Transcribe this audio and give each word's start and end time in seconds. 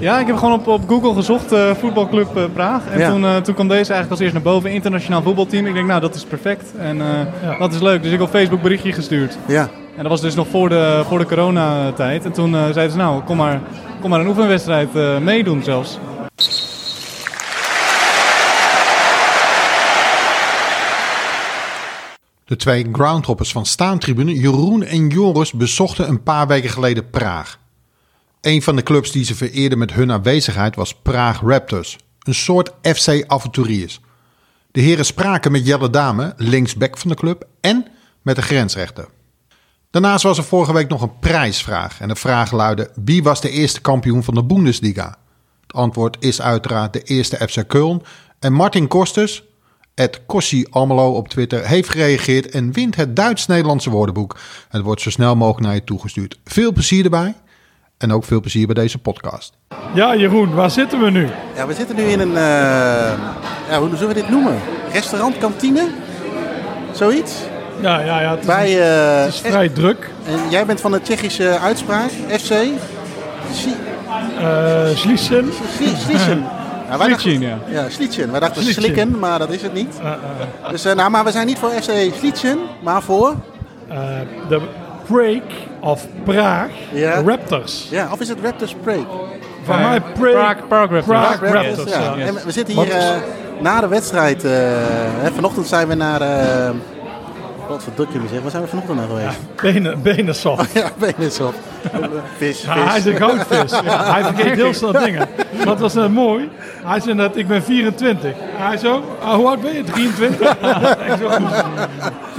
Ja, 0.00 0.18
ik 0.18 0.26
heb 0.26 0.36
gewoon 0.36 0.52
op, 0.52 0.66
op 0.66 0.88
Google 0.88 1.14
gezocht, 1.14 1.52
eh, 1.52 1.74
voetbalclub 1.74 2.36
eh, 2.36 2.44
Praag. 2.52 2.82
En 2.90 2.98
Ja. 2.98 3.10
toen, 3.10 3.24
eh, 3.24 3.36
toen 3.36 3.54
kwam 3.54 3.68
deze 3.68 3.92
eigenlijk 3.92 4.10
als 4.10 4.20
eerst 4.20 4.32
naar 4.32 4.42
boven, 4.42 4.70
internationaal 4.70 5.22
voetbalteam. 5.22 5.66
Ik 5.66 5.74
denk, 5.74 5.86
nou, 5.86 6.00
dat 6.00 6.14
is 6.14 6.24
perfect. 6.24 6.72
En 6.78 7.00
eh, 7.00 7.58
dat 7.58 7.72
is 7.72 7.80
leuk. 7.80 8.02
Dus 8.02 8.12
ik 8.12 8.18
heb 8.18 8.26
op 8.26 8.34
Facebook 8.34 8.62
berichtje 8.62 8.92
gestuurd. 8.92 9.38
Ja. 9.46 9.62
En 9.96 10.02
dat 10.02 10.06
was 10.08 10.20
dus 10.20 10.34
nog 10.34 10.46
voor 10.48 10.68
de, 10.68 11.02
voor 11.08 11.18
de 11.18 11.26
coronatijd. 11.26 12.24
En 12.24 12.32
toen 12.32 12.54
eh, 12.54 12.62
zeiden 12.62 12.90
ze, 12.90 12.96
nou, 12.96 13.22
kom 13.22 13.36
maar, 13.36 13.60
kom 14.00 14.10
maar 14.10 14.20
een 14.20 14.26
oefenwedstrijd 14.28 14.88
eh, 14.96 15.18
meedoen 15.18 15.62
zelfs. 15.62 15.98
De 22.44 22.56
twee 22.56 22.86
groundhoppers 22.92 23.52
van 23.52 23.66
Staantribune, 23.66 24.34
Jeroen 24.34 24.82
en 24.82 25.08
Joris, 25.08 25.52
bezochten 25.52 26.08
een 26.08 26.22
paar 26.22 26.46
weken 26.46 26.70
geleden 26.70 27.10
Praag. 27.10 27.58
Een 28.40 28.62
van 28.62 28.76
de 28.76 28.82
clubs 28.82 29.12
die 29.12 29.24
ze 29.24 29.34
vereerden 29.34 29.78
met 29.78 29.92
hun 29.92 30.12
aanwezigheid 30.12 30.76
was 30.76 30.94
Praag 30.94 31.40
Raptors, 31.40 31.98
een 32.18 32.34
soort 32.34 32.72
FC 32.82 33.24
Avonturiers. 33.26 34.00
De 34.70 34.80
heren 34.80 35.04
spraken 35.04 35.52
met 35.52 35.66
Jelle 35.66 35.90
Dame, 35.90 36.32
linksback 36.36 36.98
van 36.98 37.10
de 37.10 37.16
club, 37.16 37.46
en 37.60 37.86
met 38.22 38.36
de 38.36 38.42
grensrechter. 38.42 39.08
Daarnaast 39.90 40.22
was 40.22 40.38
er 40.38 40.44
vorige 40.44 40.72
week 40.72 40.88
nog 40.88 41.02
een 41.02 41.18
prijsvraag. 41.18 42.00
En 42.00 42.08
de 42.08 42.16
vraag 42.16 42.52
luidde: 42.52 42.90
wie 43.04 43.22
was 43.22 43.40
de 43.40 43.50
eerste 43.50 43.80
kampioen 43.80 44.24
van 44.24 44.34
de 44.34 44.44
Bundesliga? 44.44 45.18
Het 45.62 45.72
antwoord 45.72 46.16
is 46.20 46.40
uiteraard 46.40 46.92
de 46.92 47.02
eerste 47.02 47.48
FC 47.48 47.62
Köln. 47.76 48.06
En 48.38 48.52
Martin 48.52 48.88
Kosters, 48.88 49.44
het 49.94 50.20
op 50.26 51.28
Twitter, 51.28 51.66
heeft 51.66 51.88
gereageerd 51.88 52.50
en 52.50 52.72
wint 52.72 52.96
het 52.96 53.16
Duits-Nederlandse 53.16 53.90
woordenboek. 53.90 54.38
Het 54.68 54.82
wordt 54.82 55.00
zo 55.00 55.10
snel 55.10 55.36
mogelijk 55.36 55.66
naar 55.66 55.74
je 55.74 55.84
toegestuurd. 55.84 56.38
Veel 56.44 56.72
plezier 56.72 57.04
erbij 57.04 57.34
en 58.00 58.12
ook 58.12 58.24
veel 58.24 58.40
plezier 58.40 58.66
bij 58.66 58.74
deze 58.74 58.98
podcast. 58.98 59.52
Ja, 59.94 60.16
Jeroen, 60.16 60.54
waar 60.54 60.70
zitten 60.70 61.00
we 61.00 61.10
nu? 61.10 61.28
Ja, 61.56 61.66
we 61.66 61.74
zitten 61.74 61.96
nu 61.96 62.02
in 62.02 62.20
een, 62.20 62.36
eh, 62.36 63.12
ja, 63.70 63.78
hoe 63.78 63.88
zullen 63.96 64.08
we 64.08 64.20
dit 64.20 64.28
noemen? 64.30 64.58
Restaurant, 64.92 65.38
kantine? 65.38 65.88
Zoiets? 66.92 67.32
Ja, 67.80 68.00
ja, 68.00 68.20
ja. 68.20 68.30
Het 68.30 68.40
is, 68.40 68.46
Bij, 68.46 68.80
eh, 68.80 69.24
het 69.24 69.34
is 69.34 69.40
vrij 69.40 69.68
druk. 69.68 70.10
En 70.26 70.50
jij 70.50 70.66
bent 70.66 70.80
van 70.80 70.92
de 70.92 71.02
Tsjechische 71.02 71.58
uitspraak, 71.58 72.10
FC? 72.28 72.52
Si- 73.52 73.74
Eh 74.38 74.86
Sliessen. 74.94 75.50
Sli- 75.76 75.96
Slitschen. 75.96 76.38
Ja, 76.90 76.98
wij 76.98 77.08
dachten- 77.08 77.20
Slitschen, 77.30 77.60
ja. 77.70 77.88
Slitschen. 77.88 78.30
Wij 78.30 78.40
dachten 78.40 78.62
slikken, 78.62 79.18
maar 79.18 79.38
dat 79.38 79.50
is 79.50 79.62
het 79.62 79.72
niet. 79.74 79.98
Eh, 80.02 80.06
eh, 80.12 80.70
Dus, 80.70 80.84
eh, 80.84 80.94
nou, 80.94 81.10
maar 81.10 81.24
we 81.24 81.30
zijn 81.30 81.46
niet 81.46 81.58
voor 81.58 81.70
FC 81.70 81.90
Slitschen, 82.18 82.58
maar 82.82 83.02
voor... 83.02 83.34
eh, 83.88 83.96
De 84.48 84.60
Break 85.10 85.42
of 85.80 86.06
Praag 86.24 86.68
Ja. 86.92 87.22
Raptors. 87.26 87.88
Ja, 87.90 88.08
of 88.12 88.20
is 88.20 88.28
het 88.28 88.38
Raptors 88.42 88.74
Break? 88.82 89.06
Van 89.64 89.80
mij 89.82 90.00
Break. 90.00 90.32
Praag- 90.34 90.68
Praag 90.68 90.80
Raptors. 90.90 91.04
Praag 91.06 91.40
Raptors, 91.52 91.90
ja. 91.92 92.16
En 92.18 92.34
we- 92.34 92.40
we 92.44 92.50
zitten 92.52 92.74
hier 92.82 92.90
eh, 92.92 93.08
na 93.60 93.80
de 93.80 93.88
wedstrijd. 93.88 94.44
eh, 94.44 94.50
hè, 95.20 95.30
vanochtend 95.34 95.66
zijn 95.66 95.88
we 95.88 95.94
naar... 95.94 96.20
eh 96.20 96.70
wat 97.70 97.82
verdomme 97.82 98.12
jullie 98.12 98.28
zeggen, 98.28 98.42
waar 98.42 98.50
zijn 98.50 98.62
we 98.62 98.68
vanochtend 98.68 98.98
naar 98.98 99.06
geweest? 99.06 99.38
Benen, 99.62 100.02
benen 100.02 100.34
soft. 100.34 100.72
Ja. 100.78 100.90
Vis, 102.36 102.62
Ja, 102.62 102.88
hij 102.88 102.98
is 102.98 103.04
een 103.04 103.16
goudvis. 103.16 103.70
Ja, 103.70 104.12
hij 104.12 104.24
vergeet 104.24 104.54
heel 104.54 104.74
snel 104.74 104.92
dingen. 104.92 105.28
Wat 105.64 105.80
was 105.80 105.94
net 105.94 106.12
mooi? 106.12 106.48
Hij 106.84 107.00
zei 107.00 107.14
net, 107.14 107.36
ik 107.36 107.48
ben 107.48 107.62
24. 107.62 108.32
Hij 108.36 108.76
zo, 108.76 109.04
ah, 109.20 109.34
hoe 109.34 109.46
oud 109.46 109.60
ben 109.60 109.74
je? 109.74 109.84
23? 109.84 110.50
Ik 111.06 111.16
zo, 111.20 111.28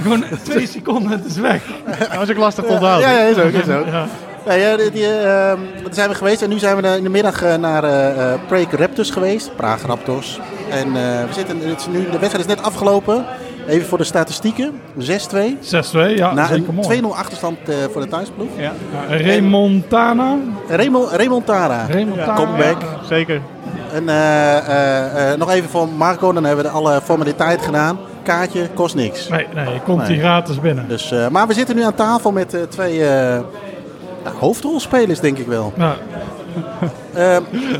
gewoon 0.02 0.24
twee 0.42 0.66
seconden 0.66 1.12
en 1.12 1.18
het 1.18 1.26
is 1.26 1.36
weg. 1.36 1.62
Dat 1.98 2.16
was 2.16 2.30
ook 2.30 2.36
lastig 2.36 2.64
te 2.64 2.70
onthouden. 2.70 3.10
Ja, 3.10 3.18
ja, 3.18 3.24
is 3.24 3.38
ook, 3.38 3.52
is 3.52 3.68
ook. 3.68 3.86
Ja. 3.86 4.06
Ja, 4.46 4.52
ja, 4.52 4.76
die, 4.76 4.90
die, 4.90 5.06
ehm, 5.06 5.58
daar 5.82 5.94
zijn 5.94 6.08
we 6.08 6.14
geweest 6.14 6.42
en 6.42 6.48
nu 6.48 6.58
zijn 6.58 6.76
we 6.76 6.96
in 6.96 7.02
de 7.02 7.08
middag 7.08 7.42
eh, 7.42 7.54
naar 7.54 7.84
eh 7.84 8.32
eh, 8.32 8.40
Prague 8.46 8.76
Raptors 8.78 9.10
geweest. 9.10 9.56
Praag 9.56 9.82
Raptors. 9.82 10.40
En 10.70 10.86
eh, 10.86 11.24
we 11.24 11.32
zitten, 11.32 11.58
het 11.68 11.80
is 11.80 11.86
nu, 11.86 12.04
de 12.04 12.18
wedstrijd 12.18 12.48
is 12.48 12.54
net 12.54 12.62
afgelopen. 12.62 13.24
Even 13.66 13.88
voor 13.88 13.98
de 13.98 14.04
statistieken. 14.04 14.72
6-2. 14.98 15.02
6-2, 15.60 16.14
ja, 16.16 16.32
Na 16.34 16.46
zeker 16.46 16.68
een 16.68 16.74
mooi. 16.74 17.00
2-0 17.00 17.04
achterstand 17.16 17.56
eh, 17.68 17.74
voor 17.92 18.00
de 18.02 18.08
thuisploeg. 18.08 18.48
Ja, 18.56 18.72
Ja, 19.08 19.14
Remontana. 19.16 20.36
Remo, 20.68 21.08
Remontara. 21.12 21.84
Remontana. 21.86 22.34
Comeback. 22.34 22.76
zeker. 23.08 23.40
En 23.92 24.08
eh, 24.08 24.56
eh, 24.58 25.32
eh, 25.32 25.38
nog 25.38 25.50
even 25.50 25.70
voor 25.70 25.88
Marco, 25.88 26.32
dan 26.32 26.44
hebben 26.44 26.64
we 26.64 26.70
alle 26.70 27.00
formaliteiten 27.04 27.64
gedaan. 27.66 27.98
Kaartje 28.22 28.68
kost 28.74 28.94
niks. 28.94 29.28
Nee, 29.28 29.46
nee, 29.54 29.72
je 29.74 29.80
komt 29.80 29.98
Nee. 29.98 30.06
hier 30.12 30.18
gratis 30.18 30.60
binnen. 30.60 30.88
Dus, 30.88 31.10
eh, 31.12 31.28
maar 31.28 31.46
we 31.46 31.54
zitten 31.54 31.76
nu 31.76 31.82
aan 31.82 31.94
tafel 31.94 32.32
met 32.32 32.54
eh, 32.54 32.62
twee 32.62 33.04
eh, 33.08 33.40
nou, 34.24 34.36
hoofdrolspelers, 34.38 35.20
denk 35.20 35.38
ik 35.38 35.46
wel. 35.46 35.72
Nou, 35.76 35.94
Eh, 37.12 37.36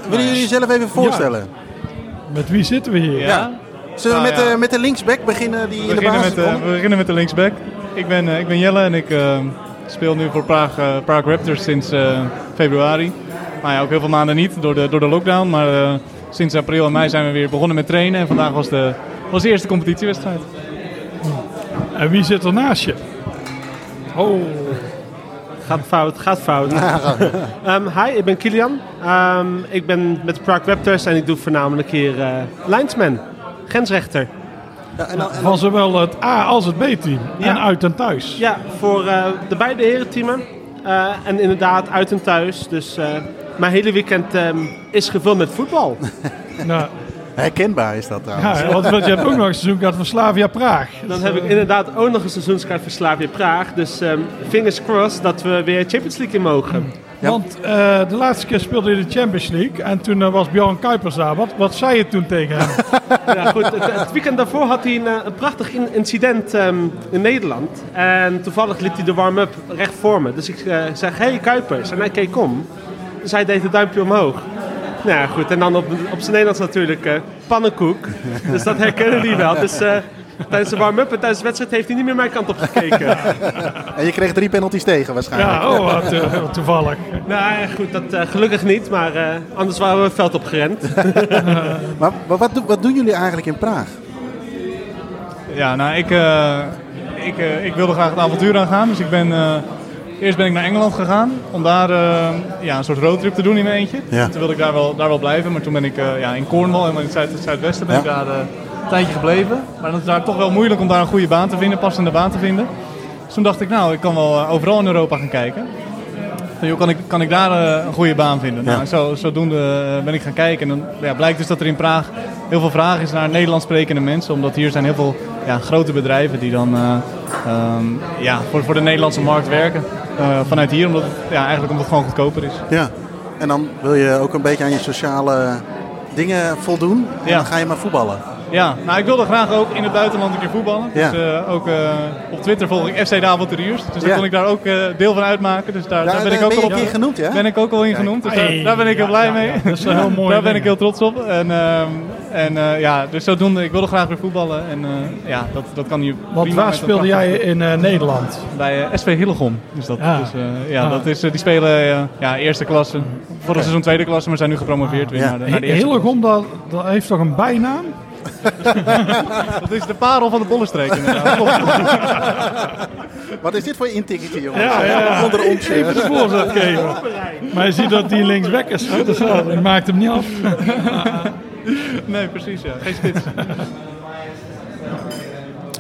willen 0.09 0.25
jullie 0.27 0.41
jezelf 0.41 0.71
even 0.71 0.89
voorstellen? 0.89 1.49
met 2.35 2.49
wie 2.51 2.63
zitten 2.63 2.93
we 2.93 2.99
hier? 2.99 3.19
Ja. 3.21 3.51
Zullen 3.95 4.23
we 4.23 4.23
Nou, 4.23 4.35
met, 4.35 4.45
ja. 4.45 4.51
de, 4.51 4.59
met 4.59 4.71
de 4.71 4.79
linksback 4.79 5.25
beginnen 5.25 5.71
die 5.71 5.81
We 5.83 5.89
in 5.89 5.89
de 5.89 5.95
beginnen, 5.95 6.21
basis 6.21 6.35
met 6.35 6.45
de, 6.45 6.51
komt? 6.51 6.65
we 6.65 6.71
beginnen 6.71 6.99
met 6.99 7.07
de 7.07 7.13
linksback. 7.13 7.53
Ik 7.95 8.09
ben, 8.09 8.29
eh, 8.29 8.39
ik 8.39 8.47
ben 8.49 8.59
Jelle 8.59 8.81
en 8.81 8.95
ik 8.95 9.11
eh, 9.11 9.39
speel 9.87 10.15
nu 10.15 10.29
voor 10.31 10.45
Praag, 10.45 10.79
eh, 10.79 10.97
Praag 11.05 11.25
Raptors 11.25 11.63
sinds 11.63 11.91
eh, 11.91 12.21
februari. 12.55 13.13
Maar 13.63 13.73
ja, 13.75 13.81
ook 13.81 13.89
heel 13.91 14.01
veel 14.01 14.09
maanden 14.09 14.37
niet 14.37 14.63
door 14.63 14.75
de, 14.75 14.89
door 14.89 15.01
de 15.01 15.09
lockdown. 15.09 15.49
Maar 15.51 15.83
eh, 15.83 15.95
sinds 16.31 16.55
april 16.55 16.87
en 16.87 16.93
mei 16.93 17.09
zijn 17.09 17.27
we 17.27 17.33
weer 17.33 17.49
begonnen 17.49 17.77
met 17.77 17.87
trainen. 17.87 18.21
En 18.21 18.27
vandaag 18.27 18.53
was 18.53 18.69
de, 18.69 18.93
was 19.31 19.43
de 19.43 19.49
eerste 19.49 19.69
competitiewedstrijd. 19.69 20.41
En 21.97 22.11
wie 22.11 22.23
zit 22.25 22.45
er 22.45 22.53
naast 22.53 22.85
je? 22.85 22.95
Oh, 24.17 24.41
Gaat 25.67 25.81
fout, 25.87 26.19
gaat 26.19 26.41
fout. 26.41 26.73
Ehm, 27.65 27.83
hi, 27.89 28.17
ik 28.17 28.25
ben 28.25 28.37
Kilian. 28.37 28.81
Ehm, 29.03 29.47
ik 29.69 29.87
ben 29.87 30.21
met 30.25 30.35
de 30.35 30.41
Prague 30.41 30.75
Raptors 30.75 31.07
en 31.07 31.17
ik 31.17 31.27
doe 31.27 31.37
voornamelijk 31.37 31.91
hier 31.91 32.21
eh 32.21 32.29
linesman, 32.67 33.19
grensrechter. 33.73 34.27
Ja, 34.99 35.07
en 35.07 35.19
dan- 35.19 35.27
en 35.29 35.35
dan- 35.35 35.43
van 35.43 35.59
zowel 35.59 36.01
het 36.01 36.25
A 36.25 36.45
als 36.45 36.65
het 36.67 36.79
B-team. 36.79 37.19
Ja. 37.39 37.47
En 37.47 37.59
uit 37.61 37.85
en 37.85 37.95
thuis. 37.95 38.37
Ja, 38.39 38.57
voor 38.79 39.07
eh, 39.07 39.25
de 39.49 39.57
beide 39.57 39.83
herenteamen. 39.83 40.41
Eh, 40.85 41.07
en 41.25 41.41
inderdaad 41.41 41.89
uit 41.91 42.13
en 42.13 42.23
thuis. 42.23 42.69
Dus 42.69 42.97
eh, 42.97 43.07
mijn 43.57 43.73
hele 43.73 43.93
weekend 43.93 44.35
ehm, 44.35 44.59
is 44.91 45.09
gevuld 45.09 45.39
met 45.39 45.51
voetbal. 45.51 45.97
Nou, 46.67 46.87
herkenbaar 47.35 47.97
is 47.97 48.09
dat 48.09 48.25
trouwens. 48.25 48.61
ja, 48.61 48.67
want, 48.73 48.89
want 48.91 49.05
je 49.05 49.11
hebt 49.15 49.25
ook 49.27 49.37
nog 49.37 49.47
een 49.47 49.55
seizoen 49.55 49.79
gehad 49.79 49.95
van 49.95 50.05
Slavia 50.07 50.47
Praag. 50.47 50.89
Dan 51.07 51.23
heb 51.23 51.35
ik 51.37 51.43
inderdaad 51.45 51.97
ook 51.97 52.11
nog 52.11 52.23
een 52.23 52.31
seizoenskaart 52.31 52.83
voor 52.83 52.91
Slavia 52.91 53.29
Praag. 53.29 53.73
Dus 53.75 54.01
ehm, 54.01 54.19
fingers 54.49 54.83
crossed 54.83 55.23
dat 55.23 55.43
we 55.43 55.63
weer 55.65 55.81
Champions 55.81 56.17
League 56.17 56.37
in 56.37 56.43
mogen. 56.43 56.93
Ja. 57.23 57.29
Want 57.31 57.61
eh, 57.61 58.09
de 58.09 58.17
laatste 58.17 58.47
keer 58.47 58.61
speelde 58.61 58.91
je 58.97 59.05
de 59.05 59.11
Champions 59.11 59.49
League. 59.49 59.83
En 59.85 60.01
toen 60.01 60.23
eh, 60.23 60.29
was 60.33 60.51
Bjorn 60.51 60.79
Kuipers 60.79 61.15
daar. 61.15 61.35
Wat, 61.35 61.49
wat 61.57 61.75
zei 61.75 61.97
je 61.97 62.09
toen 62.09 62.27
tegen 62.27 62.57
hem? 62.59 62.69
Ja, 63.27 63.51
goed, 63.51 63.65
het, 63.65 63.93
het 63.93 64.13
weekend 64.13 64.37
daarvoor 64.37 64.63
had 64.67 64.85
hij 64.85 64.95
een, 64.97 65.07
eh, 65.07 65.13
een 65.25 65.35
prachtig 65.35 65.73
in- 65.73 65.95
incident 65.95 66.55
ehm, 66.55 66.75
in 67.11 67.21
Nederland. 67.21 67.83
En 67.93 68.43
toevallig 68.43 68.79
liet 68.79 68.93
hij 68.93 69.05
de 69.05 69.15
warm-up 69.15 69.55
recht 69.69 69.95
voor 70.01 70.23
me. 70.23 70.35
Dus 70.35 70.49
ik 70.49 70.59
eh, 70.61 70.79
zeg, 70.93 71.19
hey 71.19 71.39
Kuipers. 71.39 71.91
En 71.91 71.99
hij 71.99 72.11
keek 72.11 72.37
om. 72.37 72.67
Dus 73.23 73.31
hij 73.33 73.45
deed 73.45 73.63
het 73.63 73.73
duimpje 73.73 74.03
omhoog. 74.03 74.43
Nou 75.05 75.19
ja, 75.19 75.27
goed. 75.27 75.51
En 75.51 75.59
dan 75.59 75.77
op, 75.77 75.85
op 75.93 76.19
zijn 76.19 76.31
Nederlands 76.31 76.59
natuurlijk 76.59 77.05
eh, 77.07 77.13
pannenkoek. 77.47 78.07
Dus 78.51 78.63
dat 78.63 78.77
herkennen 78.77 79.21
die 79.23 79.37
wel. 79.37 79.55
Dus 79.61 79.81
eh, 79.81 79.97
tijdens 80.49 80.71
de 80.71 80.77
warm-up 80.77 81.13
en 81.13 81.19
tijdens 81.19 81.39
de 81.39 81.45
wedstrijd 81.45 81.71
heeft 81.73 81.87
hij 81.87 81.97
niet 81.97 82.05
meer 82.05 82.15
mijn 82.15 82.31
kant 82.31 82.49
op 82.49 82.57
gekeken. 82.59 83.17
En 83.97 84.05
je 84.05 84.13
kreeg 84.13 84.33
drie 84.33 84.49
penalties 84.49 84.83
tegen 84.83 85.15
waarschijnlijk. 85.15 85.53
Ja, 85.63 85.69
oh, 85.71 85.93
wat, 85.95 86.13
eh, 86.13 86.43
toevallig. 86.53 86.97
nou 87.27 87.41
ja, 87.61 87.67
goed, 87.77 87.93
dat 87.93 88.03
eh, 88.13 88.21
gelukkig 88.31 88.63
niet. 88.65 88.91
Maar 88.91 89.15
eh, 89.15 89.25
anders 89.55 89.79
waren 89.79 89.97
we 89.99 90.03
het 90.05 90.13
veld 90.15 90.35
opgerend. 90.35 90.83
Maar, 91.99 92.13
maar 92.27 92.39
wat, 92.39 92.55
doen- 92.55 92.67
wat 92.67 92.83
doen 92.83 92.95
jullie 92.95 93.13
eigenlijk 93.15 93.47
in 93.47 93.59
Praag? 93.59 93.87
Ja, 95.55 95.77
nou, 95.77 95.97
ik, 95.97 96.11
eh, 96.11 96.59
ik, 97.27 97.39
eh, 97.39 97.65
ik 97.65 97.75
wilde 97.75 97.93
graag 97.93 98.11
het 98.11 98.19
avontuur 98.19 98.59
aangaan. 98.59 98.89
Dus 98.89 98.99
ik 98.99 99.11
ben, 99.11 99.33
eh, 99.33 99.55
eerst 100.21 100.37
ben 100.37 100.47
ik 100.47 100.53
naar 100.53 100.65
Engeland 100.65 100.95
gegaan 100.95 101.33
om 101.51 101.63
daar 101.63 101.91
eh, 101.91 102.29
ja, 102.61 102.79
een 102.79 102.85
soort 102.85 102.99
roadtrip 102.99 103.35
te 103.35 103.43
doen 103.43 103.57
in 103.57 103.65
mijn 103.65 103.77
eentje. 103.77 103.99
Ja. 104.09 104.25
Toen 104.29 104.39
wilde 104.39 104.53
ik 104.53 104.59
daar 104.59 104.73
wel, 104.73 104.97
daar 104.97 105.09
wel 105.09 105.19
blijven. 105.19 105.53
Maar 105.53 105.61
toen 105.61 105.73
ben 105.73 105.85
ik 105.85 105.97
eh, 105.97 106.21
ja, 106.21 106.35
in 106.35 106.47
Cornwall, 106.47 106.81
helemaal 106.81 107.01
in 107.01 107.07
het, 107.07 107.17
zuid, 107.17 107.33
het 107.33 107.43
zuidwesten, 107.43 107.87
ben 107.87 107.95
Ja. 107.95 108.01
ik 108.01 108.07
daar 108.07 108.27
eh, 108.29 108.35
tijdje 108.93 109.13
gebleven. 109.13 109.63
Maar 109.81 109.91
dan 109.91 110.01
is 110.01 110.07
daar 110.07 110.23
toch 110.25 110.37
wel 110.37 110.51
moeilijk 110.51 110.81
om 110.81 110.89
daar 110.89 111.01
een 111.01 111.07
goede 111.07 111.29
baan 111.29 111.49
te 111.49 111.57
vinden, 111.59 111.79
passende 111.79 112.11
baan 112.11 112.31
te 112.31 112.39
vinden. 112.39 112.67
Dus 113.25 113.35
toen 113.35 113.43
dacht 113.43 113.61
ik, 113.61 113.69
nou, 113.69 113.93
ik 113.93 114.01
kan 114.01 114.15
wel 114.15 114.39
eh, 114.41 114.53
overal 114.53 114.79
in 114.81 114.87
Europa 114.87 115.17
gaan 115.17 115.29
kijken. 115.29 115.67
Van, 116.59 116.71
joh, 116.71 116.79
kan, 116.81 116.89
ik, 116.89 116.97
kan 117.07 117.21
ik 117.21 117.31
daar 117.31 117.51
eh, 117.51 117.85
een 117.87 117.93
goede 117.93 118.15
baan 118.15 118.41
vinden? 118.41 118.65
Ja. 118.65 118.75
Nou, 118.75 118.87
zo, 118.87 119.15
zodoende 119.15 119.57
eh, 119.99 120.05
ben 120.05 120.15
ik 120.15 120.23
gaan 120.23 120.33
kijken. 120.33 120.71
En 120.71 120.79
dan 120.79 120.87
ja, 121.01 121.15
blijkt 121.15 121.39
dus 121.39 121.47
dat 121.47 121.61
er 121.61 121.67
in 121.67 121.77
Praag 121.77 122.11
heel 122.49 122.61
veel 122.61 122.71
vraag 122.71 123.01
is 123.01 123.13
naar 123.13 123.29
Nederlands 123.29 123.65
sprekende 123.65 124.01
mensen. 124.01 124.35
Omdat 124.35 124.55
hier 124.55 124.71
zijn 124.71 124.85
heel 124.85 124.95
veel 124.95 125.17
ja, 125.47 125.59
grote 125.59 125.93
bedrijven 125.93 126.39
die 126.39 126.51
dan 126.51 126.75
eh, 126.75 126.97
ehm, 127.47 127.85
ja, 128.19 128.39
voor, 128.51 128.65
voor 128.65 128.75
de 128.75 128.81
Nederlandse 128.81 129.21
markt 129.21 129.49
werken. 129.49 129.85
Vanuit 130.49 130.71
hier, 130.71 130.87
omdat 130.87 131.03
het, 131.03 131.13
ja, 131.31 131.41
eigenlijk 131.47 131.71
omdat 131.71 131.79
het 131.87 131.89
gewoon 131.89 132.05
goedkoper 132.05 132.45
is. 132.45 132.53
Ja. 132.71 132.91
En 133.39 133.49
dan 133.49 133.69
wil 133.81 133.95
je 133.95 134.19
ook 134.19 134.35
een 134.35 134.43
beetje 134.43 134.65
aan 134.65 134.71
je 134.71 134.79
sociale 134.79 135.55
dingen 136.15 136.57
voldoen. 136.57 137.07
En 137.25 137.31
Ja. 137.31 137.37
dan 137.37 137.47
ga 137.47 137.57
je 137.57 137.67
maar 137.67 137.77
voetballen. 137.77 138.19
Ja, 138.53 138.75
nou 138.87 138.99
ik 138.99 139.05
wilde 139.05 139.25
graag 139.25 139.53
ook 139.53 139.67
in 139.75 139.83
het 139.83 139.93
buitenland 139.93 140.35
een 140.35 140.41
keer 140.41 140.49
voetballen. 140.51 140.91
Ja. 140.95 141.11
Dus 141.11 141.21
eh, 141.21 141.53
ook 141.53 141.69
eh, 141.69 141.75
op 142.31 142.43
Twitter 142.43 142.69
volg 142.69 142.89
ik 142.89 143.07
FC 143.07 143.11
de 143.21 143.27
Avonturiers. 143.27 143.83
Dus 143.93 144.03
Ja. 144.03 144.09
dan 144.09 144.17
kon 144.17 144.25
ik 144.25 144.31
daar 144.31 144.47
ook 144.47 144.65
eh, 144.65 144.75
deel 144.97 145.15
van 145.15 145.23
uitmaken. 145.23 145.73
Dus 145.73 145.87
daar, 145.87 146.05
Daar, 146.05 146.15
daar 146.15 146.23
ben 146.23 146.33
ik 146.33 146.39
daar 146.39 146.49
ook 146.49 146.57
al 146.57 146.63
op 146.63 146.73
keer 146.73 146.87
genoemd, 146.87 147.17
ja? 147.17 147.33
ben 147.33 147.47
ik 147.47 147.59
ook 147.59 147.73
al 147.73 147.85
in 147.85 147.95
genoemd. 147.95 148.23
Dus 148.23 148.35
daar, 148.35 148.45
Hey, 148.45 148.63
daar 148.63 148.77
ben 148.77 148.87
ik 148.87 148.97
heel 148.97 149.05
ja, 149.05 149.11
blij 149.11 149.27
ja, 149.27 149.33
mee. 149.33 149.47
ja, 149.47 149.53
dat 149.65 149.79
is 149.79 149.85
heel 149.85 150.11
mooi 150.17 150.31
daar 150.33 150.43
ben 150.43 150.55
ik 150.55 150.63
heel 150.63 150.77
trots 150.77 151.01
op. 151.01 151.23
En, 151.27 151.51
ehm, 151.51 151.87
en 152.33 152.57
eh, 152.57 152.81
ja, 152.81 153.07
dus 153.11 153.25
zodoende, 153.25 153.65
ik 153.65 153.71
wilde 153.71 153.87
graag 153.87 154.09
weer 154.09 154.19
voetballen. 154.19 154.63
En 154.71 154.85
eh, 154.85 155.29
ja, 155.31 155.47
dat, 155.53 155.65
dat 155.75 155.87
kan 155.87 156.01
nu 156.01 156.15
Want 156.33 156.47
prima 156.47 156.63
waar 156.63 156.75
speelde 156.75 157.07
jij 157.07 157.31
in 157.33 157.63
eh, 157.63 157.75
Nederland? 157.75 158.45
Bij 158.57 158.87
SV 158.95 159.17
Hillegom. 159.17 159.59
Dus 159.73 159.87
dat, 159.87 159.99
Ja. 159.99 160.19
dus, 160.19 160.29
eh, 160.35 160.71
ja, 160.73 160.83
Ah. 160.85 160.91
dat 160.91 161.07
is, 161.07 161.21
die 161.21 161.37
spelen 161.37 162.09
ja, 162.19 162.37
eerste 162.37 162.65
klasse. 162.65 162.99
Vorig 163.45 163.61
seizoen 163.61 163.83
tweede 163.83 164.05
klasse, 164.05 164.29
maar 164.29 164.39
zijn 164.39 164.51
nu 164.51 164.57
gepromoveerd 164.57 165.11
weer 165.11 165.21
Ja. 165.21 165.31
naar 165.31 165.39
de, 165.39 165.51
naar 165.51 165.61
de 165.61 165.67
eerste 165.67 165.87
Hillegom, 165.87 166.21
dat, 166.21 166.45
dat 166.71 166.85
heeft 166.85 167.07
toch 167.07 167.19
een 167.21 167.35
bijnaam? 167.35 167.85
Dat 169.61 169.71
is 169.71 169.87
de 169.87 169.95
parel 169.99 170.31
van 170.31 170.41
de 170.41 170.47
Bollenstreek 170.47 170.95
inderdaad. 170.95 171.39
Wat 173.41 173.55
is 173.55 173.65
dit 173.65 173.77
voor 173.77 173.89
intikketje, 173.89 174.41
jongens? 174.41 174.63
Ja, 174.65 174.85
ja, 174.85 174.99
ja. 174.99 175.25
Onder 175.25 175.45
ons. 175.45 175.69
eh. 175.69 175.77
Even 175.77 175.95
de 175.95 176.01
voorzet 176.01 176.51
geven. 176.53 176.95
Maar 177.55 177.67
je 177.67 177.73
ziet 177.73 177.91
dat 177.91 178.09
die 178.09 178.25
linksback 178.25 178.69
is. 178.69 178.89
hè, 178.89 179.05
Dus 179.05 179.17
die 179.19 179.61
maakt 179.63 179.87
hem 179.87 179.99
niet 179.99 180.09
af. 180.11 180.27
Nee, 182.05 182.29
precies 182.29 182.63
ja. 182.63 182.73
Geen 182.83 182.95
spits. 182.95 183.21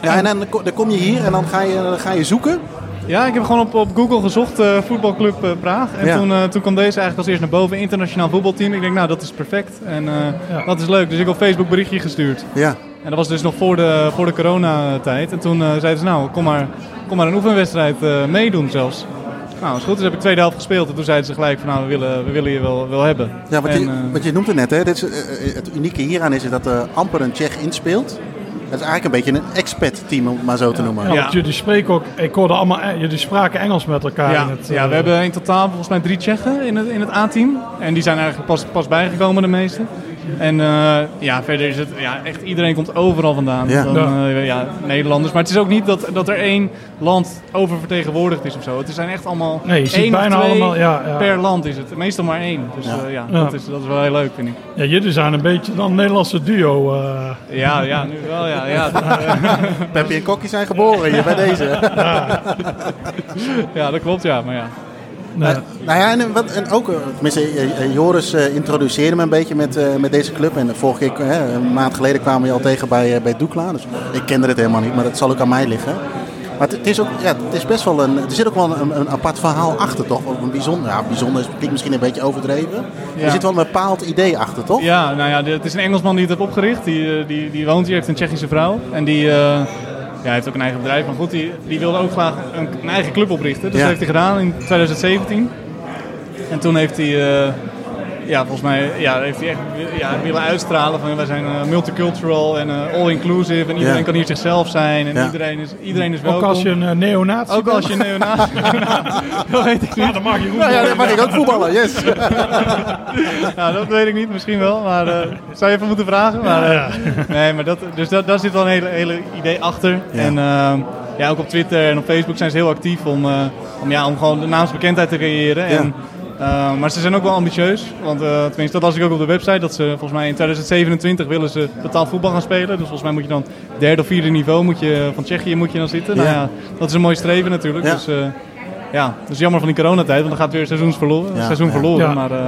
Ja, 0.02 0.16
en 0.16 0.24
dan, 0.24 0.38
dan 0.64 0.72
kom 0.74 0.90
je 0.90 0.96
hier 0.96 1.24
en 1.24 1.32
dan 1.32 1.44
ga 1.46 1.60
je, 1.60 1.74
dan 1.74 1.98
ga 1.98 2.12
je 2.12 2.24
zoeken. 2.24 2.60
Ja, 3.06 3.26
ik 3.26 3.34
heb 3.34 3.44
gewoon 3.44 3.60
op, 3.60 3.74
op 3.74 3.88
Google 3.96 4.20
gezocht, 4.20 4.58
eh, 4.58 4.78
voetbalclub 4.82 5.44
eh, 5.44 5.50
Praag. 5.60 5.88
En 5.98 6.06
Ja. 6.06 6.16
toen, 6.16 6.32
eh, 6.32 6.42
toen 6.44 6.60
kwam 6.62 6.74
deze 6.74 6.84
eigenlijk 7.00 7.18
als 7.18 7.26
eerst 7.26 7.40
naar 7.40 7.48
boven, 7.50 7.78
internationaal 7.78 8.28
voetbalteam. 8.28 8.72
Ik 8.72 8.80
denk, 8.80 8.94
nou, 8.94 9.08
dat 9.08 9.22
is 9.22 9.30
perfect. 9.30 9.80
En 9.84 10.08
eh, 10.08 10.14
Ja. 10.50 10.64
dat 10.64 10.80
is 10.80 10.88
leuk. 10.88 11.04
Dus 11.10 11.18
ik 11.18 11.24
heb 11.26 11.34
op 11.34 11.40
Facebook 11.40 11.68
berichtje 11.68 11.98
gestuurd. 11.98 12.44
Ja. 12.54 12.68
En 13.04 13.08
dat 13.08 13.18
was 13.18 13.28
dus 13.28 13.42
nog 13.42 13.54
voor 13.54 13.76
de, 13.76 14.10
voor 14.14 14.26
de 14.26 14.32
coronatijd. 14.32 15.32
En 15.32 15.38
toen 15.38 15.62
eh, 15.62 15.68
zeiden 15.68 15.98
ze, 15.98 16.04
nou, 16.04 16.30
kom 16.30 16.44
maar, 16.44 16.68
kom 17.08 17.16
maar 17.16 17.26
een 17.26 17.34
oefenwedstrijd 17.34 18.02
eh, 18.02 18.24
meedoen 18.24 18.70
zelfs. 18.70 19.06
Nou, 19.60 19.76
is 19.76 19.82
goed. 19.84 19.94
Dus 19.94 20.04
heb 20.04 20.12
ik 20.12 20.20
tweede 20.20 20.40
helft 20.40 20.56
gespeeld. 20.56 20.88
En 20.88 20.94
toen 20.94 21.04
zeiden 21.04 21.26
ze 21.26 21.34
gelijk 21.34 21.58
van, 21.58 21.68
nou, 21.68 21.82
we 21.82 21.88
willen, 21.88 22.24
we 22.24 22.30
willen 22.30 22.52
je 22.52 22.60
wel, 22.60 22.88
wel 22.88 23.02
hebben. 23.02 23.30
Ja, 23.48 23.60
wat, 23.60 23.70
En, 23.70 23.80
je, 23.80 23.88
wat 24.12 24.24
je 24.24 24.32
noemt 24.32 24.46
het 24.46 24.56
net, 24.56 24.70
hè? 24.70 24.84
Dit 24.84 24.94
is, 24.96 25.00
het 25.54 25.70
unieke 25.76 26.02
hieraan 26.02 26.32
is 26.32 26.50
dat 26.50 26.66
er 26.66 26.86
amper 26.94 27.20
een 27.20 27.32
Tsjech 27.32 27.58
inspeelt. 27.60 28.20
Het 28.68 28.80
is 28.80 28.86
eigenlijk 28.86 29.04
een 29.04 29.10
beetje 29.10 29.32
een 29.32 29.56
expat-team, 29.56 30.26
om 30.28 30.36
het 30.36 30.44
maar 30.46 30.56
zo 30.56 30.72
te 30.72 30.82
noemen. 30.82 31.06
Ja, 31.06 31.12
Ja. 31.12 31.20
want 31.20 31.32
jullie 31.32 31.52
spreken 31.52 31.94
ook, 31.94 32.04
ik 32.16 32.34
hoorde 32.34 32.54
allemaal, 32.54 32.80
eh, 32.80 33.00
jullie 33.00 33.18
spraken 33.18 33.60
Engels 33.60 33.86
met 33.86 34.04
elkaar. 34.04 34.32
Ja, 34.32 34.42
in 34.42 34.48
het, 34.48 34.68
ja, 34.68 34.82
eh, 34.82 34.88
we 34.88 34.94
hebben 34.94 35.22
in 35.22 35.30
totaal 35.30 35.66
volgens 35.66 35.88
mij 35.88 36.00
drie 36.00 36.16
Tsjechen 36.16 36.62
in 36.66 36.76
het, 36.76 36.86
in 36.88 37.00
het 37.00 37.10
A-team. 37.10 37.56
En 37.80 37.94
die 37.94 38.02
zijn 38.02 38.16
eigenlijk 38.18 38.46
pas, 38.46 38.64
pas 38.72 38.88
bijgekomen, 38.88 39.42
de 39.42 39.48
meeste. 39.48 39.80
En 40.38 40.60
eh, 40.60 40.98
ja, 41.18 41.42
verder 41.42 41.68
is 41.68 41.76
het, 41.76 41.88
ja, 41.98 42.20
echt 42.24 42.42
iedereen 42.42 42.74
komt 42.74 42.96
overal 42.96 43.34
vandaan. 43.34 43.68
Ja. 43.68 43.84
Dan, 43.84 44.26
eh, 44.26 44.46
ja, 44.46 44.66
Nederlanders. 44.86 45.32
Maar 45.32 45.42
het 45.42 45.50
is 45.50 45.56
ook 45.58 45.68
niet 45.68 45.86
dat, 45.86 46.08
dat 46.12 46.28
er 46.28 46.36
één 46.38 46.70
land 46.98 47.42
oververtegenwoordigd 47.52 48.44
is 48.44 48.56
of 48.56 48.62
zo. 48.62 48.78
Het 48.78 48.90
zijn 48.90 49.08
echt 49.08 49.26
allemaal 49.26 49.60
Nee, 49.64 49.80
je 49.82 49.86
ziet 49.88 50.02
één 50.02 50.14
of 50.14 50.20
bijna 50.20 50.36
twee 50.38 50.50
allemaal, 50.50 50.76
ja, 50.76 51.02
ja. 51.06 51.16
per 51.16 51.36
land 51.36 51.64
is 51.64 51.76
het. 51.76 51.96
Meestal 51.96 52.24
maar 52.24 52.40
één. 52.40 52.70
Dus 52.76 52.84
Ja. 52.86 52.96
ja, 52.96 53.08
ja, 53.08 53.24
Ja. 53.30 53.44
Dat, 53.44 53.52
is, 53.52 53.66
dat 53.66 53.80
is 53.80 53.86
wel 53.86 54.02
heel 54.02 54.12
leuk, 54.12 54.30
vind 54.34 54.48
ik. 54.48 54.54
Ja, 54.74 54.84
jullie 54.84 55.12
zijn 55.12 55.32
een 55.32 55.42
beetje 55.42 55.74
dan 55.74 55.90
een 55.90 55.96
Nederlandse 55.96 56.42
duo. 56.42 56.94
eh. 56.94 57.30
Ja, 57.58 57.80
ja 57.80 58.04
nu 58.04 58.14
wel, 58.28 58.46
ja. 58.48 58.66
ja, 58.66 58.90
eh, 58.94 59.62
Peppy 59.92 60.14
en 60.14 60.22
Kokkie 60.22 60.48
zijn 60.48 60.66
geboren 60.66 61.12
hier 61.12 61.22
bij 61.22 61.34
deze. 61.34 61.78
ja, 63.74 63.90
dat 63.90 64.00
klopt, 64.00 64.22
ja. 64.22 64.40
Maar 64.42 64.54
ja. 64.54 64.66
Nee. 65.34 65.54
Nou 65.84 65.98
ja, 65.98 66.10
en, 66.10 66.32
wat, 66.32 66.50
en 66.50 66.70
ook, 66.70 66.88
eh, 66.88 67.36
eh, 67.36 67.80
eh, 67.80 67.92
Joris 67.94 68.32
eh, 68.32 68.54
introduceerde 68.54 69.16
me 69.16 69.22
een 69.22 69.28
beetje 69.28 69.54
met, 69.54 69.76
eh, 69.76 69.94
met 69.98 70.12
deze 70.12 70.32
club. 70.32 70.56
En 70.56 70.66
de 70.66 70.74
vorige 70.74 71.10
keer, 71.10 71.26
hè, 71.26 71.54
een 71.54 71.72
maand 71.72 71.94
geleden 71.94 72.20
kwamen 72.20 72.40
we 72.40 72.46
je 72.46 72.52
al 72.52 72.60
tegen 72.60 72.88
bij, 72.88 73.14
eh, 73.14 73.22
bij 73.22 73.36
Doekla. 73.36 73.72
Dus 73.72 73.86
ik 74.12 74.22
kende 74.26 74.46
het 74.46 74.56
helemaal 74.56 74.80
niet, 74.80 74.94
maar 74.94 75.04
dat 75.04 75.16
zal 75.18 75.30
ook 75.30 75.40
aan 75.40 75.48
mij 75.48 75.66
liggen. 75.66 75.94
Maar 76.58 76.68
het, 76.68 76.86
is 76.86 77.00
ook, 77.00 77.06
ja, 77.22 77.28
het 77.28 77.54
is 77.54 77.66
best 77.66 77.84
wel 77.84 78.02
een, 78.02 78.16
er 78.16 78.30
zit 78.30 78.46
ook 78.48 78.54
wel 78.54 78.76
een, 78.80 79.00
een 79.00 79.08
apart 79.08 79.38
verhaal 79.38 79.78
achter, 79.78 80.06
toch? 80.06 80.20
Of 80.24 80.40
een 80.42 80.50
bijzonder, 80.50 80.90
ja, 80.90 81.02
bijzonder 81.08 81.46
is, 81.58 81.70
misschien 81.70 81.92
een 81.92 81.98
beetje 81.98 82.22
overdreven. 82.22 82.84
Ja. 83.16 83.24
Er 83.24 83.30
zit 83.30 83.42
wel 83.42 83.50
een 83.50 83.56
bepaald 83.56 84.02
idee 84.02 84.38
achter, 84.38 84.64
toch? 84.64 84.82
Ja, 84.82 85.14
nou 85.14 85.30
ja, 85.30 85.52
het 85.52 85.64
is 85.64 85.74
een 85.74 85.80
Engelsman 85.80 86.16
die 86.16 86.26
het 86.26 86.38
heeft 86.38 86.48
opgericht. 86.48 86.84
Die, 86.84 87.18
eh, 87.18 87.26
die, 87.26 87.50
die 87.50 87.66
woont 87.66 87.86
hier, 87.86 87.94
heeft 87.94 88.08
een 88.08 88.14
Tsjechische 88.14 88.48
vrouw. 88.48 88.80
En 88.92 89.04
die 89.04 89.30
eh, 89.30 89.60
ja, 90.24 90.32
heeft 90.32 90.48
ook 90.48 90.54
een 90.54 90.60
eigen 90.60 90.80
bedrijf. 90.80 91.06
Maar 91.06 91.14
goed, 91.14 91.30
die, 91.30 91.52
die 91.66 91.78
wilde 91.78 91.98
ook 91.98 92.10
graag 92.10 92.34
een, 92.56 92.68
een 92.82 92.88
eigen 92.88 93.12
club 93.12 93.30
oprichten. 93.30 93.70
Dus 93.70 93.80
Ja. 93.80 93.86
dat 93.88 93.96
heeft 93.98 93.98
hij 93.98 94.06
gedaan 94.06 94.38
in 94.40 94.54
2017. 94.56 95.50
En 96.50 96.58
toen 96.58 96.76
heeft 96.76 96.96
hij, 96.96 97.42
eh, 97.46 97.52
ja, 98.24 98.40
volgens 98.40 98.60
mij, 98.60 98.90
ja, 98.98 99.20
heeft 99.20 99.38
hij 99.40 99.48
echt 99.48 99.58
ja, 99.98 100.10
willen 100.22 100.40
uitstralen 100.40 101.00
van 101.00 101.16
wij 101.16 101.26
zijn 101.26 101.44
eh, 101.44 101.64
multicultural 101.68 102.58
en 102.58 102.70
eh, 102.70 103.00
all-inclusive. 103.00 103.70
En 103.70 103.76
iedereen 103.76 103.96
Ja. 103.98 104.02
kan 104.04 104.14
hier 104.14 104.26
zichzelf 104.26 104.68
zijn. 104.68 105.06
En 105.06 105.14
Ja. 105.14 105.24
iedereen, 105.24 105.58
is, 105.58 105.70
iedereen 105.82 106.12
is 106.12 106.20
welkom. 106.20 106.42
Ook 106.42 106.48
als 106.48 106.62
je 106.62 106.68
een 106.68 106.82
uh, 106.82 106.90
neonazi 106.90 107.52
Ook 107.52 107.68
als 107.68 107.86
je 107.86 107.96
neonazi 107.96 108.50
Dat 109.50 109.64
weet 109.64 109.82
ik 109.82 109.94
niet. 109.96 110.12
dan 110.12 110.22
mag 110.22 110.38
je 110.42 110.52
Nou 110.58 110.72
ja, 110.72 110.82
dan 110.82 110.96
mag 110.96 111.10
ik 111.10 111.20
ook 111.20 111.30
voetballen, 111.32 111.72
yes. 111.72 111.94
Ja, 113.56 113.72
dat 113.72 113.86
weet 113.86 114.06
ik 114.06 114.14
niet, 114.14 114.32
misschien 114.32 114.58
wel. 114.58 114.80
Maar 114.82 115.06
eh, 115.06 115.28
zou 115.52 115.70
je 115.70 115.76
even 115.76 115.86
moeten 115.88 116.06
vragen. 116.06 116.42
Maar, 116.42 116.62
eh, 116.72 116.94
Nee, 117.28 117.52
maar 117.52 117.64
dat, 117.64 117.78
dus 117.94 118.08
dat, 118.08 118.26
daar 118.26 118.38
zit 118.38 118.52
wel 118.52 118.62
een 118.62 118.68
hele, 118.68 118.88
hele 118.88 119.18
idee 119.38 119.62
achter. 119.62 119.98
Ja. 120.12 120.20
En 120.20 120.38
ehm, 120.38 120.78
ja, 121.18 121.28
ook 121.28 121.38
op 121.38 121.48
Twitter 121.48 121.90
en 121.90 121.98
op 121.98 122.04
Facebook 122.04 122.36
zijn 122.36 122.50
ze 122.50 122.56
heel 122.56 122.68
actief 122.68 123.04
om, 123.06 123.24
eh, 123.24 123.30
om, 123.82 123.90
ja, 123.90 124.06
om 124.06 124.18
gewoon 124.18 124.40
de 124.40 124.46
naamsbekendheid 124.46 125.08
te 125.08 125.16
creëren. 125.16 125.66
En, 125.66 125.94
eh, 126.42 126.74
maar 126.78 126.90
ze 126.90 127.00
zijn 127.00 127.14
ook 127.14 127.22
wel 127.22 127.32
ambitieus. 127.32 127.84
Want 128.02 128.20
eh, 128.22 128.44
tenminste, 128.46 128.78
dat 128.78 128.82
las 128.82 128.96
ik 128.96 129.02
ook 129.04 129.12
op 129.12 129.18
de 129.18 129.24
website. 129.24 129.58
Dat 129.58 129.74
ze 129.74 129.88
volgens 129.88 130.12
mij 130.12 130.28
in 130.28 130.34
2027 130.34 131.26
willen 131.26 131.48
ze 131.50 131.68
betaald 131.82 132.08
voetbal 132.08 132.30
gaan 132.30 132.42
spelen. 132.42 132.68
Dus 132.68 132.78
volgens 132.78 133.02
mij 133.02 133.12
moet 133.12 133.22
je 133.22 133.28
dan 133.28 133.44
derde 133.78 134.02
of 134.02 134.06
vierde 134.08 134.28
niveau 134.28 134.64
moet 134.64 134.78
je, 134.80 135.10
van 135.14 135.24
Tsjechië 135.24 135.54
moet 135.54 135.72
je 135.72 135.78
dan 135.78 135.88
zitten. 135.88 136.16
Nou 136.16 136.28
Ja. 136.28 136.48
dat 136.78 136.88
is 136.88 136.94
een 136.94 137.00
mooi 137.00 137.14
streven 137.16 137.50
natuurlijk. 137.50 137.84
Ja. 137.84 137.92
Dus 137.92 138.06
eh, 138.08 138.14
ja, 138.92 139.14
dat 139.22 139.30
is 139.30 139.38
jammer 139.38 139.60
van 139.60 139.68
die 139.68 139.78
coronatijd. 139.82 140.18
Want 140.18 140.30
dan 140.30 140.38
gaat 140.44 140.52
weer 140.52 140.66
seizoens 140.66 140.96
verloren, 140.96 141.34
Ja, 141.34 141.44
seizoen 141.44 141.66
ja. 141.66 141.72
verloren. 141.72 142.06
Ja. 142.08 142.14
Maar 142.14 142.30
eh, 142.30 142.38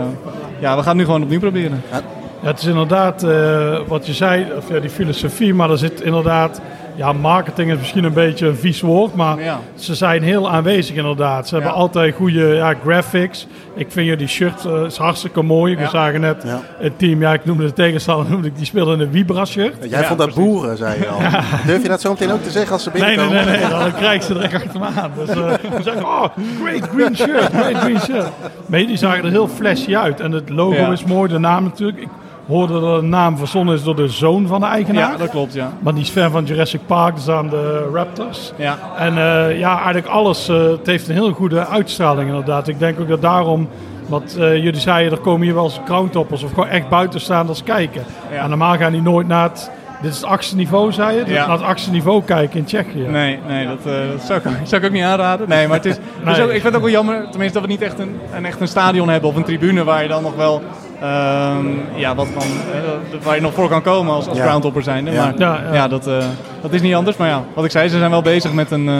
ja, 0.61 0.77
we 0.77 0.83
gaan 0.83 0.89
het 0.89 0.97
nu 0.97 1.05
gewoon 1.05 1.23
opnieuw 1.23 1.41
proberen. 1.41 1.83
Ja, 1.91 2.01
het 2.49 2.59
is 2.61 2.67
inderdaad 2.67 3.23
eh, 3.23 3.79
wat 3.87 4.07
je 4.07 4.13
zei, 4.13 4.47
of 4.57 4.69
ja, 4.69 4.79
die 4.81 4.91
filosofie, 4.91 5.55
maar 5.55 5.71
er 5.71 5.79
zit 5.79 6.01
inderdaad, 6.01 6.61
ja, 6.95 7.13
marketing 7.13 7.71
is 7.73 7.79
misschien 7.79 8.05
een 8.05 8.13
beetje 8.13 8.47
een 8.47 8.57
vies 8.57 8.81
woord, 8.81 9.15
maar 9.15 9.41
Ja. 9.43 9.61
ze 9.75 9.95
zijn 9.95 10.23
heel 10.23 10.51
aanwezig 10.51 10.97
inderdaad. 10.97 11.49
Ze 11.49 11.55
hebben 11.55 11.73
altijd 11.73 12.15
goede 12.15 12.47
ja, 12.55 12.75
graphics. 12.85 13.47
Ik 13.75 13.87
vind 13.91 14.07
jullie 14.07 14.27
shirt 14.27 14.65
eh, 14.65 14.83
is 14.87 14.97
hartstikke 14.97 15.43
mooi. 15.43 15.77
We 15.77 15.87
zagen 15.89 16.21
net 16.21 16.43
Ja. 16.47 16.61
het 16.79 16.99
team, 16.99 17.21
ja, 17.21 17.33
ik 17.33 17.45
noemde 17.45 17.65
de 17.65 17.73
tegenstander, 17.73 18.31
noemde 18.33 18.47
ik, 18.49 18.57
die 18.57 18.65
speelde 18.67 18.93
in 18.93 19.01
een 19.01 19.11
Vibra 19.13 19.45
shirt. 19.45 19.75
Jij 19.91 20.01
Ja, 20.01 20.07
vond 20.07 20.19
dat 20.19 20.33
precies. 20.33 20.51
boeren, 20.53 20.77
zei 20.77 20.99
je 21.01 21.09
al. 21.09 21.19
Durf 21.67 21.83
je 21.83 21.89
dat 21.89 22.01
zo 22.01 22.11
meteen 22.11 22.31
ook 22.33 22.43
te 22.43 22.51
zeggen 22.51 22.73
als 22.73 22.83
ze 22.83 22.91
Nee, 22.93 23.03
nee, 23.03 23.11
binnenkomen? 23.17 23.47
nee, 23.47 23.59
nee, 23.61 23.69
dan 23.69 23.93
krijg 23.95 24.15
ik 24.15 24.23
ze 24.23 24.33
direct 24.33 24.55
achter 24.55 24.81
me 24.81 24.87
aan. 25.01 25.11
Dus 25.19 25.29
eh 25.29 25.37
we 25.77 25.83
zeggen, 25.83 26.05
oh, 26.05 26.25
great 26.63 26.89
green 26.95 27.17
shirt, 27.17 27.45
great 27.55 27.77
green 27.77 28.01
shirt. 28.01 28.29
Maar 28.67 28.79
die 28.87 28.97
zagen 28.97 29.25
er 29.25 29.31
heel 29.31 29.49
flashy 29.49 29.97
uit. 29.97 30.21
En 30.21 30.33
het 30.33 30.49
logo 30.49 30.75
Ja. 30.77 30.93
is 30.93 31.05
mooi, 31.05 31.29
de 31.33 31.39
naam 31.39 31.65
natuurlijk. 31.65 31.99
Ik 31.99 32.09
hoorde 32.47 32.81
dat 32.81 33.01
de 33.01 33.07
naam 33.07 33.37
verzonnen 33.37 33.75
is 33.75 33.83
door 33.83 33.97
de 33.97 34.09
zoon 34.09 34.47
van 34.47 34.61
de 34.61 34.67
eigenaar. 34.67 35.11
Ja, 35.11 35.17
dat 35.17 35.31
klopt, 35.31 35.53
ja. 35.53 35.73
Maar 35.81 35.95
die 35.95 36.03
is 36.03 36.11
fan 36.11 36.31
van 36.31 36.45
Jurassic 36.45 36.81
Park, 36.87 37.15
dus 37.15 37.29
aan 37.29 37.49
de 37.49 37.91
Raptors. 37.93 38.53
Ja, 38.57 38.79
En 38.99 39.09
eh, 39.19 39.59
ja, 39.59 39.75
eigenlijk 39.75 40.07
alles, 40.07 40.49
eh, 40.49 40.57
het 40.63 40.87
heeft 40.87 41.09
een 41.09 41.15
heel 41.15 41.33
goede 41.33 41.67
uitstraling 41.67 42.29
inderdaad. 42.29 42.69
Ik 42.69 42.79
denk 42.79 43.01
ook 43.01 43.09
dat 43.09 43.23
daarom, 43.23 43.69
wat 44.07 44.37
eh, 44.39 44.57
jullie 44.57 44.81
zeiden, 44.81 45.13
er 45.13 45.19
komen 45.19 45.43
hier 45.47 45.55
wel 45.55 45.65
eens 45.65 45.81
crowntoppers 45.85 46.43
of 46.43 46.49
gewoon 46.53 46.69
echt 46.69 46.89
buitenstaanders 46.89 47.63
kijken. 47.63 48.03
Ja. 48.33 48.43
En 48.43 48.49
normaal 48.49 48.77
gaan 48.77 48.93
die 48.93 49.03
nooit 49.03 49.27
naar 49.29 49.43
het, 49.49 49.71
dit 50.03 50.11
is 50.11 50.17
het 50.17 50.27
achtste 50.27 50.57
niveau, 50.57 50.93
zei 50.93 51.17
je? 51.19 51.25
Dus 51.25 51.35
Ja. 51.35 51.47
Naar 51.47 51.57
het 51.57 51.67
achtste 51.67 51.91
niveau 51.91 52.23
kijken 52.23 52.59
in 52.59 52.65
Tsjechië. 52.65 53.07
nee, 53.09 53.39
nee 53.49 53.67
dat, 53.67 53.83
dat 53.85 54.23
zou, 54.23 54.41
ik, 54.41 54.45
zou 54.69 54.81
ik 54.83 54.87
ook 54.87 54.95
niet 54.95 55.05
aanraden. 55.05 55.49
Nee, 55.49 55.67
maar 55.67 55.77
het 55.77 55.87
is, 55.87 55.97
Nee. 56.25 56.35
ook, 56.43 56.47
ik 56.47 56.51
vind 56.51 56.65
het 56.65 56.75
ook 56.75 56.81
wel 56.83 56.91
jammer, 56.91 57.27
tenminste 57.31 57.59
dat 57.59 57.67
we 57.67 57.73
niet 57.73 57.83
echt 57.83 57.99
een, 57.99 58.17
een, 58.35 58.45
echt 58.47 58.61
een 58.61 58.69
stadion 58.69 59.09
hebben 59.09 59.31
of 59.31 59.37
een 59.37 59.45
tribune 59.45 59.85
waar 59.85 60.03
je 60.03 60.09
dan 60.09 60.23
nog 60.23 60.37
wel, 60.37 60.63
ehm, 61.01 61.67
ja, 61.97 62.15
wat 62.15 62.27
kan, 62.33 62.43
eh, 62.43 63.25
waar 63.25 63.35
je 63.35 63.41
nog 63.41 63.53
voor 63.55 63.69
kan 63.69 63.83
komen 63.83 64.13
als, 64.15 64.29
als 64.29 64.39
Ja. 64.39 64.45
groundhopper 64.45 64.83
zijnde. 64.83 65.11
Ja. 65.11 65.25
Maar 65.25 65.35
Ja, 65.39 65.61
ja, 65.67 65.75
ja. 65.75 65.89
dat, 65.89 66.07
eh, 66.07 66.17
dat 66.63 66.73
is 66.73 66.83
niet 66.83 66.95
anders. 66.95 67.17
Maar 67.17 67.29
ja, 67.29 67.43
wat 67.55 67.65
ik 67.65 67.71
zei, 67.71 67.89
ze 67.89 67.99
zijn 67.99 68.11
wel 68.11 68.23
bezig 68.23 68.53
met 68.53 68.71
een, 68.71 68.89
eh, 68.89 68.95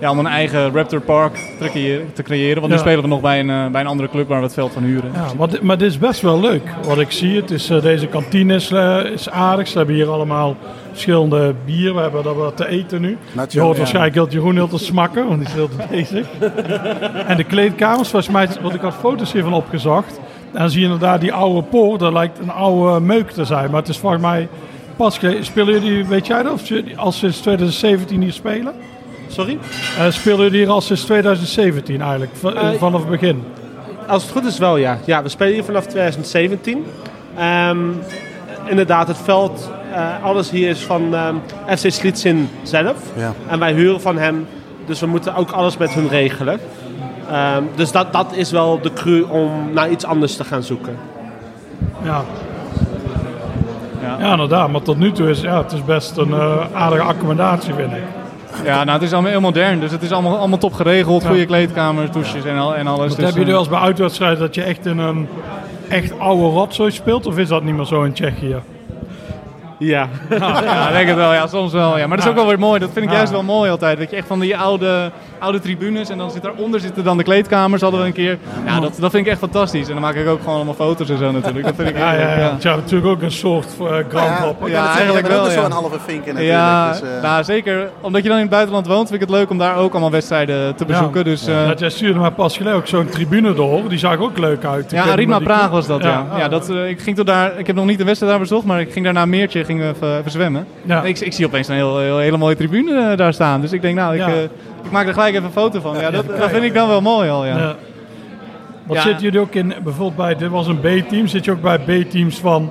ja, 0.00 0.10
om 0.10 0.18
een 0.18 0.26
eigen 0.26 0.72
Raptor 0.74 1.00
Park 1.00 1.38
te 1.60 1.68
creëren. 1.68 2.12
Te 2.12 2.22
creëren 2.22 2.60
want 2.60 2.72
nu 2.72 2.78
spelen 2.78 3.02
we 3.02 3.08
nog 3.08 3.20
bij 3.20 3.40
een, 3.40 3.72
bij 3.72 3.80
een 3.80 3.86
andere 3.86 4.08
club 4.08 4.28
waar 4.28 4.38
we 4.38 4.44
het 4.44 4.54
veld 4.54 4.72
van 4.72 4.82
huren. 4.82 5.10
Ja, 5.14 5.24
maar, 5.38 5.48
dit, 5.48 5.62
maar 5.62 5.78
dit 5.78 5.90
is 5.90 5.98
best 5.98 6.20
wel 6.20 6.40
leuk. 6.40 6.62
Wat 6.86 6.98
ik 6.98 7.10
zie, 7.12 7.36
het 7.36 7.50
is, 7.50 7.66
deze 7.66 8.06
kantine 8.06 8.54
is, 8.54 8.70
is 9.12 9.30
aardig. 9.30 9.68
Ze 9.68 9.76
hebben 9.76 9.94
hier 9.94 10.08
allemaal 10.08 10.56
verschillende 10.90 11.54
bier. 11.64 11.94
We 11.94 12.00
hebben 12.00 12.22
dat 12.22 12.34
wat 12.36 12.56
te 12.56 12.68
eten 12.68 13.00
nu. 13.00 13.18
Je 13.48 13.60
hoort 13.60 13.72
ja. 13.72 13.78
waarschijnlijk 13.78 14.14
heel 14.14 14.28
Jeroen 14.28 14.54
heel 14.54 14.68
te 14.68 14.78
smakken, 14.78 15.26
want 15.26 15.38
die 15.38 15.48
is 15.48 15.54
heel 15.54 15.68
te 15.68 15.84
bezig. 15.90 16.26
en 17.26 17.36
de 17.36 17.44
kleedkamers, 17.44 18.08
volgens 18.08 18.32
mij, 18.32 18.48
wat 18.62 18.74
ik 18.74 18.80
had 18.80 18.94
foto's 18.94 19.32
hiervan 19.32 19.52
opgezocht. 19.52 20.20
En 20.56 20.62
dan 20.62 20.70
zie 20.70 20.80
je 20.80 20.84
inderdaad 20.86 21.20
die 21.20 21.32
oude 21.32 21.62
poort, 21.62 22.00
dat 22.00 22.12
lijkt 22.12 22.38
een 22.38 22.50
oude 22.50 23.00
meuk 23.00 23.30
te 23.30 23.44
zijn. 23.44 23.70
Maar 23.70 23.80
het 23.80 23.88
is 23.88 23.98
volgens 23.98 24.22
mij 24.22 24.48
pas 24.96 25.18
Spelen 25.40 25.72
jullie, 25.82 26.04
weet 26.06 26.26
jij 26.26 26.42
dat, 26.42 26.52
of 26.52 26.68
jullie 26.68 26.98
al 26.98 27.12
sinds 27.12 27.38
2017 27.40 28.22
hier 28.22 28.32
spelen? 28.32 28.72
Sorry? 29.28 29.58
Eh 29.98 30.10
spelen 30.10 30.38
jullie 30.38 30.58
hier 30.58 30.68
al 30.70 30.80
sinds 30.80 31.02
2017 31.04 32.00
eigenlijk, 32.00 32.30
v- 32.34 32.44
Eh, 32.44 32.70
vanaf 32.78 33.00
het 33.00 33.10
begin? 33.10 33.42
Als 34.06 34.22
het 34.22 34.32
goed 34.32 34.44
is 34.44 34.58
wel, 34.58 34.76
ja. 34.76 34.98
Ja, 35.04 35.22
we 35.22 35.28
spelen 35.28 35.52
hier 35.52 35.64
vanaf 35.64 35.86
2017. 35.86 36.84
Ehm, 37.38 37.78
inderdaad, 38.66 39.08
het 39.08 39.18
veld, 39.24 39.70
eh, 39.92 40.24
alles 40.24 40.50
hier 40.50 40.68
is 40.68 40.80
van 40.84 41.14
ehm, 41.14 41.34
FC 41.78 41.90
Slitsin 41.90 42.48
zelf. 42.62 42.96
Ja. 43.16 43.32
En 43.48 43.58
wij 43.58 43.72
huren 43.72 44.00
van 44.00 44.18
hem, 44.18 44.46
dus 44.86 45.00
we 45.00 45.06
moeten 45.06 45.34
ook 45.34 45.50
alles 45.50 45.76
met 45.76 45.90
hun 45.94 46.08
regelen. 46.08 46.60
Ehm, 47.30 47.62
dus 47.74 47.92
dat, 47.92 48.12
dat 48.12 48.26
is 48.32 48.50
wel 48.50 48.80
de 48.80 48.92
crew 48.92 49.32
om 49.32 49.50
naar 49.72 49.90
iets 49.90 50.04
anders 50.04 50.36
te 50.36 50.44
gaan 50.44 50.62
zoeken. 50.62 50.96
Ja. 52.02 52.22
Ja. 54.02 54.16
Ja. 54.18 54.30
inderdaad. 54.30 54.70
Maar 54.70 54.82
tot 54.82 54.98
nu 54.98 55.12
toe 55.12 55.30
is 55.30 55.40
ja, 55.40 55.62
het 55.62 55.72
is 55.72 55.84
best 55.84 56.16
een 56.16 56.32
eh, 56.32 56.56
aardige 56.72 57.02
accommodatie, 57.02 57.74
vind 57.74 57.92
ik. 57.92 58.02
Ja, 58.64 58.84
nou, 58.84 58.90
het 58.90 59.02
is 59.02 59.12
allemaal 59.12 59.30
heel 59.30 59.40
modern, 59.40 59.80
dus 59.80 59.90
het 59.90 60.02
is 60.02 60.12
allemaal, 60.12 60.38
allemaal 60.38 60.58
top 60.58 60.72
geregeld. 60.72 61.22
Ja. 61.22 61.28
Goede 61.28 61.46
kleedkamers, 61.46 62.10
douches 62.10 62.44
en, 62.44 62.58
al, 62.58 62.74
en 62.74 62.86
alles. 62.86 63.14
Dus, 63.14 63.24
heb 63.24 63.34
je 63.34 63.40
eh, 63.40 63.46
nu 63.46 63.54
als 63.54 63.68
bij 63.68 63.78
uitwedstrijden 63.78 64.38
dat 64.38 64.54
je 64.54 64.62
echt 64.62 64.86
in 64.86 64.98
een 64.98 65.28
echt 65.88 66.18
oude 66.18 66.42
rotzooi 66.42 66.90
speelt? 66.90 67.26
Of 67.26 67.38
is 67.38 67.48
dat 67.48 67.62
niet 67.62 67.76
meer 67.76 67.84
zo 67.84 68.02
in 68.02 68.12
Tsjechië? 68.12 68.56
Ja. 69.78 70.08
Ja, 70.38 70.88
ik 70.88 70.92
denk 70.92 71.08
het 71.08 71.16
wel. 71.16 71.32
Ja, 71.32 71.46
soms 71.46 71.72
wel. 71.72 71.98
Ja. 71.98 72.06
Maar 72.06 72.16
dat 72.16 72.26
is 72.26 72.30
ook 72.32 72.36
wel 72.36 72.46
weer 72.46 72.58
mooi. 72.58 72.80
Dat 72.80 72.90
vind 72.92 73.04
ik 73.04 73.10
Ja. 73.10 73.16
juist 73.16 73.32
wel 73.32 73.42
mooi 73.42 73.70
altijd. 73.70 73.98
Dat 73.98 74.10
je 74.10 74.16
echt 74.16 74.26
van 74.26 74.40
die 74.40 74.56
oude, 74.56 75.10
oude 75.38 75.60
tribunes 75.60 76.08
en 76.08 76.18
dan 76.18 76.30
zit 76.30 76.42
daaronder 76.42 76.80
zitten 76.80 77.04
dan 77.04 77.16
de 77.16 77.22
kleedkamers, 77.22 77.82
hadden 77.82 78.00
we 78.00 78.06
een 78.06 78.12
keer. 78.12 78.38
Ja, 78.66 78.80
dat, 78.80 78.96
dat 79.00 79.10
vind 79.10 79.24
ik 79.26 79.30
echt 79.30 79.38
fantastisch. 79.40 79.86
En 79.86 79.92
dan 79.92 80.02
maak 80.02 80.14
ik 80.14 80.28
ook 80.28 80.38
gewoon 80.40 80.54
allemaal 80.54 80.74
foto's 80.74 81.08
en 81.10 81.18
zo 81.18 81.30
natuurlijk. 81.30 81.64
Dat 81.66 81.74
vind 81.76 81.88
ik 81.88 81.96
Ja, 82.06 82.12
ja, 82.12 82.20
ja. 82.38 82.50
Het 82.50 82.58
is 82.58 82.64
natuurlijk 82.64 83.06
ook 83.12 83.22
een 83.22 83.30
soort 83.30 83.66
uh, 83.80 83.88
Ja, 83.88 84.02
groundhop. 84.08 84.56
ja, 84.60 84.66
Ja, 84.68 84.86
eigenlijk 84.86 84.96
eigenlijk 84.98 85.26
wel. 85.26 85.42
wel, 85.42 85.50
zo'n 85.50 85.62
ja. 85.62 85.70
halve 85.70 85.98
vinken 86.06 86.34
natuurlijk. 86.34 86.58
Ja, 86.60 86.90
dus, 86.90 87.00
eh, 87.00 87.22
nou, 87.22 87.44
zeker. 87.44 87.90
Omdat 88.00 88.22
je 88.22 88.28
dan 88.28 88.36
in 88.36 88.42
het 88.42 88.52
buitenland 88.52 88.86
woont, 88.86 89.08
vind 89.08 89.22
ik 89.22 89.28
het 89.28 89.36
leuk 89.36 89.50
om 89.50 89.58
daar 89.58 89.76
ook 89.76 89.90
allemaal 89.92 90.10
wedstrijden 90.10 90.74
te 90.74 90.84
bezoeken. 90.84 91.24
Dus, 91.24 91.46
eh, 91.46 91.66
Dat 91.68 91.78
jij 91.78 91.90
stuurde 91.90 92.18
mij 92.18 92.30
pas 92.30 92.56
geleden 92.56 92.78
ook 92.78 92.86
zo'n 92.86 93.08
tribune 93.08 93.54
door. 93.54 93.88
Die 93.88 93.98
zag 93.98 94.18
ook 94.18 94.38
leuk 94.38 94.64
uit. 94.64 94.90
ja, 94.90 95.04
Ik 95.04 95.10
Arima 95.10 95.36
die- 95.36 95.46
Praag 95.46 95.68
was 95.70 95.86
dat, 95.86 96.02
ja. 96.02 96.26
ja. 96.32 96.38
Ja. 96.38 96.48
dat, 96.48 96.70
ik, 96.70 97.00
ging 97.00 97.16
tot 97.16 97.26
daar, 97.26 97.58
ik 97.58 97.66
heb 97.66 97.76
nog 97.76 97.86
niet 97.86 97.98
de 97.98 98.04
wedstrijd 98.04 98.32
daar 98.32 98.40
bezocht, 98.42 98.64
maar 98.66 98.80
ik 98.80 98.92
ging 98.92 99.04
daarna 99.04 99.22
een 99.22 99.28
meertje 99.28 99.64
ging 99.64 99.80
we 99.80 99.86
even, 99.94 100.18
even 100.18 100.30
zwemmen. 100.30 100.66
Ja. 100.82 101.02
Ik, 101.02 101.18
ik 101.20 101.32
zie 101.32 101.46
opeens 101.46 101.68
een 101.68 101.74
heel, 101.74 101.98
heel- 101.98 102.18
hele 102.18 102.36
mooie 102.36 102.56
tribune 102.56 103.14
daar 103.16 103.32
staan. 103.34 103.60
Dus 103.60 103.72
ik 103.72 103.82
denk, 103.82 103.94
nou, 103.96 104.14
ik, 104.14 104.20
Ja. 104.20 104.26
ik 104.84 104.90
maak 104.90 105.06
er 105.06 105.12
gelijk 105.12 105.25
even 105.34 105.44
een 105.44 105.52
foto 105.52 105.80
van. 105.80 105.96
Ja, 105.98 106.10
dat, 106.10 106.26
dat 106.38 106.50
vind 106.50 106.64
ik 106.64 106.74
dan 106.74 106.88
wel 106.88 107.00
mooi 107.00 107.30
al, 107.30 107.44
ja. 107.46 107.56
Ja. 107.58 107.74
Wat 108.86 108.96
Ja. 108.96 109.02
zitten 109.02 109.22
jullie 109.22 109.40
ook 109.40 109.54
in, 109.54 109.74
bijvoorbeeld 109.84 110.16
bij, 110.16 110.36
dit 110.36 110.48
was 110.50 110.66
een 110.66 110.80
B-team, 110.80 111.26
zit 111.26 111.44
je 111.44 111.50
ook 111.50 111.60
bij 111.62 111.78
B-teams 111.78 112.38
van 112.38 112.70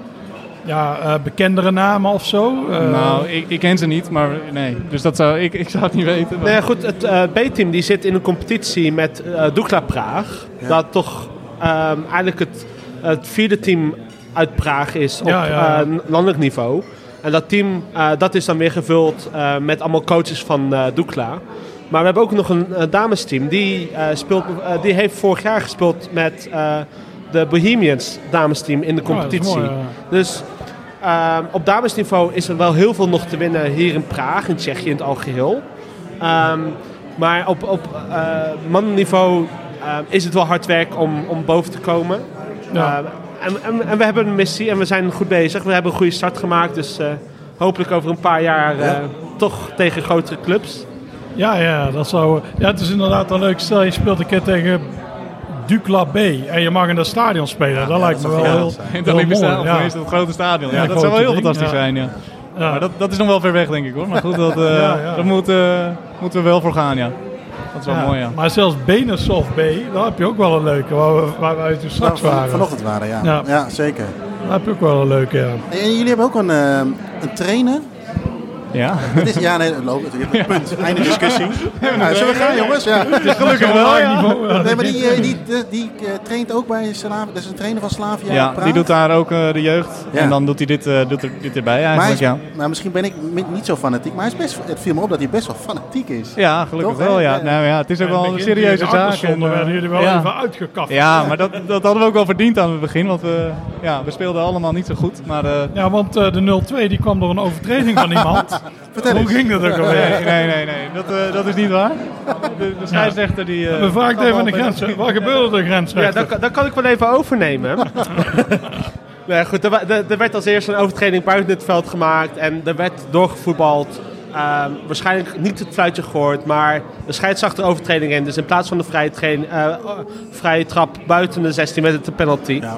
ja, 0.65 0.97
eh, 1.03 1.13
bekendere 1.24 1.71
namen 1.71 2.12
of 2.12 2.25
zo? 2.25 2.67
Eh, 2.71 2.89
nou, 2.91 3.27
ik, 3.27 3.45
ik 3.47 3.59
ken 3.59 3.77
ze 3.77 3.85
niet, 3.88 4.09
maar 4.09 4.29
nee. 4.51 4.77
Dus 4.89 5.01
dat 5.01 5.15
zou, 5.15 5.39
ik, 5.39 5.53
ik 5.53 5.69
zou 5.69 5.83
het 5.83 5.93
niet 5.93 6.05
weten. 6.05 6.39
maar- 6.39 6.51
ja, 6.51 6.62
goed, 6.62 6.81
het 6.81 7.03
eh, 7.03 7.24
B-team 7.33 7.71
die 7.71 7.81
zit 7.81 8.05
in 8.05 8.13
een 8.13 8.21
competitie 8.21 8.93
met 8.93 9.21
eh 9.24 9.43
Dukla 9.53 9.79
Praag. 9.79 10.45
Dat 10.67 10.85
toch 10.89 11.27
ehm, 11.59 11.97
eigenlijk 12.07 12.39
het, 12.39 12.65
het 13.01 13.27
vierde 13.27 13.59
team 13.59 13.95
uit 14.33 14.55
Praag 14.55 14.95
is 14.95 15.21
op 15.21 15.27
Ja, 15.27 15.45
ja, 15.45 15.51
ja. 15.51 15.81
eh, 15.81 15.88
landelijk 16.05 16.39
niveau. 16.39 16.83
En 17.21 17.31
dat 17.31 17.50
team 17.50 17.83
eh, 17.93 18.09
dat 18.17 18.35
is 18.35 18.45
dan 18.45 18.57
weer 18.57 18.71
gevuld 18.71 19.29
eh, 19.33 19.57
met 19.57 19.81
allemaal 19.81 20.03
coaches 20.03 20.43
van 20.43 20.74
eh 20.74 20.83
Dukla. 20.93 21.38
Maar 21.88 22.00
we 22.00 22.06
hebben 22.06 22.24
ook 22.24 22.32
nog 22.32 22.50
een 22.50 22.74
eh, 22.75 22.84
damesteam. 22.89 23.48
Die, 23.48 23.92
eh, 23.92 24.06
speelt, 24.13 24.44
eh, 24.63 24.82
die 24.82 24.94
heeft 24.94 25.20
vorig 25.20 25.44
jaar 25.44 25.62
gespeeld 25.62 26.10
met 26.12 26.50
eh, 26.51 26.77
de 27.32 27.46
Bohemians 27.50 28.20
damesteam 28.30 28.82
in 28.82 28.96
de 28.96 29.01
Oh, 29.01 29.08
competitie. 29.08 29.56
mooi, 29.58 29.70
ja. 29.70 29.72
Dus 30.10 30.44
ehm, 31.01 31.44
op 31.51 31.65
damesniveau 31.65 32.34
is 32.34 32.48
er 32.50 32.58
wel 32.58 32.74
heel 32.74 32.94
veel 32.94 33.10
nog 33.10 33.25
te 33.25 33.38
winnen 33.38 33.72
hier 33.72 33.94
in 33.94 34.08
Praag, 34.08 34.48
in 34.48 34.56
Tsjechië 34.56 34.86
in 34.86 34.92
het 34.92 35.01
algeheel. 35.01 35.62
Ehm, 36.20 36.60
maar 37.15 37.48
op, 37.48 37.63
op 37.63 37.80
eh, 38.10 38.32
mannenniveau 38.70 39.46
ehm, 39.84 40.04
is 40.10 40.24
het 40.24 40.34
wel 40.34 40.46
hard 40.46 40.65
werk 40.65 41.00
om, 41.00 41.25
om 41.27 41.46
boven 41.46 41.72
te 41.72 41.80
komen. 41.80 42.20
Ja. 42.72 43.04
En, 43.42 43.56
en, 43.63 43.88
en 43.88 43.98
we 43.98 44.04
hebben 44.04 44.27
een 44.27 44.36
missie 44.36 44.70
en 44.70 44.77
we 44.77 44.86
zijn 44.86 45.12
goed 45.12 45.27
bezig. 45.27 45.63
We 45.63 45.74
hebben 45.74 45.92
een 45.92 45.98
goede 45.98 46.12
start 46.12 46.38
gemaakt. 46.38 46.75
Dus 46.75 47.00
eh, 47.00 47.08
hopelijk 47.58 47.92
over 47.92 48.10
een 48.10 48.20
paar 48.20 48.42
jaar 48.42 48.80
eh, 48.80 48.94
toch 49.38 49.70
tegen 49.75 50.01
grotere 50.01 50.38
clubs. 50.44 50.86
Ja, 51.36 51.56
ja, 51.56 51.92
dat 51.92 52.08
zou. 52.08 52.39
Ja, 52.58 52.68
het 52.68 52.80
is 52.80 52.89
inderdaad 52.92 53.30
wel 53.30 53.39
leuk. 53.39 53.60
Stel 53.60 53.84
je 53.84 53.92
speelt 53.92 54.20
een 54.20 54.25
keer 54.25 54.42
tegen 54.42 54.82
Dukla 55.65 56.04
B 56.04 56.15
en 56.15 56.62
je 56.62 56.70
mag 56.70 56.88
in 56.88 56.96
dat 56.96 57.08
stadion 57.08 57.48
spelen. 57.48 57.88
dat 57.88 58.00
lijkt 58.00 58.22
me 58.22 58.30
wel 58.30 58.44
ja, 58.44 58.51
heel, 58.51 58.72
dat 58.75 58.75
heel 58.92 59.13
mooi. 59.13 59.36
stadion, 59.36 59.60
of 59.60 59.65
Ja. 59.65 59.80
het 60.00 60.08
grote 60.08 60.32
stadion. 60.32 60.72
Ja, 60.72 60.82
Ja, 60.82 60.88
dat 60.88 61.00
zou 61.00 61.12
wel 61.12 61.22
heel 61.22 61.32
ding, 61.34 61.44
fantastisch 61.44 61.72
ja. 61.72 61.77
zijn, 61.77 61.96
ja. 61.96 62.10
Ja. 62.58 62.70
Maar 62.70 62.80
dat, 62.80 62.92
dat 62.98 63.12
is 63.12 63.18
nog 63.18 63.27
wel 63.27 63.39
ver 63.39 63.51
weg, 63.51 63.68
denk 63.70 63.86
ik 63.86 63.94
hoor. 63.94 64.08
Maar 64.08 64.22
goed, 64.22 64.36
dat, 64.36 64.51
eh, 64.58 64.63
Ja, 64.63 64.98
ja. 65.04 65.15
daar 65.15 65.25
moet, 65.25 65.50
eh, 65.50 65.88
moeten 66.20 66.44
we 66.44 66.50
wel 66.50 66.62
voor 66.62 66.74
gaan, 66.74 66.98
ja. 66.98 67.10
Dat 67.74 67.80
is 67.80 67.86
wel 67.86 67.96
Ja, 67.96 68.06
mooi, 68.06 68.20
ja. 68.20 68.30
Maar 68.36 68.50
zelfs 68.50 68.75
Benesoft 68.86 69.54
B, 69.56 69.62
daar 69.94 70.04
heb 70.06 70.18
je 70.18 70.25
ook 70.25 70.38
wel 70.38 70.56
een 70.58 70.63
leuke, 70.63 70.94
waar, 70.96 71.15
we, 71.15 71.27
waar 71.39 71.58
wij 71.58 71.75
toen 71.75 71.89
straks 71.89 72.20
van- 72.20 72.30
waren. 72.30 72.50
Vanochtend 72.50 72.82
waren, 72.82 73.08
ja. 73.08 73.20
Ja. 73.24 73.42
ja. 73.48 73.70
zeker. 73.70 74.06
Daar 74.44 74.51
heb 74.54 74.65
je 74.65 74.72
ook 74.72 74.80
wel 74.82 75.01
een 75.01 75.08
leuke, 75.08 75.38
ja. 75.38 75.77
En 75.77 75.92
jullie 75.92 76.08
hebben 76.08 76.25
ook 76.25 76.36
een, 76.36 76.50
eh, 76.50 76.77
een 77.22 77.34
trainer. 77.34 77.80
Ja, 78.75 78.98
is, 79.25 79.34
ja, 79.34 79.58
nee, 79.58 79.84
logisch. 79.84 80.12
Je 80.12 80.25
hebt 80.25 80.38
een 80.38 80.46
punt. 80.46 80.75
Einde 80.84 81.01
discussie. 81.01 81.46
Ja, 81.82 82.13
zullen 82.13 82.34
we 82.34 82.39
gaan, 82.39 82.55
jongens? 82.55 82.84
Ja. 82.84 83.05
gelukkig 83.22 83.74
wel, 83.74 83.98
ja. 83.98 84.22
Nee, 84.63 84.75
maar 84.75 84.86
die, 84.86 85.08
eh, 85.08 85.22
die, 85.22 85.38
die, 85.46 85.63
die, 85.70 85.91
eh, 86.00 86.13
traint 86.24 86.51
ook 86.51 86.67
bij 86.67 86.94
Slavia. 86.94 87.25
Dat 87.34 87.44
is 87.44 87.50
een 87.50 87.55
trainer 87.55 87.82
van 87.82 87.89
Slavia. 87.89 88.34
Ja, 88.34 88.48
Praag. 88.48 88.63
die 88.63 88.74
doet 88.74 88.88
daar 88.88 89.12
ook 89.12 89.32
eh, 89.32 89.53
de 89.53 89.62
jeugd. 89.62 90.05
Ja. 90.12 90.20
En 90.20 90.29
dan 90.29 90.46
doet 90.46 90.58
hij 90.58 90.67
dit, 90.67 90.88
eh, 90.88 91.00
doet 91.08 91.24
er, 91.24 91.32
dit 91.41 91.55
erbij 91.55 91.82
Maar, 91.82 91.84
eigenlijk, 91.84 92.13
is, 92.13 92.20
ja. 92.20 92.38
maar 92.58 92.70
misschien 92.70 92.91
ben 92.91 93.03
ik 93.03 93.13
niet 93.53 93.65
zo 93.65 93.75
fanatiek. 93.75 94.13
Maar 94.13 94.24
hij 94.24 94.34
is 94.34 94.39
best, 94.39 94.60
het 94.65 94.79
viel 94.79 94.94
me 94.94 95.01
op 95.01 95.10
dat 95.10 95.20
hij 95.20 95.29
best 95.29 95.48
wel 95.48 95.55
fanatiek 95.55 96.10
is. 96.10 96.34
Ja, 96.36 96.65
gelukkig 96.65 96.98
Toch, 96.98 97.05
wel, 97.05 97.20
ja. 97.20 97.41
Nou 97.41 97.65
ja, 97.65 97.77
het 97.77 97.89
is 97.89 98.01
ook 98.01 98.10
wel 98.10 98.25
een 98.25 98.39
serieuze 98.39 98.86
zaak. 98.86 99.22
en, 99.22 99.39
werden 99.39 99.74
jullie 99.74 99.89
wel 99.89 100.01
ja. 100.01 100.17
even 100.17 100.36
uitgekaft. 100.36 100.91
Ja, 100.91 101.24
maar 101.24 101.38
dat, 101.38 101.51
dat 101.67 101.84
hadden 101.84 102.01
we 102.01 102.08
ook 102.08 102.13
wel 102.13 102.25
verdiend 102.25 102.60
aan 102.60 102.72
het 102.72 102.82
begin. 102.82 103.08
Want 103.08 103.22
we, 103.22 103.51
ja, 103.82 104.03
we 104.03 104.12
speelden 104.12 104.41
allemaal 104.41 104.72
niet 104.72 104.86
zo 104.86 104.96
goed. 104.96 105.25
Maar 105.25 105.46
eh, 105.46 105.62
Ja, 105.74 105.89
want 105.89 106.15
eh, 106.15 106.32
de 106.32 106.62
0-2 106.86 106.88
die 106.88 107.00
kwam 107.00 107.20
door 107.20 107.29
een 107.29 107.39
overtreding 107.39 108.00
van 108.00 108.12
iemand. 108.12 108.62
Vertel 108.91 109.15
Hoe 109.15 109.27
ging 109.27 109.50
dat 109.50 109.63
ook 109.63 109.77
alweer? 109.77 110.10
nee, 110.25 110.48
nee, 110.48 110.65
nee. 110.65 110.88
Dat, 110.93 111.05
eh, 111.12 111.34
dat 111.34 111.45
is 111.45 111.55
niet 111.55 111.69
waar. 111.69 111.91
De, 112.57 112.74
de 112.79 112.86
scheidsrechter 112.88 113.45
die... 113.45 113.69
eh, 113.69 113.79
We 113.79 113.91
vragen 113.91 114.24
even 114.25 114.38
aan 114.39 114.45
de 114.45 114.51
grens. 114.51 114.81
Wat 114.95 115.12
gebeurde 115.12 115.57
er 115.57 115.63
Ja, 115.63 115.69
grensrechter? 115.69 116.13
dat, 116.13 116.27
kan- 116.29 116.39
dat 116.39 116.51
kan 116.51 116.65
ik 116.65 116.74
wel 116.74 116.86
even 116.86 117.10
overnemen. 117.10 117.77
nee, 119.27 119.45
goed, 119.45 119.63
er, 119.63 119.74
er- 119.74 120.05
er 120.10 120.17
werd 120.17 120.36
als 120.36 120.45
eerste 120.45 120.72
een 120.72 120.77
overtreding 120.77 121.24
buiten 121.24 121.53
het 121.53 121.63
veld 121.63 121.89
gemaakt 121.89 122.38
en 122.38 122.62
er 122.65 122.75
werd 122.75 123.01
doorgevoetbald. 123.10 124.01
Ehm, 124.34 124.72
waarschijnlijk 124.86 125.39
niet 125.39 125.60
het 125.60 125.67
fluitje 125.72 126.03
gehoord, 126.03 126.45
maar 126.45 126.81
de 127.05 127.12
scheidsrechter 127.13 127.63
overtreding 127.63 128.12
in. 128.12 128.24
Dus 128.24 128.38
in 128.38 128.45
plaats 128.45 128.67
van 128.67 128.77
de 128.77 128.84
vrije, 128.84 129.10
train, 129.10 129.50
eh, 129.50 129.75
vrije 130.31 130.65
trap 130.65 130.98
buiten 131.07 131.41
de 131.41 131.51
16 131.51 131.84
werd 131.84 131.95
het 131.95 132.07
een 132.07 132.15
penalty. 132.15 132.60
Ja. 132.62 132.77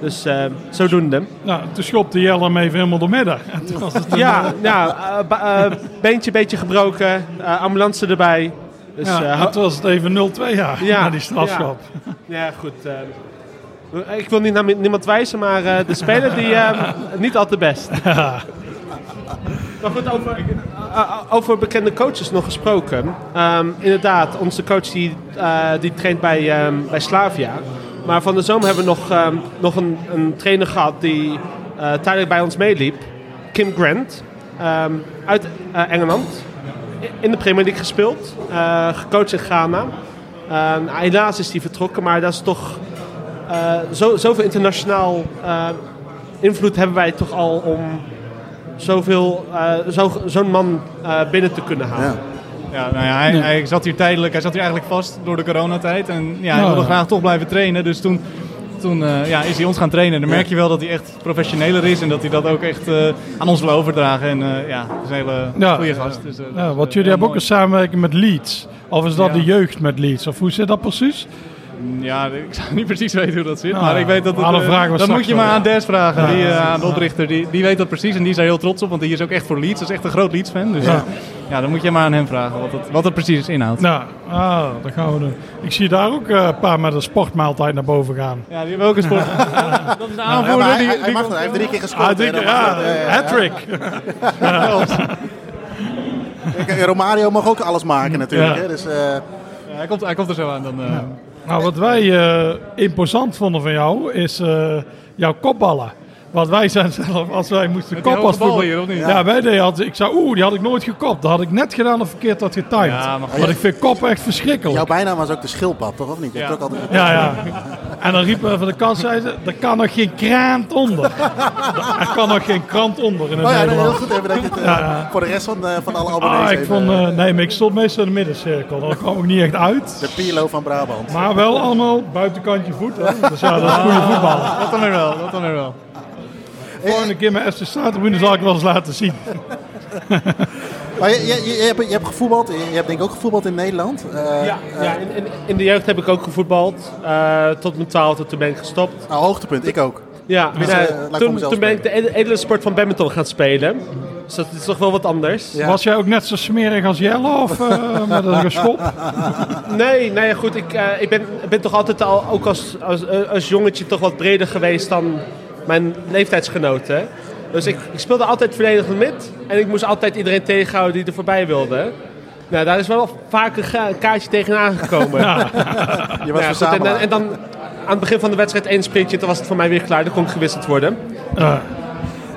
Dus 0.00 0.24
eh, 0.24 0.44
zodoende. 0.70 1.22
Nou, 1.42 1.60
toen 1.72 1.84
schopte 1.84 2.20
Jelle 2.20 2.42
hem 2.44 2.56
even 2.56 2.78
helemaal 2.78 2.98
door 2.98 3.10
midden. 3.10 3.38
Het 3.46 4.06
Ja, 4.16 4.52
ja 4.62 4.96
ba- 5.28 5.64
eh, 5.64 5.72
beentje 6.02 6.30
beetje 6.30 6.56
gebroken, 6.56 7.24
ambulance 7.60 8.06
erbij. 8.06 8.52
Dus, 8.96 9.08
ja, 9.08 9.46
toen 9.46 9.62
was 9.62 9.74
het 9.76 9.84
even 9.84 10.12
0-2 10.12 10.54
ja, 10.54 10.74
Ja, 10.80 11.00
na 11.00 11.10
die 11.10 11.20
strafschop. 11.20 11.80
Ja, 12.26 12.50
goed. 12.58 12.72
eh, 12.84 14.18
ik 14.18 14.28
wil 14.30 14.40
niet 14.40 14.52
naar 14.52 14.64
niemand 14.64 15.04
wijzen, 15.04 15.38
maar 15.38 15.62
de 15.86 15.94
speler 15.94 16.34
die 16.34 16.54
niet 17.18 17.36
al 17.36 17.46
te 17.46 17.56
best. 17.56 17.90
Maar 19.82 19.90
goed, 19.90 20.12
over, 20.12 20.36
over 21.28 21.58
bekende 21.58 21.92
coaches 21.92 22.30
nog 22.30 22.44
gesproken. 22.44 23.14
Ehm, 23.34 23.66
inderdaad, 23.78 24.36
onze 24.38 24.64
coach 24.64 24.90
die, 24.90 25.16
die 25.80 25.94
traint 25.94 26.20
bij, 26.20 26.50
ehm, 26.50 26.74
bij 26.90 27.00
Slavia. 27.00 27.50
Maar 28.08 28.22
van 28.22 28.34
de 28.34 28.42
zomer 28.42 28.66
hebben 28.66 28.84
we 28.84 28.90
nog, 28.90 29.10
ehm, 29.10 29.36
nog 29.58 29.76
een, 29.76 29.98
een 30.14 30.36
trainer 30.36 30.66
gehad 30.66 30.94
die 31.00 31.38
eh, 31.76 31.92
tijdelijk 31.92 32.28
bij 32.28 32.40
ons 32.40 32.56
meeliep. 32.56 32.94
Kim 33.52 33.72
Grant. 33.76 34.22
ehm, 34.58 34.92
uit 35.24 35.46
eh, 35.72 35.92
Engeland. 35.92 36.44
In 37.20 37.30
de 37.30 37.36
Premier 37.36 37.64
League 37.64 37.80
gespeeld. 37.80 38.34
eh, 38.50 38.88
gecoacht 38.92 39.32
in 39.32 39.38
Ghana. 39.38 39.84
Ehm, 40.50 40.82
helaas 40.86 41.38
is 41.38 41.50
hij 41.50 41.60
vertrokken, 41.60 42.02
maar 42.02 42.20
dat 42.20 42.32
is 42.32 42.40
toch... 42.40 42.78
zo, 43.92 44.16
zoveel 44.16 44.44
internationaal 44.44 45.24
invloed 46.40 46.76
hebben 46.76 46.96
wij 46.96 47.12
toch 47.12 47.32
al 47.32 47.62
om 47.64 48.00
zoveel, 48.76 49.46
eh, 49.52 49.74
zo, 49.88 50.12
zo'n 50.26 50.50
man 50.50 50.80
binnen 51.30 51.52
te 51.52 51.62
kunnen 51.62 51.88
halen. 51.88 52.06
Ja. 52.06 52.16
Ja, 52.72 52.90
nou 52.92 53.04
ja, 53.04 53.18
hij, 53.18 53.30
hij 53.32 53.66
zat 53.66 53.84
hier 53.84 53.94
tijdelijk, 53.94 54.32
hij 54.32 54.42
zat 54.42 54.52
hier 54.52 54.62
eigenlijk 54.62 54.92
vast 54.92 55.18
door 55.24 55.36
de 55.36 55.44
coronatijd. 55.44 56.08
En 56.08 56.36
ja, 56.40 56.52
hij 56.52 56.60
Oh, 56.62 56.66
wilde 56.66 56.80
ja. 56.80 56.86
graag 56.86 57.06
toch 57.06 57.20
blijven 57.20 57.46
trainen. 57.46 57.84
Dus 57.84 58.00
toen, 58.00 58.20
toen 58.80 59.04
eh, 59.04 59.28
ja, 59.28 59.42
is 59.42 59.56
hij 59.56 59.64
ons 59.66 59.78
gaan 59.78 59.90
trainen. 59.90 60.20
Dan 60.20 60.30
merk 60.30 60.46
je 60.46 60.54
wel 60.54 60.68
dat 60.68 60.80
hij 60.80 60.90
echt 60.90 61.16
professioneler 61.22 61.84
is. 61.84 62.00
En 62.00 62.08
dat 62.08 62.20
hij 62.20 62.30
dat 62.30 62.46
ook 62.46 62.62
echt 62.62 62.88
eh, 62.88 62.94
aan 63.38 63.48
ons 63.48 63.60
wil 63.60 63.70
overdragen. 63.70 64.28
En 64.28 64.42
eh, 64.42 64.68
ja, 64.68 64.86
dat 64.86 64.96
is 65.04 65.08
een 65.10 65.14
hele 65.16 65.74
goede 65.76 65.94
gast. 65.94 66.20
Dus, 66.22 66.36
Ja, 66.54 66.66
dat 66.66 66.76
want 66.76 66.92
jullie 66.92 67.10
hebben 67.10 67.28
ook 67.28 67.34
een 67.34 67.40
samenwerking 67.40 68.00
met 68.00 68.12
Leeds. 68.14 68.66
Of 68.88 69.06
is 69.06 69.14
dat 69.14 69.32
de 69.32 69.44
jeugd 69.44 69.80
met 69.80 69.98
Leeds? 69.98 70.26
Of 70.26 70.38
hoe 70.38 70.50
zit 70.50 70.68
dat 70.68 70.80
precies? 70.80 71.26
Ja, 72.00 72.26
ik 72.48 72.54
zou 72.54 72.74
niet 72.74 72.86
precies 72.86 73.12
weten 73.12 73.34
hoe 73.34 73.42
dat 73.42 73.60
zit. 73.60 73.72
Nou, 73.72 73.84
maar 73.84 74.00
ik 74.00 74.06
weet 74.06 74.24
dat 74.24 74.36
het, 74.36 74.44
eh, 74.44 74.60
vragen 74.60 74.88
dan 74.88 74.98
straks 74.98 75.18
moet 75.20 75.26
je 75.26 75.34
maar 75.34 75.48
aan 75.50 75.62
Des 75.62 75.84
vragen. 75.84 76.22
Ja. 76.22 76.34
Die, 76.34 76.46
aan 76.52 76.80
de 76.80 76.86
oprichter. 76.86 77.26
Die, 77.26 77.46
die 77.50 77.62
weet 77.62 77.78
dat 77.78 77.88
precies. 77.88 78.14
En 78.14 78.20
die 78.20 78.30
is 78.30 78.36
daar 78.36 78.44
heel 78.44 78.58
trots 78.58 78.82
op. 78.82 78.88
Want 78.88 79.00
die 79.00 79.12
is 79.12 79.20
ook 79.20 79.30
echt 79.30 79.46
voor 79.46 79.60
Leeds. 79.60 79.80
Dat 79.80 79.88
is 79.90 79.94
echt 79.94 80.04
een 80.04 80.10
groot 80.10 80.32
Leeds 80.32 80.50
fan. 80.50 80.72
Dus, 80.72 80.84
Ja. 80.84 81.04
Ja. 81.50 81.60
dan 81.60 81.70
moet 81.70 81.82
je 81.82 81.90
maar 81.90 82.04
aan 82.04 82.12
hem 82.12 82.26
vragen 82.26 82.60
wat 82.60 82.72
het, 82.72 82.90
wat 82.90 83.04
het 83.04 83.14
precies 83.14 83.48
inhoudt. 83.48 83.80
Nou, 83.80 84.02
ah, 84.28 84.66
dat 84.82 84.92
gaan 84.92 85.12
we 85.12 85.18
doen. 85.18 85.34
Ik 85.60 85.72
zie 85.72 85.88
daar 85.88 86.12
ook 86.12 86.28
eh, 86.28 86.44
een 86.46 86.58
paar 86.58 86.80
met 86.80 86.94
een 86.94 87.02
sportmaaltijd 87.02 87.74
naar 87.74 87.84
boven 87.84 88.14
gaan. 88.14 88.44
Ja, 88.48 88.60
die 88.60 88.70
hebben 88.70 88.86
ook 88.88 88.96
een 88.96 89.02
sport. 89.02 89.24
dat 89.98 90.08
is 90.08 90.14
de 90.14 90.22
Ja, 90.22 90.24
aanvoerder. 90.28 90.66
hij, 90.66 90.78
die, 90.78 90.86
hij, 90.86 90.96
hij 90.96 91.04
die 91.04 91.12
mag. 91.12 91.28
Hij 91.28 91.40
heeft 91.40 91.54
drie 91.54 91.68
keer 91.68 91.80
gescoord. 91.80 92.20
Ah, 92.20 92.42
ja, 92.42 92.80
eh, 92.80 93.12
hat-trick. 93.14 93.52
Kijk, 96.66 96.82
Romario 96.84 97.30
mag 97.30 97.48
ook 97.48 97.60
alles 97.60 97.84
maken 97.84 98.18
natuurlijk. 98.18 98.54
Ja. 98.54 98.60
Hè? 98.62 98.68
Dus, 98.68 98.86
eh, 98.86 98.94
Ja, 98.94 99.20
hij, 99.74 99.86
komt, 99.86 100.00
hij 100.00 100.14
komt 100.14 100.28
er 100.28 100.34
zo 100.34 100.50
aan. 100.50 100.62
Dan, 100.62 100.82
eh, 100.84 100.90
Nou, 101.46 101.62
wat 101.62 101.74
wij 101.76 102.18
eh, 102.18 102.54
imposant 102.74 103.36
vonden 103.36 103.62
van 103.62 103.72
jou, 103.72 104.12
is 104.12 104.40
eh, 104.40 104.76
jouw 105.14 105.34
kopballen. 105.40 105.92
Want 106.30 106.48
wij 106.48 106.68
zijn 106.68 106.92
zelf, 106.92 107.30
als 107.30 107.48
wij 107.50 107.68
moesten 107.68 107.94
Met 107.94 108.02
koppen 108.02 108.22
als 108.22 108.30
hoge 108.36 108.38
bal 108.38 108.48
voetbal- 108.48 108.66
hier, 108.66 108.80
of 108.80 108.86
niet? 108.86 108.98
Ja, 108.98 109.24
wij 109.24 109.40
deden 109.40 109.60
altijd, 109.62 109.88
ik 109.88 109.94
zei, 109.94 110.10
oeh, 110.14 110.34
die 110.34 110.42
had 110.42 110.54
ik 110.54 110.60
nooit 110.60 110.82
gekopt. 110.84 111.22
Dat 111.22 111.30
had 111.30 111.40
ik 111.40 111.50
net 111.50 111.74
gedaan 111.74 112.00
of 112.00 112.08
verkeerd 112.08 112.40
had 112.40 112.54
getimed. 112.54 112.84
Ja, 112.84 113.18
maar. 113.18 113.28
Want 113.38 113.48
ik 113.48 113.56
vind 113.56 113.78
koppen 113.78 114.10
echt 114.10 114.20
verschrikkelijk. 114.22 114.76
jouw 114.76 114.84
bijnaam 114.86 115.16
was 115.16 115.30
ook 115.30 115.40
de 115.42 115.46
schildpad, 115.48 115.96
toch? 115.96 116.10
Of 116.10 116.20
niet? 116.20 116.32
Ja. 116.32 116.50
ook 116.50 116.60
altijd... 116.60 116.80
Ja, 116.90 117.12
ja. 117.12 117.34
En 118.00 118.12
dan 118.12 118.22
riepen 118.22 118.50
we 118.50 118.58
van 118.58 118.66
de 118.66 118.72
kant, 118.74 118.98
zei 118.98 119.20
ze, 119.20 119.34
er 119.44 119.54
kan 119.54 119.76
nog 119.76 119.92
geen 119.94 120.14
krant 120.14 120.72
onder. 120.72 121.10
Er 122.00 122.08
kan 122.14 122.28
nog 122.28 122.44
geen 122.44 122.66
krant 122.66 123.00
onder 123.00 123.30
in 123.30 123.38
het 123.38 123.46
Oh 123.46 123.52
ja, 123.52 123.64
nee, 123.64 123.78
heel 123.78 123.92
goed 123.92 124.10
even 124.10 124.28
dat 124.28 124.36
je 124.36 124.42
het 124.42 124.56
eh, 124.62 124.96
voor 125.10 125.20
de 125.20 125.26
rest 125.26 125.44
van, 125.44 125.66
eh, 125.66 125.72
van 125.84 125.94
alle 125.94 126.10
abonnees 126.10 126.40
Ah, 126.40 126.52
ik 126.52 126.58
even, 126.60 126.66
vond, 126.66 126.90
eh, 126.90 127.06
nee, 127.16 127.32
maar 127.34 127.42
ik 127.42 127.50
stond 127.50 127.74
meestal 127.74 128.02
in 128.02 128.08
de 128.08 128.14
middencirkel. 128.14 128.80
Daar 128.80 128.96
kwam 128.96 129.18
ik 129.18 129.24
niet 129.24 129.42
echt 129.42 129.54
uit. 129.54 129.96
de 130.00 130.08
Pirlo 130.22 130.46
van 130.46 130.62
Brabant. 130.62 131.12
Maar 131.12 131.34
wel 131.34 131.58
allemaal 131.60 132.02
buitenkantje 132.12 132.72
voet. 132.72 132.96
Hè? 132.96 133.28
Dus 133.28 133.40
ja, 133.40 133.58
dat 133.60 133.68
is 133.70 133.74
goede 133.76 134.00
voetbal. 134.02 134.40
dat 134.60 134.70
dan 134.70 134.80
weer 134.80 134.90
wel. 134.90 135.18
Dat 135.18 135.30
dan 135.32 135.42
weer 135.42 135.52
wel. 135.52 135.74
Volgende 136.84 137.14
keer 137.16 137.32
met 137.32 137.54
FC 137.54 137.64
Staattribune 137.64 138.18
zal 138.18 138.34
ik 138.34 138.40
wel 138.40 138.54
eens 138.54 138.62
laten 138.62 138.92
zien. 138.94 139.12
Maar 141.00 141.10
je, 141.10 141.26
je, 141.26 141.56
je, 141.56 141.62
hebt, 141.66 141.84
je 141.86 141.92
hebt 141.92 142.06
gevoetbald, 142.06 142.48
je 142.48 142.74
hebt 142.74 142.86
denk 142.86 142.98
ik 142.98 143.04
ook 143.04 143.10
gevoetbald 143.10 143.46
in 143.46 143.54
Nederland. 143.54 144.04
Eh, 144.14 144.44
Ja, 144.44 144.58
eh, 144.76 144.82
ja 144.84 144.96
in, 144.96 145.08
in, 145.16 145.24
in 145.46 145.56
de 145.56 145.64
jeugd 145.64 145.86
heb 145.86 145.98
ik 145.98 146.08
ook 146.08 146.22
gevoetbald. 146.22 146.92
eh, 147.04 147.48
tot 147.50 147.76
mijn 147.76 147.88
twaalfde, 147.88 148.26
toen 148.26 148.38
ben 148.38 148.48
ik 148.48 148.56
gestopt. 148.56 149.08
nou, 149.08 149.24
hoogtepunt, 149.24 149.66
ik 149.66 149.78
ook. 149.78 150.02
Ja, 150.26 150.50
Dus, 150.58 150.68
toen, 151.18 151.36
toen 151.38 151.58
ben 151.58 151.70
ik 151.70 151.82
de 151.82 151.88
ed- 151.88 152.14
edele 152.14 152.36
sport 152.36 152.62
van 152.62 152.74
badminton 152.74 153.10
gaan 153.10 153.24
spelen. 153.26 153.80
Dus 154.26 154.34
dat 154.34 154.46
is 154.58 154.64
toch 154.64 154.78
wel 154.78 154.90
wat 154.92 155.04
anders. 155.06 155.52
Ja. 155.52 155.66
Was 155.66 155.82
jij 155.82 155.94
ook 155.96 156.06
net 156.06 156.26
zo 156.26 156.36
smerig 156.36 156.84
als 156.84 156.98
Jelle 156.98 157.28
of 157.42 157.60
eh, 157.60 158.06
met 158.08 158.24
een 158.24 158.40
geschop? 158.40 158.92
Nee, 159.76 160.12
nee, 160.12 160.34
goed. 160.34 160.54
Ik, 160.54 160.72
eh, 160.72 160.84
ik 161.00 161.08
ben, 161.08 161.20
ik 161.42 161.48
ben 161.48 161.60
toch 161.60 161.74
altijd 161.74 162.02
al, 162.02 162.24
ook 162.30 162.46
als, 162.46 162.76
als, 162.82 163.00
als 163.28 163.48
jongetje, 163.48 163.86
toch 163.86 164.00
wat 164.00 164.16
breder 164.16 164.46
geweest 164.46 164.88
dan 164.88 165.18
mijn 165.68 165.94
leeftijdsgenoten. 166.10 167.08
Dus 167.52 167.66
ik, 167.66 167.76
ik 167.92 167.98
speelde 167.98 168.24
altijd 168.24 168.54
verdedigend 168.54 168.98
mid. 168.98 169.30
En 169.46 169.58
ik 169.58 169.66
moest 169.66 169.84
altijd 169.84 170.16
iedereen 170.16 170.42
tegenhouden 170.42 170.96
die 170.96 171.04
er 171.06 171.12
voorbij 171.12 171.46
wilde. 171.46 171.90
Nou, 172.48 172.64
daar 172.64 172.78
is 172.78 172.86
wel 172.86 173.18
vaak 173.28 173.56
een, 173.56 173.62
ga- 173.64 173.88
een 173.88 173.98
kaartje 173.98 174.28
tegenaan 174.28 174.76
gekomen. 174.78 175.20
Je 176.26 176.32
was 176.32 176.58
Ja, 176.58 176.68
goed, 176.68 176.86
en, 176.86 177.08
dan 177.08 177.22
aan 177.84 177.90
het 177.90 178.00
begin 178.00 178.20
van 178.20 178.30
de 178.30 178.36
wedstrijd 178.36 178.66
één 178.66 178.82
sprintje, 178.82 179.16
toen 179.16 179.28
was 179.28 179.38
het 179.38 179.46
voor 179.46 179.56
mij 179.56 179.68
weer 179.68 179.82
klaar. 179.82 180.04
Dan 180.04 180.12
kon 180.12 180.22
ik 180.24 180.28
gewisseld 180.30 180.66
worden. 180.66 180.96
Eh, 181.36 181.54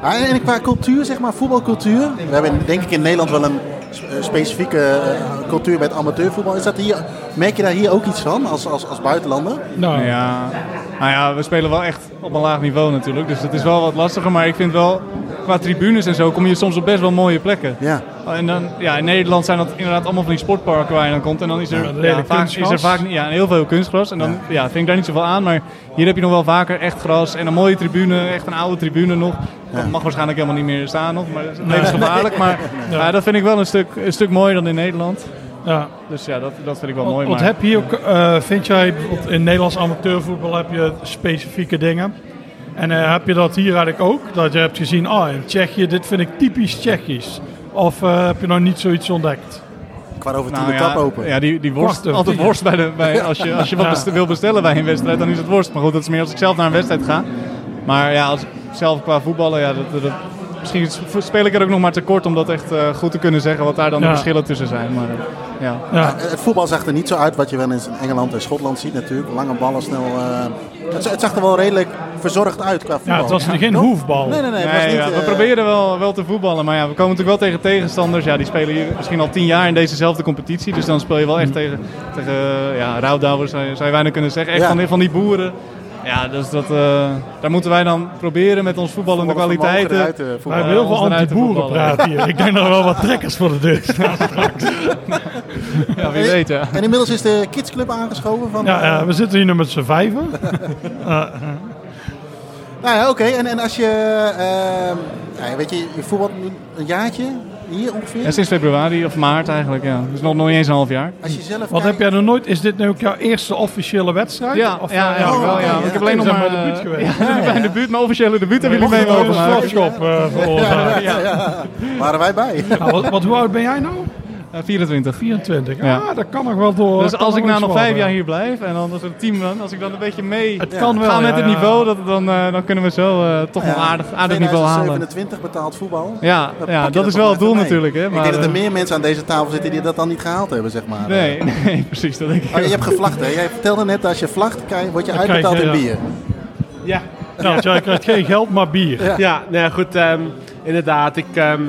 Ah, 0.04 0.30
en, 0.30 0.42
qua 0.42 0.60
cultuur, 0.60 1.06
zeg 1.06 1.20
maar, 1.20 1.34
voetbalcultuur. 1.34 2.00
We 2.30 2.34
hebben 2.34 2.60
denk 2.66 2.82
ik 2.82 2.92
in 2.92 3.02
Nederland 3.02 3.30
wel 3.30 3.44
een 3.44 3.60
eh, 3.92 3.98
specifieke 4.22 4.78
eh, 4.80 5.48
cultuur 5.48 5.80
met 5.80 5.94
amateurvoetbal. 5.94 6.56
Is 6.56 6.64
dat 6.64 6.78
hier, 6.78 6.96
merk 7.34 7.58
je 7.58 7.64
daar 7.64 7.72
hier 7.72 7.92
ook 7.92 8.06
iets 8.06 8.20
van 8.22 8.46
als, 8.46 8.68
als, 8.68 8.88
als 8.88 9.02
buitenlander? 9.02 9.54
nou, 9.74 10.04
Ja, 10.06 10.50
nou 11.00 11.12
ja, 11.12 11.36
we 11.36 11.44
spelen 11.44 11.70
wel 11.70 11.84
echt 11.84 12.00
op 12.22 12.34
een 12.34 12.42
laag 12.42 12.62
niveau 12.62 12.92
natuurlijk. 12.92 13.28
Dus 13.28 13.42
het 13.42 13.54
is 13.54 13.64
wel 13.64 13.82
wat 13.82 13.94
lastiger. 13.96 14.32
Maar 14.32 14.48
ik 14.48 14.56
vind 14.56 14.72
wel, 14.72 15.02
qua 15.44 15.58
tribunes 15.58 16.06
en 16.06 16.16
zo, 16.16 16.32
kom 16.32 16.46
je 16.46 16.56
soms 16.56 16.76
op 16.76 16.86
best 16.86 17.00
wel 17.00 17.12
mooie 17.12 17.40
plekken. 17.40 17.76
Ja. 17.80 18.02
Oh, 18.28 18.36
En 18.38 18.48
dan, 18.48 18.64
ja, 18.78 18.98
in 18.98 19.04
Nederland 19.06 19.46
zijn 19.46 19.58
dat 19.58 19.68
inderdaad 19.76 20.04
allemaal 20.04 20.24
van 20.24 20.32
die 20.32 20.42
sportparken 20.42 20.96
waar 20.96 21.06
je 21.06 21.12
dan 21.12 21.22
komt. 21.22 21.42
En 21.42 21.48
dan 21.48 21.62
is 21.62 21.72
er, 21.72 22.02
Ja, 22.02 22.24
vaak, 22.24 22.48
is 22.48 22.70
er 22.70 22.80
vaak 22.80 23.02
niet- 23.02 23.12
ja, 23.12 23.28
heel 23.28 23.48
veel 23.48 23.66
kunstgras. 23.66 24.12
En 24.12 24.18
dan 24.18 24.38
ja. 24.50 24.62
vind 24.64 24.76
ik 24.76 24.86
daar 24.88 24.96
niet 24.96 25.06
zoveel 25.06 25.24
aan. 25.26 25.44
Maar 25.44 25.62
hier 25.96 26.06
heb 26.06 26.16
je 26.16 26.22
nog 26.22 26.32
wel 26.32 26.44
vaker 26.44 26.80
echt 26.80 27.00
gras 27.00 27.36
en 27.36 27.48
een 27.48 27.54
mooie 27.54 27.76
tribune. 27.76 28.28
Echt 28.28 28.48
een 28.48 28.54
oude 28.54 28.78
tribune 28.78 29.16
nog. 29.16 29.34
Dat 29.74 29.90
mag 29.90 30.02
waarschijnlijk 30.02 30.38
helemaal 30.40 30.64
niet 30.64 30.70
meer 30.76 30.88
staan 30.88 31.14
nog. 31.14 31.26
Maar 31.34 31.44
dat 31.44 31.52
is 31.52 31.60
levensgevaarlijk. 31.66 32.38
Maar 32.38 32.60
ja, 32.92 33.12
dat 33.12 33.24
vind 33.24 33.36
ik 33.36 33.44
wel 33.44 33.60
een 33.60 33.66
stuk, 33.66 33.88
een 34.06 34.14
stuk 34.14 34.30
mooier 34.30 34.54
dan 34.56 34.68
in 34.68 34.76
Nederland. 34.76 35.26
Ja. 35.66 35.88
Dus 36.10 36.26
ja, 36.26 36.40
dat, 36.40 36.52
dat 36.64 36.80
vind 36.80 36.92
ik 36.92 36.98
wel 36.98 37.06
mooi. 37.06 37.28
want 37.28 37.40
heb 37.40 37.62
je 37.62 37.68
hier 37.68 37.78
ook, 37.78 37.94
eh, 37.94 38.42
vind 38.42 38.68
jij 38.68 38.94
bijvoorbeeld 38.94 39.30
in 39.30 39.44
Nederlands 39.44 39.78
amateurvoetbal 39.78 40.56
heb 40.56 40.72
je 40.72 40.92
specifieke 41.02 41.78
dingen? 41.78 42.14
En 42.76 42.92
eh, 42.92 43.12
heb 43.12 43.28
je 43.28 43.34
dat 43.34 43.56
hier 43.56 43.76
eigenlijk 43.76 44.02
ook? 44.02 44.22
Dat 44.34 44.54
je 44.54 44.60
hebt 44.60 44.78
gezien, 44.78 45.06
ah 45.06 45.34
in 45.34 45.46
Tsjechië, 45.46 45.88
dit 45.88 46.08
vind 46.08 46.22
ik 46.22 46.30
typisch 46.38 46.80
Tsjechisch. 46.80 47.42
Of 47.72 48.04
eh, 48.04 48.26
heb 48.26 48.42
je 48.42 48.48
nog 48.48 48.60
niet 48.60 48.80
zoiets 48.80 49.10
ontdekt? 49.10 49.62
Kwart 50.18 50.36
over 50.36 50.52
tien 50.52 50.62
Nou 50.62 50.74
de 50.74 50.80
ja, 50.84 50.88
tap 50.94 50.98
open. 51.04 51.28
Ja, 51.28 51.40
die, 51.40 51.60
die 51.60 51.74
worst. 51.74 52.02
Kwart 52.02 52.16
over 52.16 52.18
altijd 52.18 52.46
worst 52.46 52.64
bij 52.64 52.76
de, 52.76 52.90
bij, 52.98 53.22
als 53.24 53.38
je, 53.38 53.56
als 53.56 53.70
je 53.70 53.76
wat 53.76 53.86
Ja. 53.86 53.92
best- 53.92 54.12
wil 54.12 54.26
bestellen 54.26 54.62
bij 54.62 54.78
een 54.78 54.86
wedstrijd, 54.86 55.20
dan 55.20 55.30
is 55.30 55.38
het 55.38 55.48
worst. 55.48 55.74
Maar 55.74 55.84
goed, 55.84 55.94
dat 55.94 56.02
is 56.02 56.10
meer 56.10 56.20
als 56.22 56.32
ik 56.32 56.38
zelf 56.38 56.56
naar 56.58 56.66
een 56.66 56.72
wedstrijd 56.72 57.04
ga. 57.04 57.24
Maar 57.86 58.14
ja, 58.14 58.26
als, 58.28 58.42
zelf 58.72 59.04
qua 59.04 59.22
voetballen, 59.22 59.60
ja, 59.60 59.74
dat, 59.74 60.02
dat, 60.02 60.12
misschien 60.62 60.88
speel 61.18 61.46
ik 61.46 61.54
er 61.56 61.62
ook 61.64 61.70
nog 61.70 61.80
maar 61.80 61.92
tekort 61.92 62.26
om 62.26 62.36
dat 62.36 62.50
echt 62.50 62.72
eh, 62.72 62.94
goed 62.96 63.12
te 63.12 63.18
kunnen 63.18 63.42
zeggen 63.42 63.66
wat 63.66 63.76
daar 63.76 63.90
dan 63.90 64.02
de 64.02 64.08
verschillen 64.08 64.44
tussen 64.44 64.68
zijn. 64.68 64.94
Maar 64.94 65.04
eh, 65.10 65.16
ja. 65.60 65.76
Ja, 65.92 66.14
Het 66.18 66.40
voetbal 66.40 66.68
zag 66.68 66.86
er 66.86 66.94
niet 66.94 67.08
zo 67.08 67.16
uit 67.16 67.36
wat 67.36 67.50
je 67.50 67.58
wel 67.58 67.72
eens 67.72 67.88
in 67.88 67.94
Engeland 68.02 68.34
en 68.34 68.42
Schotland 68.42 68.80
ziet 68.80 68.94
natuurlijk. 68.94 69.30
Lange 69.34 69.54
ballen, 69.54 69.82
snel. 69.82 70.04
eh, 70.18 70.46
het, 70.94 71.10
het 71.12 71.20
zag 71.20 71.36
er 71.36 71.42
wel 71.42 71.56
redelijk 71.58 71.88
verzorgd 72.20 72.62
uit 72.62 72.84
qua 72.84 72.96
voetbal. 72.98 73.16
ja 73.16 73.22
het 73.22 73.32
was 73.32 73.46
geen 73.58 73.74
hoefbal. 73.76 74.28
Nee, 74.28 74.42
nee, 74.42 74.52
nee. 74.52 74.60
Het 74.62 74.72
was 74.72 74.82
Nee, 74.82 74.88
niet, 74.92 74.96
ja, 75.06 75.10
we 75.10 75.16
eh, 75.16 75.26
proberen 75.26 75.66
wel, 75.66 76.00
wel 76.00 76.12
te 76.14 76.24
voetballen, 76.26 76.66
maar 76.66 76.76
ja, 76.76 76.88
we 76.88 76.94
komen 76.94 77.12
natuurlijk 77.16 77.40
wel 77.40 77.48
tegen 77.50 77.62
tegenstanders. 77.62 78.26
Ja, 78.26 78.38
die 78.38 78.46
spelen 78.46 78.76
hier 78.76 78.86
misschien 78.98 79.20
al 79.20 79.30
tien 79.30 79.46
jaar 79.46 79.68
in 79.68 79.74
dezezelfde 79.74 80.24
competitie. 80.24 80.74
Dus 80.74 80.86
dan 80.86 81.00
speel 81.00 81.18
je 81.18 81.26
wel 81.26 81.40
echt 81.40 81.54
tegen, 81.54 81.80
tegen 82.16 82.32
eh, 82.32 82.78
ja, 82.78 83.00
rouwdouwers, 83.00 83.52
zou 83.52 83.64
je, 83.64 83.74
zou 83.76 83.86
je 83.86 83.92
bijna 83.92 84.10
kunnen 84.10 84.32
zeggen. 84.32 84.54
Echt 84.54 84.62
Ja. 84.62 84.68
van, 84.76 84.88
van 84.88 85.00
die 85.00 85.10
boeren. 85.12 85.52
Ja, 86.04 86.28
dus 86.28 86.50
dat, 86.50 86.64
eh, 86.64 87.10
daar 87.42 87.52
moeten 87.52 87.70
wij 87.70 87.84
dan 87.84 88.10
proberen 88.20 88.64
met 88.64 88.78
ons 88.78 88.92
voetballende 88.92 89.32
voetballen 89.34 89.58
kwaliteiten. 89.58 89.98
eruit, 89.98 90.20
eh, 90.20 90.26
We 90.44 90.54
hebben 90.54 90.72
heel 90.72 90.88
veel 90.88 90.98
anti-boeren 91.12 91.66
praten 91.72 92.10
hier. 92.10 92.28
Ik 92.28 92.38
denk 92.38 92.54
dat 92.56 92.64
er 92.64 92.70
wel 92.70 92.84
wat 92.84 93.02
trekkers 93.02 93.36
voor 93.38 93.50
de 93.50 93.60
deur 93.60 93.80
staan. 93.84 94.16
Ja, 95.96 96.12
wie 96.12 96.24
weet, 96.24 96.48
ja. 96.48 96.60
En 96.74 96.84
inmiddels 96.84 97.10
is 97.10 97.22
de 97.22 97.46
kidsclub 97.50 97.90
aangeschoven. 97.90 98.50
Van, 98.52 98.66
Ja, 98.66 98.86
ja, 98.86 99.06
we 99.06 99.14
zitten 99.14 99.38
hier 99.38 99.46
nu 99.46 99.56
met 99.56 99.70
z'n 99.70 99.84
vijven. 99.84 100.30
Nou 102.82 102.96
ja, 102.96 103.10
oké. 103.10 103.24
En, 103.24 103.46
en 103.46 103.60
als 103.60 103.76
je, 103.76 103.86
ehm, 104.38 104.98
ja, 105.50 105.56
weet 105.58 105.70
je, 105.70 105.76
je 105.96 106.04
voetbalt 106.04 106.32
een 106.78 106.86
jaartje 106.86 107.24
hier 107.72 107.94
ongeveer. 107.94 108.22
Ja, 108.22 108.32
sinds 108.32 108.50
februari 108.50 109.06
of 109.06 109.16
maart 109.16 109.48
eigenlijk, 109.48 109.84
ja. 109.84 110.02
Dus 110.12 110.22
nog, 110.22 110.36
nog 110.36 110.48
niet 110.48 110.56
eens 110.56 110.68
een 110.68 110.74
half 110.74 110.90
jaar. 110.90 111.12
Als 111.24 111.36
je 111.36 111.42
zelf 111.42 111.60
Wat 111.60 111.70
kijkt- 111.70 111.86
heb 111.86 112.00
jij 112.00 112.10
nog 112.10 112.24
nooit? 112.24 112.48
Is 112.48 112.62
dit 112.62 112.78
nu 112.78 112.88
ook 112.88 113.00
jouw 113.00 113.16
eerste 113.16 113.56
officiële 113.56 114.14
wedstrijd? 114.14 114.56
Ja, 114.58 114.78
Of, 114.82 114.92
ja, 114.94 114.98
eh, 114.98 115.06
eigenlijk 115.16 115.36
oh, 115.38 115.46
wel, 115.46 115.60
ja. 115.60 115.66
ja. 115.66 115.78
Ik 115.86 115.92
heb 115.94 116.02
alleen 116.02 116.18
nog 116.18 116.26
maar... 116.26 116.38
maar 116.38 116.48
eh, 116.48 116.64
debuut 116.64 116.80
geweest. 116.80 117.18
Ja, 117.20 117.52
mijn 117.52 117.62
debuut, 117.62 117.90
mijn 117.90 118.04
officiële 118.04 118.40
debuut 118.40 118.62
hebben 118.62 118.80
jullie 118.80 118.96
mee 118.96 119.06
mogen 119.06 119.24
je 119.24 119.30
een 119.30 119.36
maken. 119.36 119.70
strafschop 119.70 120.02
eh? 120.08 121.04
Ja, 121.04 121.20
ja. 121.20 121.56
Waren 122.00 122.20
wij 122.20 122.34
bij. 122.34 122.64
Nou, 122.80 122.92
wat, 122.92 123.10
wat, 123.10 123.24
hoe 123.24 123.36
oud 123.36 123.52
ben 123.52 123.62
jij 123.62 123.80
nou? 123.80 123.94
Ja, 124.54 124.64
24. 124.64 125.16
24. 125.16 125.78
Ja. 125.78 125.98
Ah, 125.98 126.16
dat 126.16 126.26
kan 126.30 126.46
nog 126.46 126.56
wel 126.56 126.74
door. 126.74 127.02
Dus 127.04 127.16
als 127.16 127.36
ik 127.36 127.44
na 127.44 127.60
nog 127.60 127.72
vijf 127.74 127.98
jaar 127.98 128.10
hier 128.10 128.24
blijf 128.24 128.62
en 128.62 128.74
dan 128.74 128.92
als 128.92 129.02
het 129.02 129.20
team 129.20 129.40
dan, 129.40 129.62
als 129.62 129.72
ik 129.72 129.80
dan 129.80 129.92
een 129.94 130.00
beetje 130.00 130.24
mee 130.24 130.60
Het 130.60 130.72
Ja. 130.72 130.80
kan 130.80 131.00
wel. 131.00 131.10
ga 131.10 131.20
met 131.20 131.30
ja, 131.30 131.36
het 131.36 131.46
ja. 131.46 131.52
niveau, 131.52 131.86
dat, 131.86 131.98
dan, 132.06 132.30
eh, 132.30 132.52
dan 132.52 132.64
kunnen 132.66 132.84
we 132.84 132.92
zo 132.92 133.24
eh, 133.24 133.42
toch 133.42 133.64
wel 133.64 133.74
aardig, 133.76 134.06
aardig 134.16 134.40
niveau 134.40 134.64
halen. 134.66 134.86
2027 134.86 135.42
betaald 135.42 135.76
voetbal. 135.76 136.18
Ja, 136.22 136.52
ja 136.68 136.86
je 136.86 136.92
dat 136.92 137.08
is 137.08 137.16
wel 137.16 137.30
het 137.30 137.40
doel 137.40 137.54
mee. 137.54 137.64
natuurlijk. 137.64 137.94
Hè, 137.94 138.06
ik 138.06 138.12
maar, 138.12 138.22
denk 138.24 138.36
dat 138.36 138.44
er 138.44 138.50
eh, 138.50 138.62
meer 138.62 138.72
mensen 138.72 138.96
aan 138.96 139.02
deze 139.02 139.26
tafel 139.26 139.52
zitten 139.52 139.72
die 139.72 139.82
dat 139.82 139.96
dan 139.96 140.08
niet 140.08 140.20
gehaald 140.22 140.50
hebben, 140.50 140.72
zeg 140.72 140.86
maar. 140.86 141.08
Nee, 141.08 141.44
nee, 141.66 141.84
precies. 141.84 142.18
Dat 142.18 142.28
denk 142.28 142.44
ik. 142.44 142.56
Oh, 142.58 142.64
je 142.64 142.70
hebt 142.70 142.84
gevlacht, 142.84 143.20
hè? 143.20 143.28
Jij 143.28 143.50
vertelde 143.50 143.86
net, 143.86 144.06
als 144.06 144.20
je 144.20 144.28
vlacht, 144.28 144.60
word 144.92 145.06
je 145.06 145.12
uitbetaald 145.12 145.56
krijg 145.56 145.74
in 145.74 145.80
je, 145.80 145.86
bier. 145.86 145.98
Ja, 146.84 147.02
Ja, 147.42 147.50
want 147.52 147.64
jij 147.64 147.82
krijgt 147.82 148.04
geen 148.04 148.26
geld, 148.26 148.50
maar 148.50 148.70
bier. 148.70 149.20
ja 149.20 149.44
nou 149.50 149.64
ja, 149.64 149.70
goed. 149.70 149.96
ehm, 149.96 150.20
inderdaad, 150.64 151.18
ik 151.18 151.26
ehm, 151.34 151.62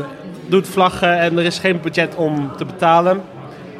doe 0.53 0.61
het 0.61 0.71
vlaggen 0.71 1.19
en 1.19 1.39
er 1.39 1.45
is 1.45 1.59
geen 1.59 1.81
budget 1.83 2.15
om 2.15 2.51
te 2.57 2.65
betalen. 2.65 3.21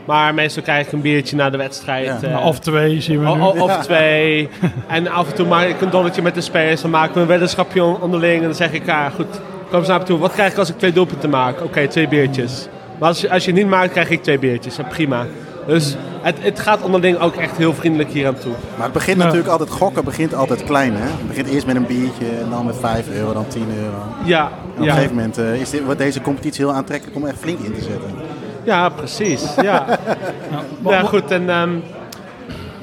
Maar 0.05 0.35
meestal 0.35 0.63
krijg 0.63 0.87
ik 0.87 0.93
een 0.93 1.01
biertje 1.01 1.37
na 1.37 1.51
de 1.51 1.57
wedstrijd. 1.57 2.07
Ja. 2.07 2.19
eh, 2.23 2.31
Nou, 2.33 2.45
of 2.45 2.59
twee 2.59 3.01
zien 3.01 3.21
we 3.21 3.27
o- 3.27 3.35
nu. 3.35 3.41
o- 3.43 3.63
of 3.65 3.77
twee. 3.85 4.49
En 4.89 5.09
af 5.09 5.29
en 5.29 5.35
toe 5.35 5.47
maak 5.47 5.67
ik 5.67 5.81
een 5.81 5.91
dolletje 5.91 6.23
met 6.23 6.35
de 6.35 6.41
spelers. 6.41 6.81
Dan 6.83 6.91
maken 6.91 7.15
we 7.15 7.21
een 7.21 7.27
weddenschapje 7.27 7.85
on- 7.85 8.01
onderling. 8.01 8.37
En 8.41 8.43
dan 8.47 8.55
zeg 8.55 8.73
ik, 8.73 8.87
ja 8.87 9.09
goed, 9.11 9.41
kom 9.71 9.79
eens 9.79 9.89
naar 9.89 9.99
me 9.99 10.05
toe. 10.05 10.19
Wat 10.19 10.33
krijg 10.33 10.53
ik 10.53 10.59
als 10.59 10.71
ik 10.71 10.79
twee 10.79 10.93
doelpunten 10.93 11.31
maak? 11.31 11.63
Oké, 11.63 11.87
twee 11.89 12.09
biertjes. 12.09 12.69
Maar 12.99 13.09
als 13.09 13.21
je, 13.21 13.31
als 13.31 13.45
je 13.45 13.51
het 13.51 13.61
niet 13.61 13.69
maakt, 13.71 13.93
krijg 13.93 14.11
ik 14.11 14.23
twee 14.23 14.39
biertjes. 14.39 14.79
Prima. 14.89 15.27
Dus 15.67 15.97
het, 16.23 16.37
het 16.41 16.61
gaat 16.61 16.83
onderling 16.83 17.19
ook 17.19 17.35
echt 17.35 17.57
heel 17.57 17.75
vriendelijk 17.75 18.11
hier 18.11 18.27
aan 18.27 18.39
toe. 18.39 18.53
Maar 18.75 18.85
het 18.85 18.93
begint 18.93 19.17
Ja. 19.19 19.23
natuurlijk 19.25 19.51
altijd, 19.51 19.71
gokken 19.71 20.05
begint 20.05 20.35
altijd 20.35 20.65
klein, 20.65 20.95
hè? 20.95 21.03
Het 21.07 21.29
begint 21.29 21.49
eerst 21.49 21.67
met 21.67 21.77
een 21.77 21.87
biertje 21.87 22.25
en 22.43 22.51
dan 22.51 22.67
met 22.67 22.77
5 22.81 23.09
euro, 23.11 23.33
dan 23.33 23.47
10 23.49 23.67
euro. 23.83 23.97
Ja, 24.25 24.43
En 24.77 24.81
op 24.83 24.87
een 24.87 24.93
gegeven 24.93 25.15
moment 25.15 25.39
eh, 25.39 25.61
is 25.61 25.71
dit, 25.71 25.85
wordt 25.85 25.99
deze 26.01 26.21
competitie 26.21 26.65
heel 26.65 26.75
aantrekkelijk 26.75 27.17
om 27.17 27.27
echt 27.27 27.39
flink 27.39 27.59
in 27.59 27.73
te 27.75 27.81
zetten. 27.81 28.11
ja 28.63 28.89
precies. 28.89 29.55
Ja. 29.63 29.85
Ja, 30.85 31.01
wat- 31.01 31.09
goed. 31.09 31.31
En 31.31 31.51
ehm, 31.51 31.71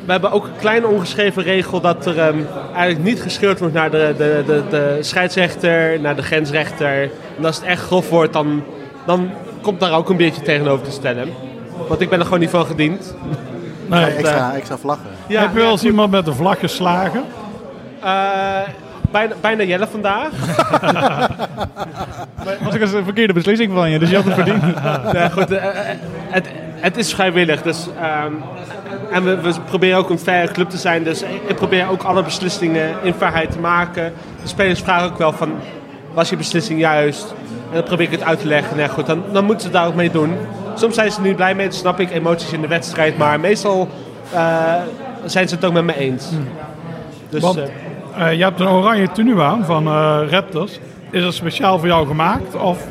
we 0.06 0.12
hebben 0.12 0.32
ook 0.32 0.44
een 0.46 0.58
kleine 0.60 0.88
ongeschreven 0.88 1.44
regel 1.44 1.82
dat 1.82 2.06
er 2.06 2.20
ehm, 2.20 2.38
eigenlijk 2.76 3.04
niet 3.04 3.22
gescheurd 3.22 3.60
wordt 3.60 3.74
naar 3.74 3.92
de, 3.92 4.14
de, 4.18 4.44
de, 4.46 4.64
de 4.70 4.98
scheidsrechter, 5.02 6.00
naar 6.02 6.16
de 6.16 6.22
grensrechter. 6.22 7.10
En 7.38 7.46
als 7.46 7.56
het 7.56 7.66
echt 7.66 7.82
grof 7.84 8.10
wordt, 8.10 8.34
dan, 8.34 8.64
dan 9.06 9.30
komt 9.62 9.80
daar 9.80 9.94
ook 9.94 10.10
een 10.10 10.18
beetje 10.18 10.42
tegenover 10.42 10.86
te 10.86 10.92
stellen. 10.92 11.30
Want 11.88 12.02
ik 12.02 12.10
ben 12.10 12.20
er 12.20 12.26
gewoon 12.26 12.40
niet 12.40 12.50
van 12.50 12.66
gediend. 12.66 13.16
Nee. 13.88 14.06
Extra, 14.06 14.54
extra 14.54 14.78
vlaggen. 14.78 15.06
Ja, 15.28 15.42
Heb 15.42 15.54
je 15.54 15.60
wel 15.60 15.72
eens 15.72 15.84
iemand 15.84 16.12
met 16.12 16.28
een 16.28 16.36
vlag 16.36 16.60
geslagen? 16.60 17.24
eh, 18.04 18.60
bijna, 19.12 19.34
bijna 19.42 19.64
Jelle 19.64 19.88
vandaag. 19.88 20.30
was 22.64 22.74
ik 22.76 22.82
een 22.82 23.04
verkeerde 23.04 23.34
beslissing 23.34 23.74
van 23.74 23.90
je, 23.90 24.00
dus 24.00 24.10
je 24.10 24.16
had 24.16 24.26
het 24.26 24.34
verdiend. 24.34 24.64
Nee, 25.14 25.30
goed, 25.30 25.52
eh, 25.52 25.66
eh, 25.90 25.98
het, 26.30 26.48
het 26.76 26.98
is 26.98 27.14
vrijwillig. 27.14 27.62
Dus, 27.62 27.88
ehm, 28.02 28.34
en 29.12 29.24
we, 29.24 29.42
we 29.42 29.54
proberen 29.66 29.98
ook 29.98 30.10
een 30.10 30.20
fair 30.20 30.52
club 30.52 30.70
te 30.70 30.78
zijn. 30.78 31.04
Dus 31.04 31.22
ik 31.48 31.56
probeer 31.56 31.90
ook 31.90 32.04
alle 32.04 32.24
beslissingen 32.24 32.90
in 33.02 33.14
vrijheid 33.14 33.52
te 33.52 33.60
maken. 33.60 34.14
De 34.42 34.48
spelers 34.48 34.80
vragen 34.82 35.06
ook 35.12 35.18
wel 35.18 35.32
van, 35.34 35.52
was 36.14 36.30
je 36.30 36.36
beslissing 36.38 36.80
juist? 36.80 37.34
En 37.70 37.76
dan 37.76 37.84
probeer 37.84 38.06
ik 38.06 38.12
het 38.12 38.24
uit 38.24 38.40
te 38.40 38.48
leggen. 38.48 38.78
Nee, 38.78 38.90
goed, 38.90 39.06
dan, 39.06 39.24
dan 39.32 39.46
moeten 39.46 39.66
ze 39.66 39.72
daar 39.72 39.88
ook 39.88 39.96
mee 39.96 40.12
doen. 40.12 40.34
Soms 40.80 40.96
zijn 40.96 41.12
ze 41.12 41.18
er 41.18 41.28
niet 41.28 41.36
blij 41.36 41.56
mee, 41.56 41.66
dat 41.66 41.76
snap 41.76 42.00
ik. 42.00 42.12
Emoties 42.12 42.52
in 42.54 42.62
de 42.62 42.68
wedstrijd. 42.68 43.18
Maar 43.18 43.40
meestal 43.40 43.88
eh, 44.34 44.74
zijn 45.26 45.48
ze 45.48 45.56
het 45.56 45.66
ook 45.66 45.74
met 45.74 45.84
me 45.84 45.96
eens. 45.98 46.30
Dus, 47.30 47.42
Want 47.42 47.58
eh, 47.58 48.28
eh, 48.28 48.38
je 48.38 48.44
hebt 48.44 48.60
een 48.60 48.68
oranje 48.68 49.12
tenue 49.12 49.42
aan 49.42 49.66
van 49.66 49.88
Raptors. 50.30 50.80
Is 51.12 51.24
dat 51.24 51.34
speciaal 51.34 51.80
voor 51.80 51.88
jou 51.88 52.08
gemaakt? 52.08 52.56
Of 52.56 52.86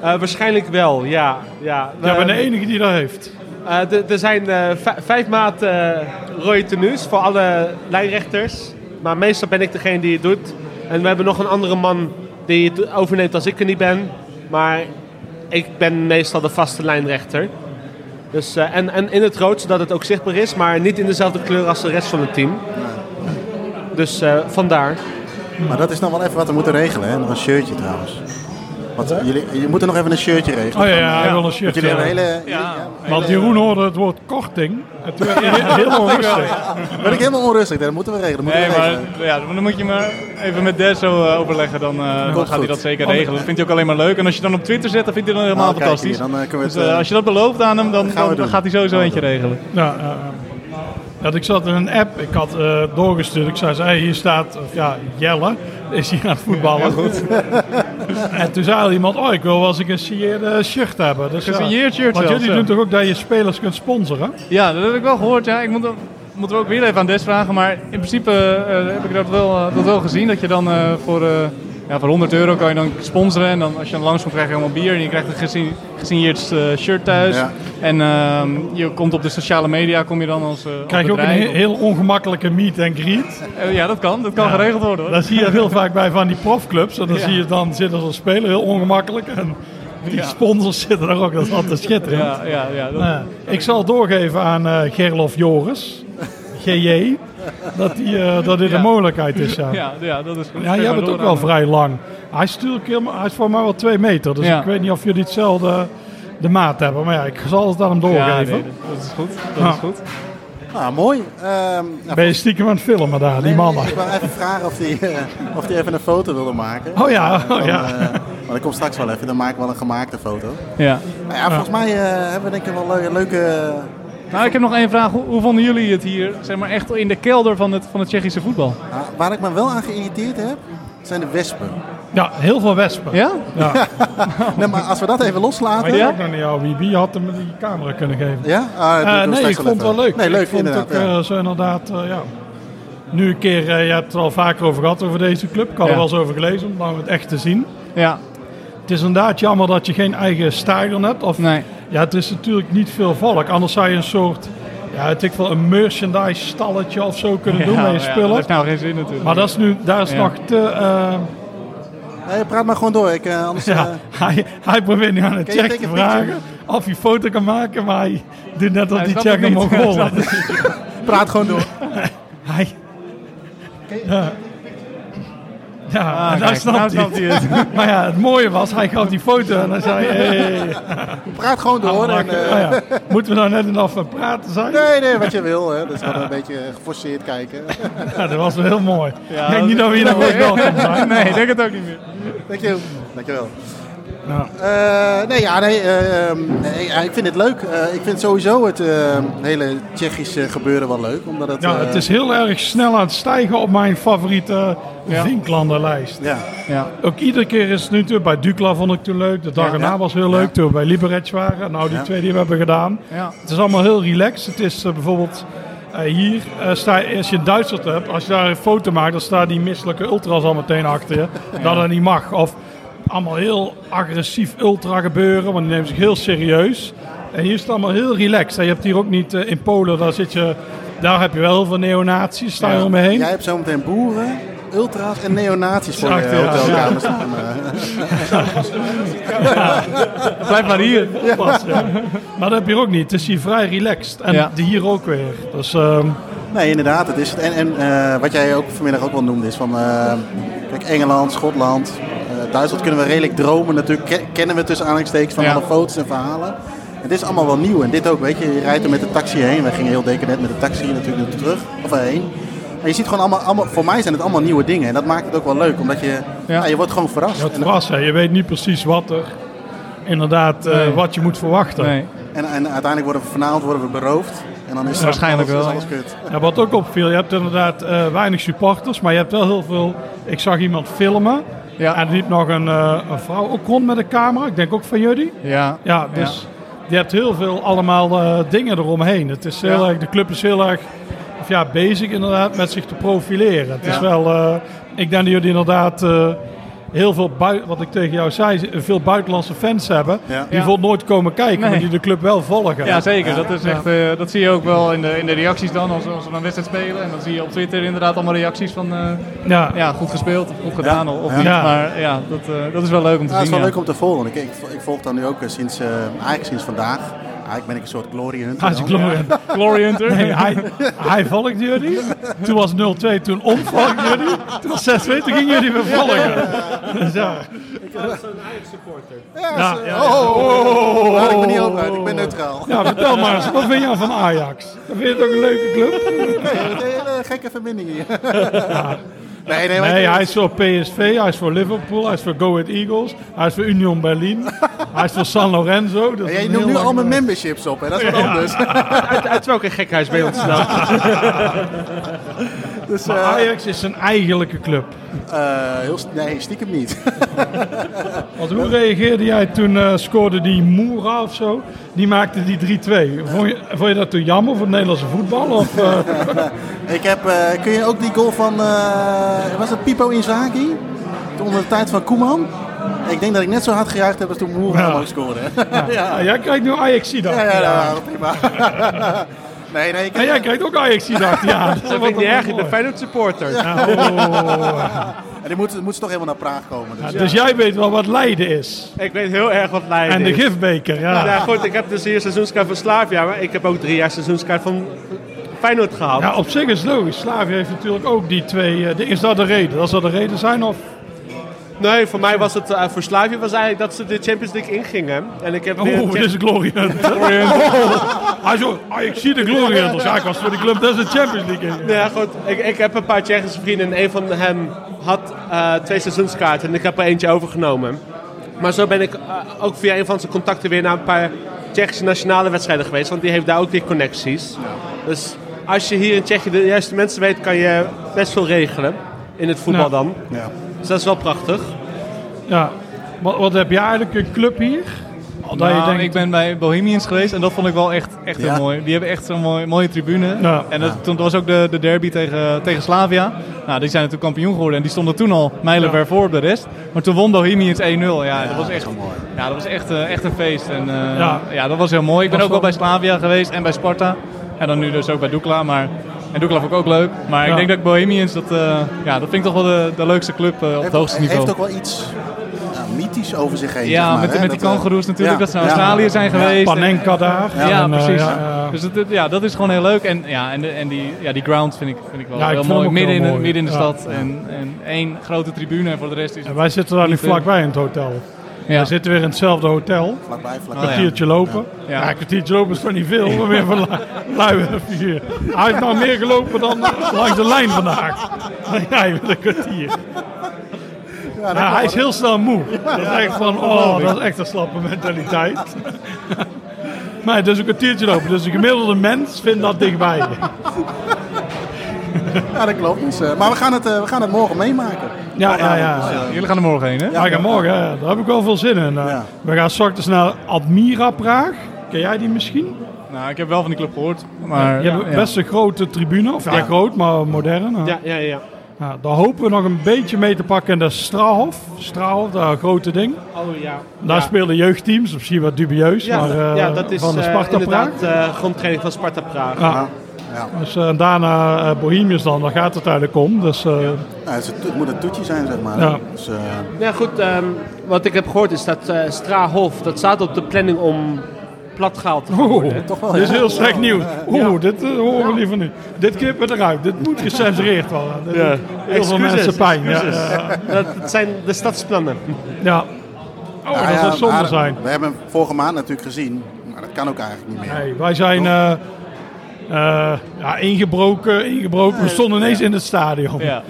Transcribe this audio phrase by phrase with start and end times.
[0.00, 1.38] waarschijnlijk wel, ja.
[1.60, 1.92] ja.
[2.02, 3.30] jij bent de enige die dat heeft?
[4.08, 5.26] Er zijn vij- vijf
[5.60, 5.90] eh,
[6.38, 8.72] rode tenues voor alle lijnrechters.
[9.02, 10.54] Maar meestal ben ik degene die het doet.
[10.88, 12.12] En we hebben nog een andere man
[12.46, 14.10] die het overneemt als ik er niet ben.
[14.48, 14.80] Maar
[15.48, 17.48] ik ben meestal de vaste lijnrechter.
[18.30, 20.54] Dus, eh, en, en in het rood, zodat het ook zichtbaar is.
[20.54, 22.58] Maar niet in dezelfde kleur als de rest van het team.
[23.94, 24.96] Dus eh, vandaar.
[25.68, 27.08] Maar dat is nog wel even wat we moeten regelen.
[27.08, 27.18] Hè?
[27.18, 28.20] Nog een shirtje trouwens.
[28.96, 30.86] Want jullie, je moet er nog even een shirtje regelen.
[30.86, 31.74] Oh ja, ja, hij wil een Want shirt.
[31.74, 32.40] jullie hebben een hele...
[32.44, 32.74] Ja.
[33.02, 34.78] hele- Want Jeroen hoorde het woord korting.
[35.02, 35.38] Het werd
[35.82, 36.74] heel onrustig.
[37.02, 37.78] Ben ik helemaal onrustig.
[37.78, 38.44] Dat moeten we regelen.
[38.44, 39.26] Moeten Nee, we maar regelen.
[39.26, 40.10] ja, dan moet je maar
[40.42, 41.80] even met Des zo eh, overleggen.
[41.80, 43.34] Dan, eh, dan gaat hij dat zeker regelen.
[43.34, 44.16] Dat vindt hij ook alleen maar leuk.
[44.18, 46.18] En als je dan op Twitter zet, dan vindt hij dat helemaal Nou, kijk fantastisch.
[46.18, 49.00] hier, dan, eh, dus als je dat belooft aan hem, dan, dan, gaat hij sowieso
[49.00, 49.58] eentje regelen.
[49.70, 49.96] Ja,
[51.22, 53.48] Ja, ik zat in een app, ik had eh, doorgestuurd.
[53.48, 55.54] Ik zei, ze, hey, hier staat, of ja, Jelle
[55.90, 56.92] is hier aan het voetballen.
[58.40, 61.30] en toen zei iemand, oh, ik wil wel eens een gesigneerde shirt hebben.
[61.30, 61.44] Dus.
[61.44, 62.66] Gesigneerd shirt Want zelfs, jullie ja.
[62.66, 64.32] doen toch ook dat je spelers kunt sponsoren?
[64.48, 65.44] Ja, dat heb ik wel gehoord.
[65.44, 65.60] Ja.
[65.62, 65.86] Ik moet,
[66.34, 67.54] moet er ook weer even aan Des vragen.
[67.54, 70.26] Maar in principe eh, heb ik dat wel, eh, dat wel gezien.
[70.26, 71.30] Dat je dan eh, voor, eh,
[71.88, 73.48] ja, voor 100 euro kan je dan sponsoren.
[73.48, 74.92] En dan, als je dan langskomt krijg je allemaal bier.
[74.94, 77.36] En je krijgt een gesign- gesigneerd eh, shirt thuis.
[77.36, 77.52] Ja.
[77.80, 81.12] En ehm, je komt op de sociale media kom je dan als, als Krijg je
[81.12, 83.48] ook een he- heel ongemakkelijk meet and greet.
[83.58, 84.22] Eh, ja, dat kan.
[84.22, 84.50] Dat kan Ja.
[84.50, 85.14] geregeld worden hoor.
[85.14, 86.98] Dat zie je heel vaak bij van die profclubs.
[86.98, 87.22] En dan Ja.
[87.22, 89.26] zie je dan zitten zo'n speler heel ongemakkelijk.
[89.36, 89.54] En
[90.04, 90.22] die Ja.
[90.26, 91.32] sponsors zitten daar ook.
[91.32, 92.22] Dat is altijd schitterend.
[92.22, 92.90] Ja, ja, ja.
[92.90, 96.04] Dat, Nou ik zal doorgeven aan eh Gerlof Joris,
[96.72, 97.16] GJ,
[97.76, 98.76] dat, die, eh, dat dit Ja.
[98.76, 99.54] een mogelijkheid is.
[99.54, 99.92] Ja, ja.
[100.00, 100.62] ja, ja, dat is goed.
[100.62, 101.96] jij Geef bent maar ook wel vrij lang.
[102.30, 104.58] Hij is, helemaal, hij is voor mij wel twee meter, dus Ja.
[104.58, 105.86] ik weet niet of jullie hetzelfde
[106.38, 107.04] de maat hebben.
[107.04, 108.52] Maar ja, ik zal het aan hem Ja, doorgeven.
[108.52, 109.28] nee, dat is goed.
[109.54, 109.68] Dat Ja.
[109.70, 110.00] is goed.
[110.72, 111.22] Ah, mooi.
[111.42, 113.86] Ehm, nou, Ben je stiekem aan het filmen daar, die nee, mannen?
[113.88, 114.98] Ik wil even vragen of hij
[115.56, 116.92] of die even een foto wilde maken.
[117.02, 117.84] Oh ja, oh Dan, ja.
[117.84, 118.08] eh,
[118.46, 120.46] maar ik kom straks wel even, dan maak ik wel een gemaakte foto.
[120.76, 120.98] Ja.
[121.28, 122.00] Nou ja, volgens mij eh,
[122.30, 123.12] hebben we denk ik wel leuke...
[123.12, 123.72] leuke
[124.32, 125.10] Nou, ik heb nog één vraag.
[125.10, 128.00] Hoe, hoe vonden jullie het hier, zeg maar, echt in de kelder van het, van
[128.00, 128.74] het Tsjechische voetbal?
[128.92, 130.56] ah, waar ik me wel aan geïrriteerd heb,
[131.02, 131.70] zijn de wespen.
[132.12, 133.14] Ja, heel veel wespen.
[133.14, 133.30] Ja?
[133.56, 133.72] Ja.
[134.56, 135.88] Nee, maar als we dat even Maar loslaten...
[135.88, 136.08] ik Ja?
[136.08, 138.38] ook nog niet jou, wie, wie had hem die camera kunnen geven?
[138.42, 138.66] Ja?
[138.78, 140.16] Ah, Eh, nee, ik vond het wel leuk.
[140.16, 141.02] Nee, leuk ik vond het inderdaad.
[141.02, 141.16] ook ja.
[141.18, 142.18] eh, zo inderdaad, eh, ja.
[143.10, 145.70] Nu een keer, eh, je hebt het er al vaker over gehad over deze club.
[145.70, 145.98] Ik had er Ja.
[145.98, 147.66] wel eens over gelezen om nou het echt te zien.
[147.92, 148.18] Ja.
[148.80, 151.22] Het is inderdaad jammer dat je geen eigen stadion hebt.
[151.22, 151.62] Of, Nee.
[151.88, 153.48] Ja, het is natuurlijk niet veel volk.
[153.48, 154.48] Anders zou je een soort,
[154.94, 158.04] ja, het ik wel een merchandise stalletje of zo kunnen doen ja, met je ja,
[158.04, 158.34] dat spullen.
[158.36, 159.24] heeft nou geen zin natuurlijk.
[159.24, 160.16] maar dat is nu, daar is Ja.
[160.16, 160.58] nog te...
[160.58, 161.14] eh,
[162.28, 163.10] Nee, praat maar gewoon door.
[163.12, 166.84] Ik, eh, anders, ja, eh, hij, hij probeert nu aan you check te vragen of
[166.84, 168.22] hij foto kan maken, maar hij
[168.58, 171.64] doet net als Hij die check het hem ook het praat gewoon door.
[172.42, 172.68] Hij...
[175.96, 176.02] Ja.
[176.02, 177.42] Ja, Ah, en kijk, snapt nou hij snapt hij het.
[177.66, 177.74] het.
[177.76, 180.06] Maar ja, het mooie was, hij gaf die foto en hij zei...
[180.06, 180.76] Hey,
[181.36, 182.08] Praat gewoon door.
[182.08, 182.80] En, eh, ja.
[183.08, 184.72] Moeten we nou net enough van praten zijn?
[184.72, 185.70] Nee, nee, wat je wil.
[185.70, 185.86] Hè.
[185.86, 187.64] Dus gewoon een beetje geforceerd kijken.
[188.16, 189.12] Ja, dat was wel heel mooi.
[189.28, 191.08] Ja, ik denk niet dat we hier nog wel zijn.
[191.08, 191.98] Nee, ik denk het ook niet meer.
[192.48, 192.78] Dankjewel.
[193.14, 193.48] Dankjewel.
[194.28, 194.46] Ja.
[195.22, 197.60] Eh, nee, ja, nee, eh, ehm, nee, ja, ik vind het leuk.
[197.62, 198.86] Eh, ik vind sowieso het eh,
[199.42, 201.20] hele Tsjechische gebeuren wel leuk.
[201.26, 204.76] Omdat het, Ja, eh, het is heel erg snel aan het stijgen op mijn favoriete
[205.06, 205.22] Ja.
[205.22, 206.18] Vinklandenlijst.
[206.22, 206.86] Ja, Ja.
[207.02, 209.42] Ook iedere keer is het nu natuurlijk bij Dukla vond ik toen leuk.
[209.42, 209.98] De dag erna Ja.
[209.98, 210.40] was heel leuk.
[210.46, 210.52] Ja.
[210.52, 211.70] Toen we bij Liberec waren.
[211.70, 212.02] Nou, die Ja.
[212.04, 212.98] twee die we hebben gedaan.
[213.14, 213.32] Ja.
[213.40, 214.46] Het is allemaal heel relaxed.
[214.46, 215.44] Het is eh, bijvoorbeeld
[215.92, 219.12] eh, hier, eh, sta, als je in Duitsland hebt, als je daar een foto maakt,
[219.12, 221.26] dan staan die misselijke ultras al meteen achter je.
[221.62, 222.32] Dat dat niet mag.
[222.32, 222.54] Of
[223.06, 226.92] allemaal heel agressief ultra gebeuren, want die nemen zich heel serieus.
[227.32, 228.58] En hier is het allemaal heel relaxed.
[228.58, 230.54] En je hebt hier ook niet eh, in Polen, daar zit je,
[231.00, 233.18] daar heb je wel heel veel neonazies, staan er om me heen.
[233.18, 234.38] jij hebt zometeen boeren,
[234.74, 236.56] ultra's en neonazies voor je Zacht, ja.
[236.58, 237.28] hotelkamer staan.
[240.46, 241.06] Blijf maar hier.
[241.36, 241.84] Pas, ja.
[242.38, 243.02] Maar dat heb je hier ook niet.
[243.02, 244.20] Het is hier vrij relaxed.
[244.20, 244.50] En Ja.
[244.54, 245.34] die hier ook weer.
[245.52, 246.06] Dus ehm,
[246.54, 247.06] Nee, inderdaad.
[247.06, 247.38] Het is het.
[247.38, 249.78] En, en eh, wat jij ook vanmiddag ook wel noemde is van...
[249.78, 250.12] eh,
[250.70, 251.92] kijk, Engeland, Schotland,
[252.56, 253.74] Duitsland kunnen we redelijk dromen.
[253.74, 255.52] Natuurlijk ke- kennen we tussen aanhalingstekens van Ja.
[255.52, 256.54] alle foto's en verhalen.
[257.00, 257.82] Het is allemaal wel nieuw.
[257.82, 258.52] En dit ook, weet je.
[258.54, 259.62] Je rijdt er met de taxi heen.
[259.62, 261.58] We gingen heel decadent met de taxi natuurlijk er terug.
[261.84, 262.22] Of heen.
[262.78, 263.64] Maar je ziet gewoon allemaal, allemaal...
[263.64, 264.88] Voor mij zijn het allemaal nieuwe dingen.
[264.88, 265.80] En dat maakt het ook wel leuk.
[265.80, 266.18] Omdat je...
[266.46, 266.66] Ja.
[266.66, 267.40] je wordt gewoon verrast.
[267.42, 268.00] Wat En- verrassen.
[268.04, 269.24] Je weet niet precies wat er
[270.04, 271.84] inderdaad, eh, wat je moet verwachten.
[271.84, 272.04] Nee.
[272.32, 274.42] En, en uiteindelijk worden we vanavond worden we beroofd.
[274.68, 276.16] En dan is Waarschijnlijk alles, wel, is alles kut.
[276.30, 279.62] Ja, wat ook opviel, je hebt inderdaad eh, weinig supporters, maar je hebt wel heel
[279.62, 279.94] veel...
[280.24, 281.42] Ik zag iemand filmen
[281.76, 281.94] Ja.
[281.94, 284.46] en er liep nog een, eh, een vrouw ook rond met een camera.
[284.46, 285.32] Ik denk ook van jullie.
[285.40, 285.78] Ja.
[285.82, 286.46] Ja, dus
[286.88, 289.28] je hebt heel veel allemaal eh, dingen eromheen.
[289.28, 289.88] Het is heel Ja.
[289.88, 290.80] erg, de club is heel erg
[291.40, 293.70] of ja, bezig inderdaad met zich te profileren.
[293.72, 294.00] Het is Ja.
[294.00, 294.54] wel, eh,
[294.94, 296.06] ik denk dat jullie inderdaad
[296.92, 297.30] heel veel,
[297.66, 300.18] wat ik tegen jou zei, veel buitenlandse fans hebben.
[300.26, 300.32] Ja.
[300.32, 300.46] Die Ja.
[300.48, 301.70] bijvoorbeeld nooit komen kijken, Nee.
[301.70, 302.84] maar die de club wel volgen.
[302.84, 303.34] Ja, zeker.
[303.34, 305.90] Dat, is echt, eh, dat zie je ook wel in de, in de reacties dan,
[305.90, 307.02] als, als we een wedstrijd spelen.
[307.02, 309.10] En dan zie je op Twitter inderdaad allemaal reacties van, eh,
[309.46, 309.70] ja.
[309.74, 311.44] ja, goed gespeeld of goed gedaan of, niet.
[311.44, 311.62] Ja.
[311.62, 313.58] Maar ja, dat, eh, dat is wel leuk om te Ja, het is zien.
[313.58, 313.74] wel ja.
[313.74, 314.26] leuk om te volgen.
[314.26, 316.98] Ik, ik, ik volg dan nu ook sinds, eh, eigenlijk sinds vandaag.
[317.48, 318.62] Eigenlijk ben ik een soort glory hunter.
[318.62, 318.86] Hij is dan.
[318.88, 319.24] Glory.
[319.48, 320.14] Glory Hunter.
[320.16, 320.56] Nee, hij,
[321.12, 321.98] hij volgde jullie.
[322.42, 324.34] Toen was 0-2, toen ontvolgde jullie.
[324.60, 326.34] Toen was 6-2, toen gingen jullie weer volgen.
[326.98, 327.34] Dus ja.
[327.92, 331.94] Ja, Ja, zo- ja, oh, oh, oh, oh, laat ik me niet over uit.
[331.94, 332.64] Ik ben neutraal.
[332.68, 334.66] ja, vertel maar eens, wat vind je van Ajax?
[334.86, 335.90] Vind je het ook een leuke club?
[336.18, 336.36] Nee,
[336.70, 338.06] een hele gekke verbinding hier.
[339.46, 343.14] Nee, hij is voor PSV, hij is voor Liverpool, hij is voor Go Ahead Eagles,
[343.34, 344.48] hij is voor Union Berlin,
[344.94, 346.14] hij is voor San Lorenzo.
[346.14, 347.88] Dat Jij noemt nu al mijn memberships op, hè?
[347.88, 348.54] dat is wat anders.
[348.54, 350.66] Uit, uit welke gekhuis ben je ontstaan?
[352.86, 354.84] Dus, Maar eh, Ajax is zijn eigenlijke club.
[355.32, 355.38] eh,
[355.80, 356.98] heel, nee, stiekem niet.
[358.38, 361.62] Want hoe reageerde jij toen eh, scoorde die Moera of zo?
[361.92, 362.80] Die maakte die 3-2.
[363.24, 365.46] Vond je, vond je dat toen jammer voor het Nederlandse voetbal?
[365.46, 365.68] Of,
[366.96, 367.18] ik heb,
[367.62, 368.56] kun je ook die goal van,
[369.58, 370.66] was het Pipo Inzaghi?
[371.36, 372.46] Toen Onder de tijd van Koeman?
[373.08, 374.92] Ik denk dat ik net zo hard gejuicht heb als toen Moera Ja.
[374.92, 375.40] ook scoorde.
[375.70, 377.60] ja, ja, jij krijgt nu Ajax ja, ja, ja.
[377.60, 378.34] ja, prima.
[379.76, 381.66] Nee, nee, ik En jij krijgt ook Ajax dacht ja.
[381.74, 383.48] Dat vind ik niet erg, ik ben Feyenoord supporter.
[385.46, 386.96] En die moet, moet ze toch helemaal naar Praag komen.
[387.02, 388.92] Dus, Ja, dus jij weet wel wat Leiden is.
[388.98, 390.42] Ik weet heel erg wat Leiden En de is.
[390.42, 391.24] gifbeker, ja.
[391.24, 394.10] Ja, goed, ik heb dus hier seizoenskaart van Slavia, maar ik heb ook drie jaar
[394.10, 394.86] seizoenskaart van
[395.58, 396.20] Feyenoord gehad.
[396.20, 397.18] Ja, op zich is het logisch.
[397.18, 399.12] Slavia heeft natuurlijk ook die twee dingen.
[399.12, 399.78] Is dat de reden?
[399.78, 400.62] Dat zou de reden zijn?
[400.62, 400.76] Of?
[401.78, 404.76] Nee, voor mij was het, eh, voor Slavia was eigenlijk dat ze de Champions League
[404.76, 405.24] ingingen.
[405.42, 407.16] En ik heb weer Oh, dit is een Hunter.
[408.42, 410.02] Hij zo, Ajax zie de Glory Hunters.
[410.02, 411.68] Ja, ik was voor die club, dat is de Champions League.
[411.68, 411.88] in.
[411.88, 412.28] Ja, goed.
[412.44, 414.68] Ik, ik heb een paar Tsjechische vrienden en een van hen
[415.02, 417.98] had eh, twee seizoenskaarten en ik heb er eentje overgenomen.
[418.60, 419.20] Maar zo ben ik eh,
[419.60, 421.30] ook via een van zijn contacten weer naar een paar
[421.72, 424.56] Tsjechische nationale wedstrijden geweest, want die heeft daar ook weer connecties.
[425.06, 427.84] Dus als je hier in Tsjechië de juiste mensen weet, kan je
[428.14, 428.94] best veel regelen.
[429.36, 430.14] In het voetbal dan.
[430.30, 430.50] ja.
[430.86, 431.60] Dus dat is wel prachtig.
[432.46, 432.70] Ja.
[433.22, 434.82] Wat, wat heb je eigenlijk een club hier?
[435.56, 438.40] Nou, je denkt, ik ben bij Bohemians geweest en dat vond ik wel echt, echt
[438.40, 438.52] Ja.
[438.54, 438.80] heel mooi.
[438.82, 440.36] Die hebben echt zo'n mooi, mooie tribune.
[440.42, 440.64] Ja.
[440.68, 443.32] En dat, toen was ook de, de derby tegen, tegen Slavia.
[443.66, 446.06] Nou, die zijn natuurlijk kampioen geworden en die stonden toen al mijlenver Ja.
[446.06, 446.66] voor op de rest.
[446.92, 447.84] Maar toen won Bohemians 1-0.
[448.24, 448.86] Ja, dat was echt,
[449.36, 450.68] ja, dat was echt, eh, echt een feest.
[450.68, 451.40] En, eh, Ja.
[451.50, 451.68] ja.
[451.68, 452.24] dat was heel mooi.
[452.24, 454.16] Ik ben ook wel wel- bij Slavia geweest en bij Sparta.
[454.58, 455.62] En dan nu dus ook bij Dukla.
[455.62, 455.88] Maar,
[456.36, 457.10] en Dukla vond ik ook leuk.
[457.28, 457.50] Maar Ja.
[457.50, 460.34] ik denk dat Bohemians, dat, eh, ja, dat vind ik toch wel de, de leukste
[460.34, 461.38] club eh, op het Heeft, hoogste niveau.
[461.40, 462.04] heeft ook wel iets
[462.74, 463.82] ja, mythisch over zich heen.
[463.82, 464.40] zeg Ja, maar, met, hè?
[464.40, 465.72] met die Dat, eh, kangoeroes natuurlijk, ja, dat ze naar ja.
[465.72, 466.38] Australië zijn Ja.
[466.38, 466.58] geweest.
[466.68, 467.50] En- Panenka daar.
[467.68, 468.22] Ja, En, precies.
[468.70, 470.02] Dus het, ja, dat is gewoon heel leuk.
[470.02, 472.44] En, ja, en, de, en die, ja, die ground vind ik, vind ik wel Ja,
[472.44, 472.86] ik heel hem mooi.
[472.86, 473.40] ook Midden heel in, mooi.
[473.42, 473.78] midden in de Ja.
[473.78, 474.06] stad.
[474.06, 476.56] En, en één grote tribune en voor de rest is En het...
[476.56, 478.12] wij zitten daar nu vlakbij in het hotel.
[478.66, 478.80] Ja.
[478.80, 480.18] We zitten weer in hetzelfde hotel.
[480.26, 480.76] Vlakbij, vlakbij.
[480.76, 480.86] Oh, ja.
[480.86, 481.64] kwartiertje lopen.
[481.86, 482.00] Ja.
[482.00, 482.08] Ja.
[482.08, 483.78] een kwartiertje lopen is toch niet veel, maar meer van
[484.36, 484.66] lui-.
[485.54, 486.80] Hij heeft nou meer gelopen dan
[487.12, 488.30] langs de lijn vandaag.
[488.90, 489.90] Jij met een kwartier.
[491.40, 492.62] Ja, hij is heel snel moe.
[492.84, 495.58] Dat is echt van, oh, dat is echt een slappe mentaliteit.
[497.24, 500.22] Maar het is een kwartiertje lopen, dus een gemiddelde mens vindt dat dichtbij.
[502.54, 503.00] Ja, dat klopt.
[503.04, 505.08] Dus, eh, maar we gaan, het, eh, we gaan het morgen meemaken.
[505.36, 506.00] Ja, ja, ja.
[506.32, 507.06] Jullie gaan er morgen heen, hè?
[507.06, 507.98] Ja, ik ga morgen, hè.
[508.00, 508.92] daar heb ik wel veel zin in.
[508.94, 509.24] Uh, Ja.
[509.40, 511.50] We gaan straks naar Admira Praag.
[511.90, 512.76] Ken jij die misschien?
[513.12, 514.24] Nou, ik heb wel van die club gehoord.
[514.44, 515.14] Maar, Je hebt ja.
[515.14, 516.34] best een grote tribune.
[516.34, 516.62] Of ja, Ja.
[516.62, 517.76] groot, maar modern.
[517.86, 518.38] Ja, ja, ja.
[518.78, 521.56] Nou, daar hopen we nog een beetje mee te pakken in de Strahof.
[521.78, 523.14] Strahof, dat grote ding.
[523.34, 523.78] Oh ja.
[524.00, 524.22] Daar ja.
[524.22, 526.04] spelen jeugdteams, misschien wat dubieus.
[526.04, 527.86] Ja, maar, eh, ja, dat is van de eh, Sparta Praag.
[527.86, 529.60] inderdaad eh, grondtraining van Sparta Praag.
[529.60, 529.88] Ja.
[530.36, 530.58] Ja.
[530.58, 533.40] Dus, eh, en daarna eh, Bohemians dan, daar gaat het eigenlijk om.
[533.40, 533.88] Dus, eh, Nou,
[534.36, 535.78] het, moet een toetje zijn, zeg maar.
[535.78, 535.98] Ja.
[536.12, 536.34] Dus, eh,
[536.78, 537.44] Ja goed, ehm,
[537.86, 541.20] wat ik heb gehoord is dat eh Strahof, dat staat op de planning om
[541.74, 542.84] plat gehaald te Oeh, worden.
[542.84, 544.02] Toch wel, dit is heel slecht nieuws.
[544.28, 545.70] Oeh, dit horen we liever niet.
[545.98, 546.82] Dit knippen we eruit.
[546.82, 548.14] Dit moet gecensureerd worden.
[548.26, 548.56] Dit Ja.
[548.86, 549.82] heel veel mensen pijn.
[550.66, 552.16] Dat, dat zijn de stadsplannen.
[552.62, 552.84] ja.
[553.64, 554.76] Oh, Nou dat ja, zou zonde maar zijn.
[554.82, 556.42] We hebben hem vorige maand natuurlijk gezien.
[556.72, 557.72] Maar dat kan ook eigenlijk niet meer.
[557.78, 558.46] Nee, wij zijn
[560.38, 562.02] ja, ingebroken, ingebroken.
[562.02, 563.40] We stonden ineens in het stadion.
[563.40, 563.62] Ja.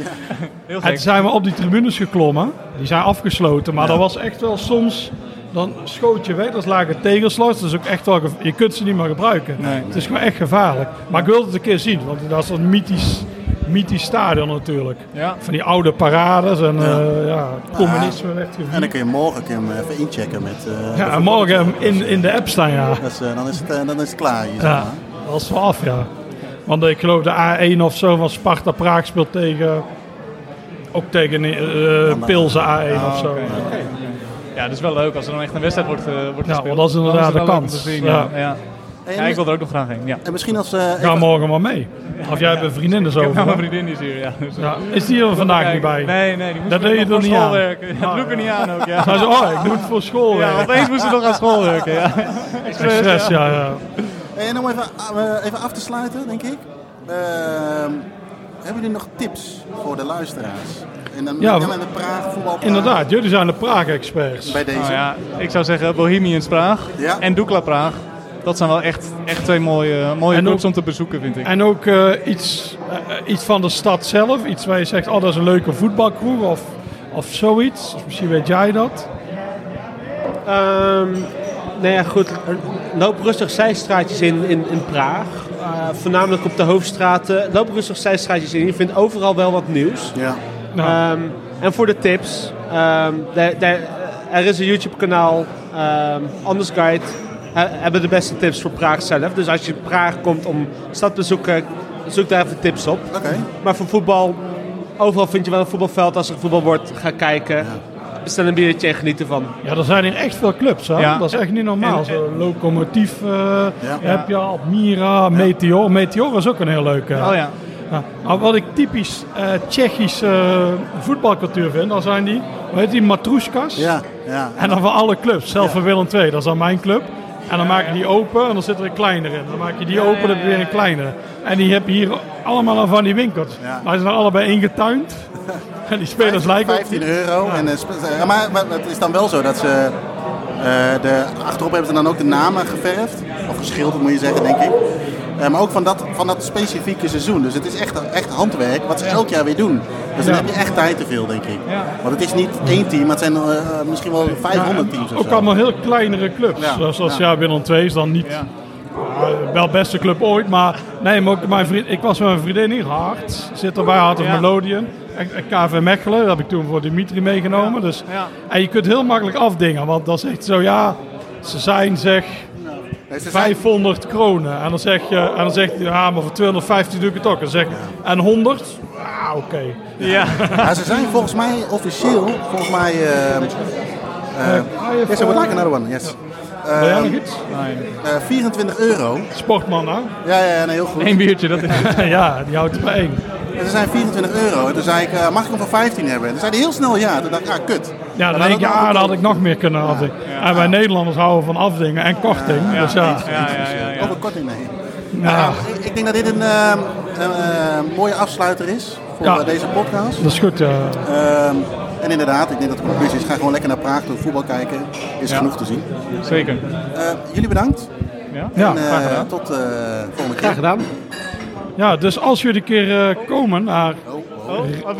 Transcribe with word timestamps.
Heel 0.66 0.80
En 0.80 0.88
toen 0.88 0.96
zijn 0.98 1.22
we 1.22 1.28
op 1.28 1.44
die 1.44 1.54
tribunes 1.54 1.96
geklommen. 1.96 2.52
Die 2.78 2.87
zijn 2.87 3.02
afgesloten. 3.02 3.74
Maar 3.74 3.87
dat 3.87 3.98
was 3.98 4.16
echt 4.16 4.40
wel 4.40 4.56
soms... 4.56 5.11
Dan 5.50 5.72
schoot 5.85 6.26
je 6.26 6.35
weg, 6.35 6.46
dat 6.50 6.56
is 6.62 6.64
lage 6.68 6.94
tegelsluis. 7.00 7.61
Dat 7.61 7.68
is 7.70 7.76
ook 7.76 7.85
echt 7.85 8.06
wel... 8.06 8.20
Je 8.42 8.52
kunt 8.52 8.74
ze 8.74 8.85
niet 8.85 8.96
meer 8.96 9.06
gebruiken. 9.09 9.56
Nee. 9.61 9.82
Het 9.87 9.94
is 9.96 10.06
gewoon 10.06 10.20
echt 10.20 10.37
gevaarlijk. 10.37 10.88
Maar 11.09 11.20
ik 11.20 11.26
wilde 11.26 11.44
het 11.44 11.54
een 11.54 11.61
keer 11.61 11.78
zien. 11.78 12.00
Want 12.06 12.20
dat 12.28 12.42
is 12.44 12.50
een 12.50 12.68
mythisch, 12.68 13.24
mythisch 13.68 14.02
stadion 14.02 14.48
natuurlijk. 14.48 14.98
Ja. 15.12 15.37
Van 15.38 15.52
die 15.52 15.62
oude 15.62 15.92
parades. 15.92 16.61
En 16.61 16.76
ja. 16.80 16.98
ja, 17.26 17.48
het 17.66 17.76
communisme 17.76 18.32
werd 18.32 18.56
En 18.72 18.80
dan 18.80 18.88
kun 18.88 18.98
je 18.98 19.04
morgen 19.04 19.42
kun 19.44 19.54
je 19.54 19.72
hem 19.72 19.85
even 19.85 19.98
inchecken 19.98 20.42
met... 20.42 20.66
eh, 20.92 20.98
Ja, 20.98 21.11
en 21.11 21.22
morgen 21.22 21.74
in, 21.78 22.06
in 22.06 22.20
de 22.20 22.32
app 22.32 22.48
staan, 22.48 22.70
ja. 22.70 22.88
dat 22.88 23.11
is, 23.11 23.20
eh, 23.20 23.35
dan, 23.37 23.48
is 23.48 23.59
het, 23.59 23.70
eh, 23.70 23.87
dan 23.87 24.00
is 24.00 24.09
het 24.09 24.14
klaar 24.14 24.42
hier, 24.44 24.61
zeg 24.61 24.70
Ja, 24.70 24.76
maar. 24.76 24.92
Dat 25.30 25.40
is 25.40 25.50
wel 25.50 25.62
af, 25.62 25.84
ja. 25.84 26.06
Want 26.64 26.82
ik 26.84 26.98
geloof 26.98 27.22
de 27.22 27.76
A1 27.76 27.80
of 27.80 27.96
zo 27.96 28.16
van 28.16 28.30
Sparta 28.30 28.70
Praag 28.70 29.06
speelt 29.06 29.32
tegen... 29.32 29.82
Ook 30.92 31.04
tegen 31.10 31.44
eh 31.44 32.14
Pilsen 32.26 32.60
A1 32.62 33.06
of 33.12 33.18
zo. 33.18 33.28
oké. 33.30 33.76
Ja, 34.54 34.62
dat 34.62 34.72
is 34.72 34.80
wel 34.80 34.94
leuk 34.94 35.14
als 35.14 35.26
er 35.26 35.32
dan 35.32 35.42
echt 35.42 35.54
een 35.54 35.60
wedstrijd 35.60 35.88
wordt, 35.88 36.06
eh, 36.06 36.12
wordt 36.34 36.48
Ja, 36.48 36.54
gespeeld. 36.54 36.76
want 36.76 36.76
dat 36.76 36.88
is 36.88 36.94
inderdaad 37.06 37.32
de 37.32 37.44
kans. 37.44 37.82
zien, 37.82 38.04
Ja. 38.04 38.28
ja. 38.34 38.38
Ja. 38.38 38.56
Ja, 39.12 39.22
ik 39.26 39.34
wil 39.34 39.46
er 39.46 39.52
ook 39.52 39.58
nog 39.60 39.68
graag 39.68 39.88
heen. 39.88 40.00
Ja. 40.04 40.18
en 40.22 40.32
misschien 40.32 40.56
als... 40.56 40.72
eh, 40.72 40.80
Ga 41.00 41.14
morgen 41.14 41.48
maar 41.48 41.60
mee. 41.60 41.86
Of 42.30 42.38
jij 42.40 42.50
hebt 42.50 42.62
een 42.62 42.70
vriendin 42.72 43.10
zo 43.10 43.18
Ik 43.20 43.24
heb 43.24 43.34
nou 43.34 43.46
over. 43.48 43.58
mijn 43.58 43.70
vriendin 43.70 43.92
is 43.94 43.98
hier, 43.98 44.18
ja. 44.18 44.32
Dus, 44.38 44.54
Ja, 44.58 44.76
is 44.90 45.06
die 45.06 45.24
er 45.24 45.36
vandaag 45.36 45.72
niet 45.72 45.80
bij? 45.82 46.04
Nee, 46.04 46.36
nee, 46.36 46.52
die 46.52 46.60
moest 46.60 46.70
Dat 46.72 46.80
nog 46.80 46.90
deed 46.90 46.98
je 47.00 47.06
voor 47.06 47.14
er 47.16 47.22
niet 47.22 47.30
school 47.32 47.44
aan. 47.44 47.50
werken. 47.52 47.86
Ja, 47.88 48.00
dat 48.00 48.14
doe 48.14 48.24
ik 48.24 48.30
er 48.30 48.36
niet 48.36 48.48
aan 48.48 48.70
ook, 48.72 48.86
ja. 48.86 49.04
Hij 49.04 49.18
zei, 49.18 49.30
oh, 49.30 49.50
ik 49.52 49.62
doe 49.64 49.72
het 49.72 49.80
voor 49.88 50.02
school. 50.02 50.38
Ja, 50.38 50.50
opeens 50.62 50.88
moest 50.88 51.00
ze 51.02 51.08
nog 51.10 51.24
aan 51.24 51.34
school 51.34 51.62
werken, 51.62 51.92
ja. 51.92 52.12
Stress, 52.70 53.28
ja, 53.28 53.46
ja. 53.46 53.68
En 54.37 54.59
om 54.59 54.68
even, 54.68 54.83
eh, 55.16 55.44
even 55.46 55.59
af 55.61 55.72
te 55.72 55.81
sluiten, 55.81 56.29
denk 56.29 56.42
ik. 56.42 56.59
Ehm, 57.07 57.90
hebben 58.62 58.75
jullie 58.83 58.90
nog 58.90 59.07
tips 59.16 59.61
voor 59.83 59.96
de 59.96 60.05
luisteraars? 60.05 60.70
En 61.16 61.25
dan 61.25 61.37
Ja, 61.40 61.59
de 61.59 61.66
Praag, 61.92 62.33
voetbal 62.33 62.57
Inderdaad, 62.61 63.11
jullie 63.11 63.29
zijn 63.29 63.46
de 63.46 63.53
Praag-experts. 63.53 64.53
Bij 64.53 64.64
deze. 64.64 64.79
Nou 64.79 64.92
ja, 64.92 65.14
ik 65.38 65.51
zou 65.51 65.64
zeggen 65.64 65.94
Bohemians 65.96 66.46
Praag 66.46 66.81
Ja. 66.96 67.18
en 67.20 67.35
Dukla 67.35 67.61
Praag. 67.61 67.92
Dat 68.44 68.57
zijn 68.57 68.68
wel 68.68 68.83
echt, 68.83 69.12
echt 69.25 69.44
twee 69.44 69.59
mooie, 69.61 70.14
mooie 70.14 70.37
En 70.37 70.44
clubs 70.44 70.61
ook- 70.61 70.66
om 70.66 70.72
te 70.72 70.83
bezoeken, 70.83 71.20
vind 71.20 71.37
ik. 71.37 71.46
En 71.46 71.62
ook 71.62 71.87
eh, 71.87 72.11
iets, 72.25 72.77
eh, 73.09 73.16
iets 73.33 73.44
van 73.44 73.61
de 73.61 73.68
stad 73.68 74.07
zelf. 74.07 74.44
Iets 74.44 74.66
waar 74.66 74.79
je 74.79 74.85
zegt, 74.85 75.09
oh, 75.09 75.20
dat 75.20 75.31
is 75.31 75.37
een 75.37 75.42
leuke 75.44 75.72
voetbalkroeg 75.72 76.42
of, 76.42 76.61
of 77.12 77.27
zoiets. 77.27 77.94
Of 77.94 78.05
misschien 78.05 78.29
weet 78.29 78.46
jij 78.46 78.72
dat. 78.72 79.09
Ehm 80.46 81.14
nou 81.80 81.94
ja, 81.94 82.02
goed. 82.02 82.28
Lopen 82.98 83.24
rustig 83.24 83.50
zijstraatjes 83.50 84.20
in, 84.20 84.44
in, 84.48 84.64
in 84.70 84.84
Praag. 84.90 85.26
Eh, 85.60 85.88
voornamelijk 85.92 86.44
op 86.44 86.56
de 86.56 86.62
hoofdstraten. 86.62 87.48
Lopen 87.52 87.74
rustig 87.74 87.96
zijstraatjes 87.96 88.54
in. 88.54 88.66
Je 88.66 88.74
vindt 88.74 88.96
overal 88.96 89.34
wel 89.34 89.52
wat 89.52 89.68
nieuws. 89.68 90.12
Ja. 90.14 90.34
Nou, 90.72 90.88
Ehm, 90.88 91.20
en 91.60 91.72
voor 91.72 91.86
de 91.86 91.98
tips. 91.98 92.52
ehm, 92.72 93.14
er 94.30 94.44
is 94.44 94.58
een 94.58 94.66
YouTube 94.66 94.96
kanaal. 94.96 95.44
ehm 95.74 96.22
Anders 96.42 96.70
Guide. 96.70 97.04
he- 97.52 97.68
hebben 97.70 98.00
de 98.00 98.08
beste 98.08 98.36
tips 98.36 98.60
voor 98.60 98.70
Praag 98.70 99.02
zelf. 99.02 99.34
Dus 99.34 99.48
als 99.48 99.66
je 99.66 99.72
in 99.72 99.80
Praag 99.82 100.20
komt 100.20 100.46
om 100.46 100.68
stad 100.90 101.10
te 101.10 101.16
bezoeken. 101.16 101.64
Zoek 102.06 102.28
daar 102.28 102.44
even 102.44 102.58
tips 102.60 102.86
op. 102.86 102.98
Oké. 103.16 103.36
Maar 103.62 103.76
voor 103.76 103.86
voetbal. 103.86 104.34
Overal 104.96 105.26
vind 105.26 105.44
je 105.44 105.50
wel 105.50 105.60
een 105.60 105.66
voetbalveld. 105.66 106.16
Als 106.16 106.30
er 106.30 106.38
voetbal 106.38 106.62
wordt, 106.62 106.92
ga 106.94 107.10
kijken. 107.10 107.66
Bestel 108.26 108.46
een 108.46 108.54
biertje 108.54 108.88
en 108.88 108.94
geniet 108.94 109.20
ervan. 109.20 109.44
ja, 109.64 109.76
er 109.76 109.84
zijn 109.84 110.04
hier 110.04 110.14
echt 110.14 110.34
veel 110.36 110.56
clubs. 110.56 110.88
Hè? 110.88 110.98
Ja. 110.98 111.18
Dat 111.18 111.32
is 111.32 111.40
echt 111.40 111.50
niet 111.50 111.64
normaal. 111.64 111.98
En- 111.98 112.04
Zo, 112.04 112.32
Locomotief 112.38 113.12
eh, 113.22 113.28
Ja. 113.80 113.98
heb 114.00 114.28
je 114.28 114.34
al. 114.36 114.60
Mira, 114.70 115.28
Meteor. 115.28 115.90
Meteor 115.90 116.36
is 116.36 116.48
ook 116.48 116.60
een 116.60 116.68
heel 116.68 116.82
leuke. 116.82 117.14
Oh 117.14 117.34
ja. 117.34 117.50
Ja, 117.90 118.02
maar 118.24 118.38
wat 118.38 118.54
ik 118.54 118.64
typisch 118.72 119.24
eh 119.36 119.44
Tsjechisch 119.68 120.22
eh, 120.22 120.56
voetbalcultuur 120.98 121.70
vind, 121.70 121.88
dan 121.88 122.02
zijn 122.02 122.24
die, 122.24 122.40
hoe 122.70 122.78
heet 122.80 122.90
die, 122.90 123.02
matroeskas. 123.02 123.76
Ja, 123.76 124.00
ja. 124.26 124.50
En 124.56 124.68
dan 124.68 124.80
van 124.80 124.92
alle 124.92 125.16
clubs, 125.20 125.50
zelfs 125.50 125.72
van 125.72 125.82
Willem 125.82 126.06
II, 126.14 126.30
dat 126.30 126.38
is 126.38 126.44
dan 126.44 126.58
mijn 126.58 126.80
club. 126.80 127.02
En 127.48 127.59
dan 127.59 127.66
maak 127.66 127.87
je 127.87 127.92
die 127.92 128.06
open 128.06 128.48
en 128.48 128.52
dan 128.52 128.62
zit 128.62 128.78
er 128.78 128.85
een 128.85 128.92
kleinere 128.92 129.37
in. 129.37 129.44
Dan 129.48 129.59
maak 129.59 129.78
je 129.78 129.85
die 129.85 130.00
open 130.00 130.20
en 130.20 130.28
dan 130.28 130.37
heb 130.37 130.42
je 130.42 130.48
weer 130.48 130.61
een 130.61 130.68
kleinere. 130.68 131.12
En 131.44 131.56
die 131.56 131.72
heb 131.72 131.87
je 131.87 131.92
hier 131.92 132.18
allemaal 132.44 132.78
aan 132.78 132.88
van 132.88 133.04
die 133.04 133.14
winkels. 133.14 133.52
Ja. 133.62 133.80
Maar 133.85 133.96
ze 133.96 134.02
zijn 134.02 134.14
allebei 134.14 134.50
ingetuind. 134.50 135.14
en 135.90 135.98
die 135.98 136.06
spelers 136.06 136.44
lijken 136.44 136.72
ook 136.72 136.78
15 136.78 137.02
euro. 137.02 137.48
En, 137.48 137.68
eh, 137.68 138.24
maar 138.26 138.48
het 138.68 138.87
is 138.90 138.98
dan 138.98 139.12
wel 139.12 139.28
zo 139.28 139.42
dat 139.42 139.56
ze... 139.56 139.88
eh, 140.59 141.02
de, 141.02 141.24
achterop 141.44 141.70
hebben 141.70 141.88
ze 141.88 141.94
dan 141.94 142.09
ook 142.09 142.18
de 142.18 142.24
namen 142.24 142.66
geverfd. 142.66 143.22
Of 143.50 143.56
geschilderd 143.56 144.02
moet 144.02 144.12
je 144.12 144.18
zeggen, 144.18 144.42
denk 144.42 144.59
ik. 144.61 144.70
Eh, 145.38 145.49
maar 145.49 145.61
ook 145.61 145.70
van 145.70 145.85
dat, 145.85 146.05
van 146.12 146.27
dat 146.27 146.44
specifieke 146.44 147.09
seizoen. 147.09 147.42
Dus 147.42 147.55
het 147.55 147.66
is 147.66 147.75
echt, 147.81 148.11
echt 148.11 148.31
handwerk 148.31 148.83
wat 148.88 148.99
ze 149.01 149.05
elk 149.07 149.29
jaar 149.29 149.44
weer 149.44 149.57
doen. 149.57 149.81
Dus 150.16 150.25
dan 150.27 150.35
heb 150.35 150.46
je 150.46 150.53
echt 150.53 150.75
tijd 150.75 150.96
te 150.99 151.07
veel, 151.07 151.27
denk 151.27 151.44
ik. 151.44 151.59
Want 152.03 152.14
het 152.14 152.25
is 152.25 152.35
niet 152.35 152.49
één 152.66 152.87
team, 152.88 153.01
maar 153.07 153.11
het 153.16 153.18
zijn 153.18 153.37
eh, 153.37 153.42
misschien 153.88 154.12
wel 154.12 154.29
500 154.40 154.90
teams 154.90 155.14
Ook 155.14 155.31
allemaal 155.31 155.55
heel 155.55 155.72
kleinere 155.72 156.33
clubs. 156.35 156.61
Zoals, 156.79 156.96
zoals 156.96 157.16
Ja. 157.16 157.37
Willem 157.37 157.62
II 157.70 157.85
is 157.85 157.92
dan 157.92 158.11
niet 158.11 158.27
Ja. 158.29 158.46
eh, 159.20 159.53
wel 159.53 159.68
beste 159.68 159.99
club 159.99 160.22
ooit. 160.22 160.49
Maar 160.49 160.79
nee, 161.03 161.20
maar 161.20 161.33
ook 161.33 161.46
mijn 161.46 161.66
vriend, 161.66 161.90
ik 161.90 162.01
was 162.01 162.18
met 162.18 162.29
mijn 162.29 162.40
vriendin 162.40 162.70
hier, 162.70 162.87
Hart. 162.87 163.51
Zit 163.55 163.79
erbij, 163.79 163.99
Hart 163.99 164.18
of 164.20 164.27
Ja. 164.27 164.40
Melodian. 164.40 164.87
En- 165.16 165.31
en 165.35 165.44
KV 165.68 165.81
Mechelen, 165.81 166.18
dat 166.18 166.29
heb 166.29 166.38
ik 166.40 166.49
toen 166.49 166.66
voor 166.66 166.81
Dimitri 166.81 167.20
meegenomen. 167.20 167.81
Dus. 167.81 168.03
En 168.49 168.61
je 168.61 168.68
kunt 168.68 168.87
heel 168.87 169.03
makkelijk 169.05 169.37
afdingen. 169.37 169.87
Want 169.87 170.07
dan 170.07 170.18
zegt 170.18 170.44
zo, 170.44 170.61
ja, 170.62 170.96
ze 171.40 171.59
zijn 171.59 171.96
zeg 171.96 172.25
500 173.10 174.06
kronen. 174.06 174.62
En 174.62 174.70
dan 174.70 174.78
zeg 174.78 175.00
je, 175.08 175.16
en 175.16 175.36
dan 175.36 175.52
zegt 175.52 175.72
hij, 175.72 175.82
ja, 175.82 176.10
maar 176.10 176.22
voor 176.22 176.32
250 176.32 176.98
doe 177.00 177.08
ik 177.08 177.14
het 177.14 177.26
ook. 177.26 177.34
En 177.34 177.40
dan 177.40 177.50
zeg 177.50 177.62
ik, 177.62 177.68
en 178.04 178.18
100? 178.18 178.62
Ah, 178.98 179.36
oké. 179.36 179.62
Ja. 179.96 180.24
Ja, 180.56 180.74
ze 180.74 180.84
zijn 180.84 181.06
volgens 181.10 181.34
mij 181.34 181.54
officieel, 181.70 182.28
volgens 182.50 182.70
mij... 182.70 182.92
eh 182.92 183.36
eh, 184.36 185.08
yes, 185.08 185.20
I 185.20 185.24
would 185.24 185.38
like 185.40 185.50
another 185.50 185.72
one, 185.72 185.88
yes. 185.88 186.14
Wil 186.64 186.88
jij 186.88 187.00
nog 187.00 187.12
iets? 187.12 187.32
Eh, 188.04 188.10
24 188.26 188.78
euro. 188.78 189.18
Sportman, 189.34 189.88
hè? 189.88 189.98
Ja, 190.26 190.44
ja, 190.44 190.64
nee, 190.64 190.74
heel 190.74 190.86
goed. 190.86 191.02
Eén 191.04 191.16
biertje, 191.16 191.48
dat 191.48 191.62
is 191.62 191.70
ja, 192.16 192.42
die 192.46 192.56
houdt 192.56 192.76
er 192.76 192.82
bij 192.82 192.94
één. 192.94 193.14
En 193.58 193.64
ze 193.64 193.70
zijn 193.70 193.88
24 193.88 194.32
euro. 194.42 194.66
En 194.66 194.72
toen 194.74 194.82
zei 194.82 195.02
ik, 195.02 195.30
mag 195.32 195.42
ik 195.44 195.48
hem 195.48 195.58
voor 195.58 195.68
15 195.68 196.08
hebben? 196.08 196.28
En 196.28 196.32
toen 196.32 196.40
zei 196.40 196.52
hij 196.52 196.60
heel 196.60 196.72
snel 196.72 196.96
ja. 196.96 197.20
Toen 197.20 197.30
dacht 197.30 197.42
ik, 197.42 197.48
ja, 197.48 197.58
kut. 197.66 197.94
Ja, 198.16 198.31
dan 198.31 198.40
denk 198.40 198.61
je, 198.61 198.66
dat 198.66 198.74
ah, 198.74 198.87
ook 198.87 198.92
daar 198.92 199.02
had 199.02 199.12
ik 199.12 199.20
nog 199.20 199.40
meer 199.40 199.57
kunnen 199.57 199.83
afdingen. 199.83 200.14
En 200.42 200.55
wij 200.55 200.66
Nederlanders 200.66 201.16
houden 201.16 201.44
van 201.44 201.57
afdingen 201.57 202.05
en 202.05 202.20
korting. 202.20 202.79
dus 202.81 202.92
ja. 202.92 203.02
Ja, 203.05 203.16
ja, 203.31 203.70
ja, 203.81 203.90
ja. 203.90 204.02
Over 204.02 204.16
korting, 204.16 204.46
nee. 204.46 204.66
Ja. 205.22 205.37
Nou, 205.37 205.52
ik, 205.74 205.85
ik 205.85 205.94
denk 205.94 206.07
dat 206.07 206.14
dit 206.14 206.26
een, 206.35 206.42
eh, 206.42 206.72
een 207.18 207.33
eh, 207.33 207.96
mooie 207.96 208.14
afsluiter 208.14 208.68
is 208.68 208.98
voor 209.16 209.26
Ja. 209.26 209.38
eh, 209.38 209.44
deze 209.44 209.66
podcast. 209.66 210.22
Dat 210.22 210.33
is 210.33 210.38
goed, 210.38 210.59
ja. 210.59 210.68
Ehm, 211.09 211.57
en 212.00 212.11
inderdaad, 212.11 212.50
ik 212.50 212.59
denk 212.59 212.70
dat 212.70 212.79
de 212.79 212.87
conclusie 212.87 213.18
is, 213.18 213.24
ga 213.24 213.35
gewoon 213.35 213.50
lekker 213.52 213.68
naar 213.68 213.79
Praag 213.79 214.02
toe, 214.02 214.16
voetbal 214.16 214.42
kijken. 214.42 214.85
Is 215.20 215.31
Ja. 215.31 215.37
genoeg 215.37 215.57
te 215.57 215.64
zien. 215.64 215.83
Zeker. 216.22 216.57
Eh, 216.94 217.02
jullie 217.33 217.48
bedankt. 217.48 217.88
Ja? 218.33 218.48
Ja, 218.55 218.70
en, 218.70 218.76
eh, 218.76 218.83
graag 218.87 219.02
gedaan. 219.09 219.26
tot 219.26 219.50
eh 219.50 219.57
volgende 220.14 220.35
keer. 220.35 220.38
Graag 220.42 220.55
gedaan. 220.55 220.81
ja, 221.76 221.96
dus 221.96 222.20
als 222.20 222.42
jullie 222.42 222.61
een 222.61 222.66
keer 222.66 223.09
eh, 223.09 223.16
komen 223.26 223.64
naar 223.64 223.94
Oh, 224.07 224.14
oh. 224.48 224.59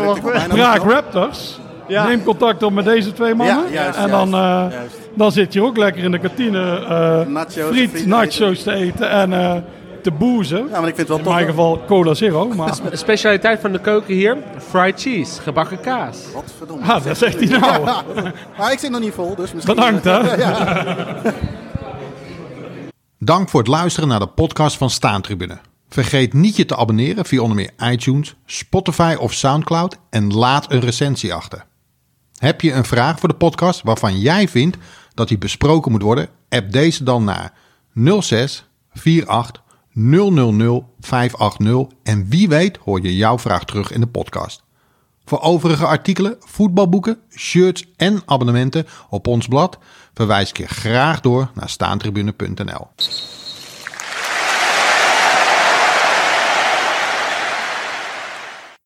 Oh, 0.09 0.17
ik 0.17 0.23
Praag. 0.49 0.83
Raptors, 0.85 1.59
Ja. 1.89 2.07
neem 2.07 2.23
contact 2.23 2.63
op 2.63 2.73
met 2.73 2.85
deze 2.85 3.13
twee 3.13 3.35
mannen. 3.35 3.65
Ja, 3.65 3.73
juist, 3.83 3.99
en 3.99 4.11
dan, 4.11 4.31
juist, 4.31 4.73
eh, 4.73 4.79
juist. 4.79 4.97
dan 5.15 5.33
zit 5.33 5.53
je 5.53 5.63
ook 5.63 5.77
lekker 5.77 6.05
in 6.05 6.11
de 6.11 6.19
kantine 6.19 6.79
eh 6.89 7.27
Nachos, 7.27 7.55
friet, 7.55 7.91
friet 7.91 8.07
nachos 8.07 8.63
te 8.63 8.73
eten 8.73 9.11
en 9.11 9.33
eh, 9.33 9.57
te 10.03 10.11
boezen. 10.11 10.69
Ja, 10.71 10.81
maar 10.81 10.89
ik 10.89 10.95
vind 10.95 10.99
het 10.99 11.09
wel 11.09 11.17
In 11.19 11.25
tof. 11.25 11.35
mijn 11.35 11.47
geval 11.47 11.81
cola 11.87 12.15
zero, 12.15 12.49
maar 12.57 12.75
De 12.91 12.97
specialiteit 12.97 13.61
van 13.61 13.73
de 13.73 13.81
keuken 13.81 14.15
hier: 14.15 14.37
fried 14.59 15.01
cheese, 15.01 15.41
gebakken 15.43 15.81
kaas. 15.81 16.19
Godverdomme. 16.35 16.87
ah, 16.93 17.05
dat 17.05 17.19
zegt 17.19 17.39
hij 17.51 17.59
nou. 17.59 17.85
Ja, 17.87 18.03
maar 18.59 18.73
ik 18.73 18.79
zit 18.79 18.91
nog 18.91 19.01
niet 19.01 19.15
vol, 19.15 19.35
dus 19.35 19.53
misschien... 19.53 19.75
Bedankt 19.75 20.05
hè. 20.05 20.21
Dank 23.19 23.49
voor 23.49 23.61
het 23.61 23.69
luisteren 23.69 24.09
naar 24.09 24.19
de 24.21 24.27
podcast 24.27 24.77
van 24.77 24.91
Staantribune. 24.91 25.59
Vergeet 25.89 26.33
niet 26.33 26.57
je 26.57 26.65
te 26.65 26.77
abonneren 26.77 27.25
via 27.25 27.41
onder 27.41 27.57
meer 27.57 27.91
iTunes, 27.93 28.35
Spotify 28.47 29.17
of 29.19 29.33
Soundcloud 29.33 29.97
en 30.11 30.35
laat 30.35 30.73
een 30.73 30.81
recensie 30.81 31.35
achter. 31.35 31.65
Heb 32.37 32.61
je 32.61 32.73
een 32.73 32.85
vraag 32.85 33.19
voor 33.19 33.29
de 33.29 33.35
podcast 33.35 33.83
waarvan 33.83 34.19
jij 34.19 34.49
vindt 34.49 34.77
dat 35.15 35.29
die 35.29 35.39
besproken 35.39 35.93
moet 35.93 36.03
worden? 36.03 36.29
App 36.49 36.73
deze 36.73 37.05
dan 37.05 37.25
naar 37.25 37.53
06 38.21 38.67
48 38.93 39.63
000 39.93 40.85
580 41.01 41.99
en 42.03 42.29
wie 42.29 42.49
weet 42.49 42.77
hoor 42.77 43.03
je 43.03 43.17
jouw 43.17 43.39
vraag 43.39 43.65
terug 43.65 43.93
in 43.93 44.01
de 44.01 44.07
podcast. 44.07 44.65
Voor 45.25 45.41
overige 45.41 45.87
artikelen, 45.87 46.37
voetbalboeken, 46.41 47.19
shirts 47.37 47.85
en 47.97 48.23
abonnementen 48.27 48.87
op 49.09 49.27
ons 49.27 49.49
blad 49.49 49.79
verwijs 50.15 50.51
ik 50.51 50.57
je 50.57 50.67
graag 50.67 51.21
door 51.21 51.51
naar 51.55 51.69
staantribune.nl. 51.69 52.87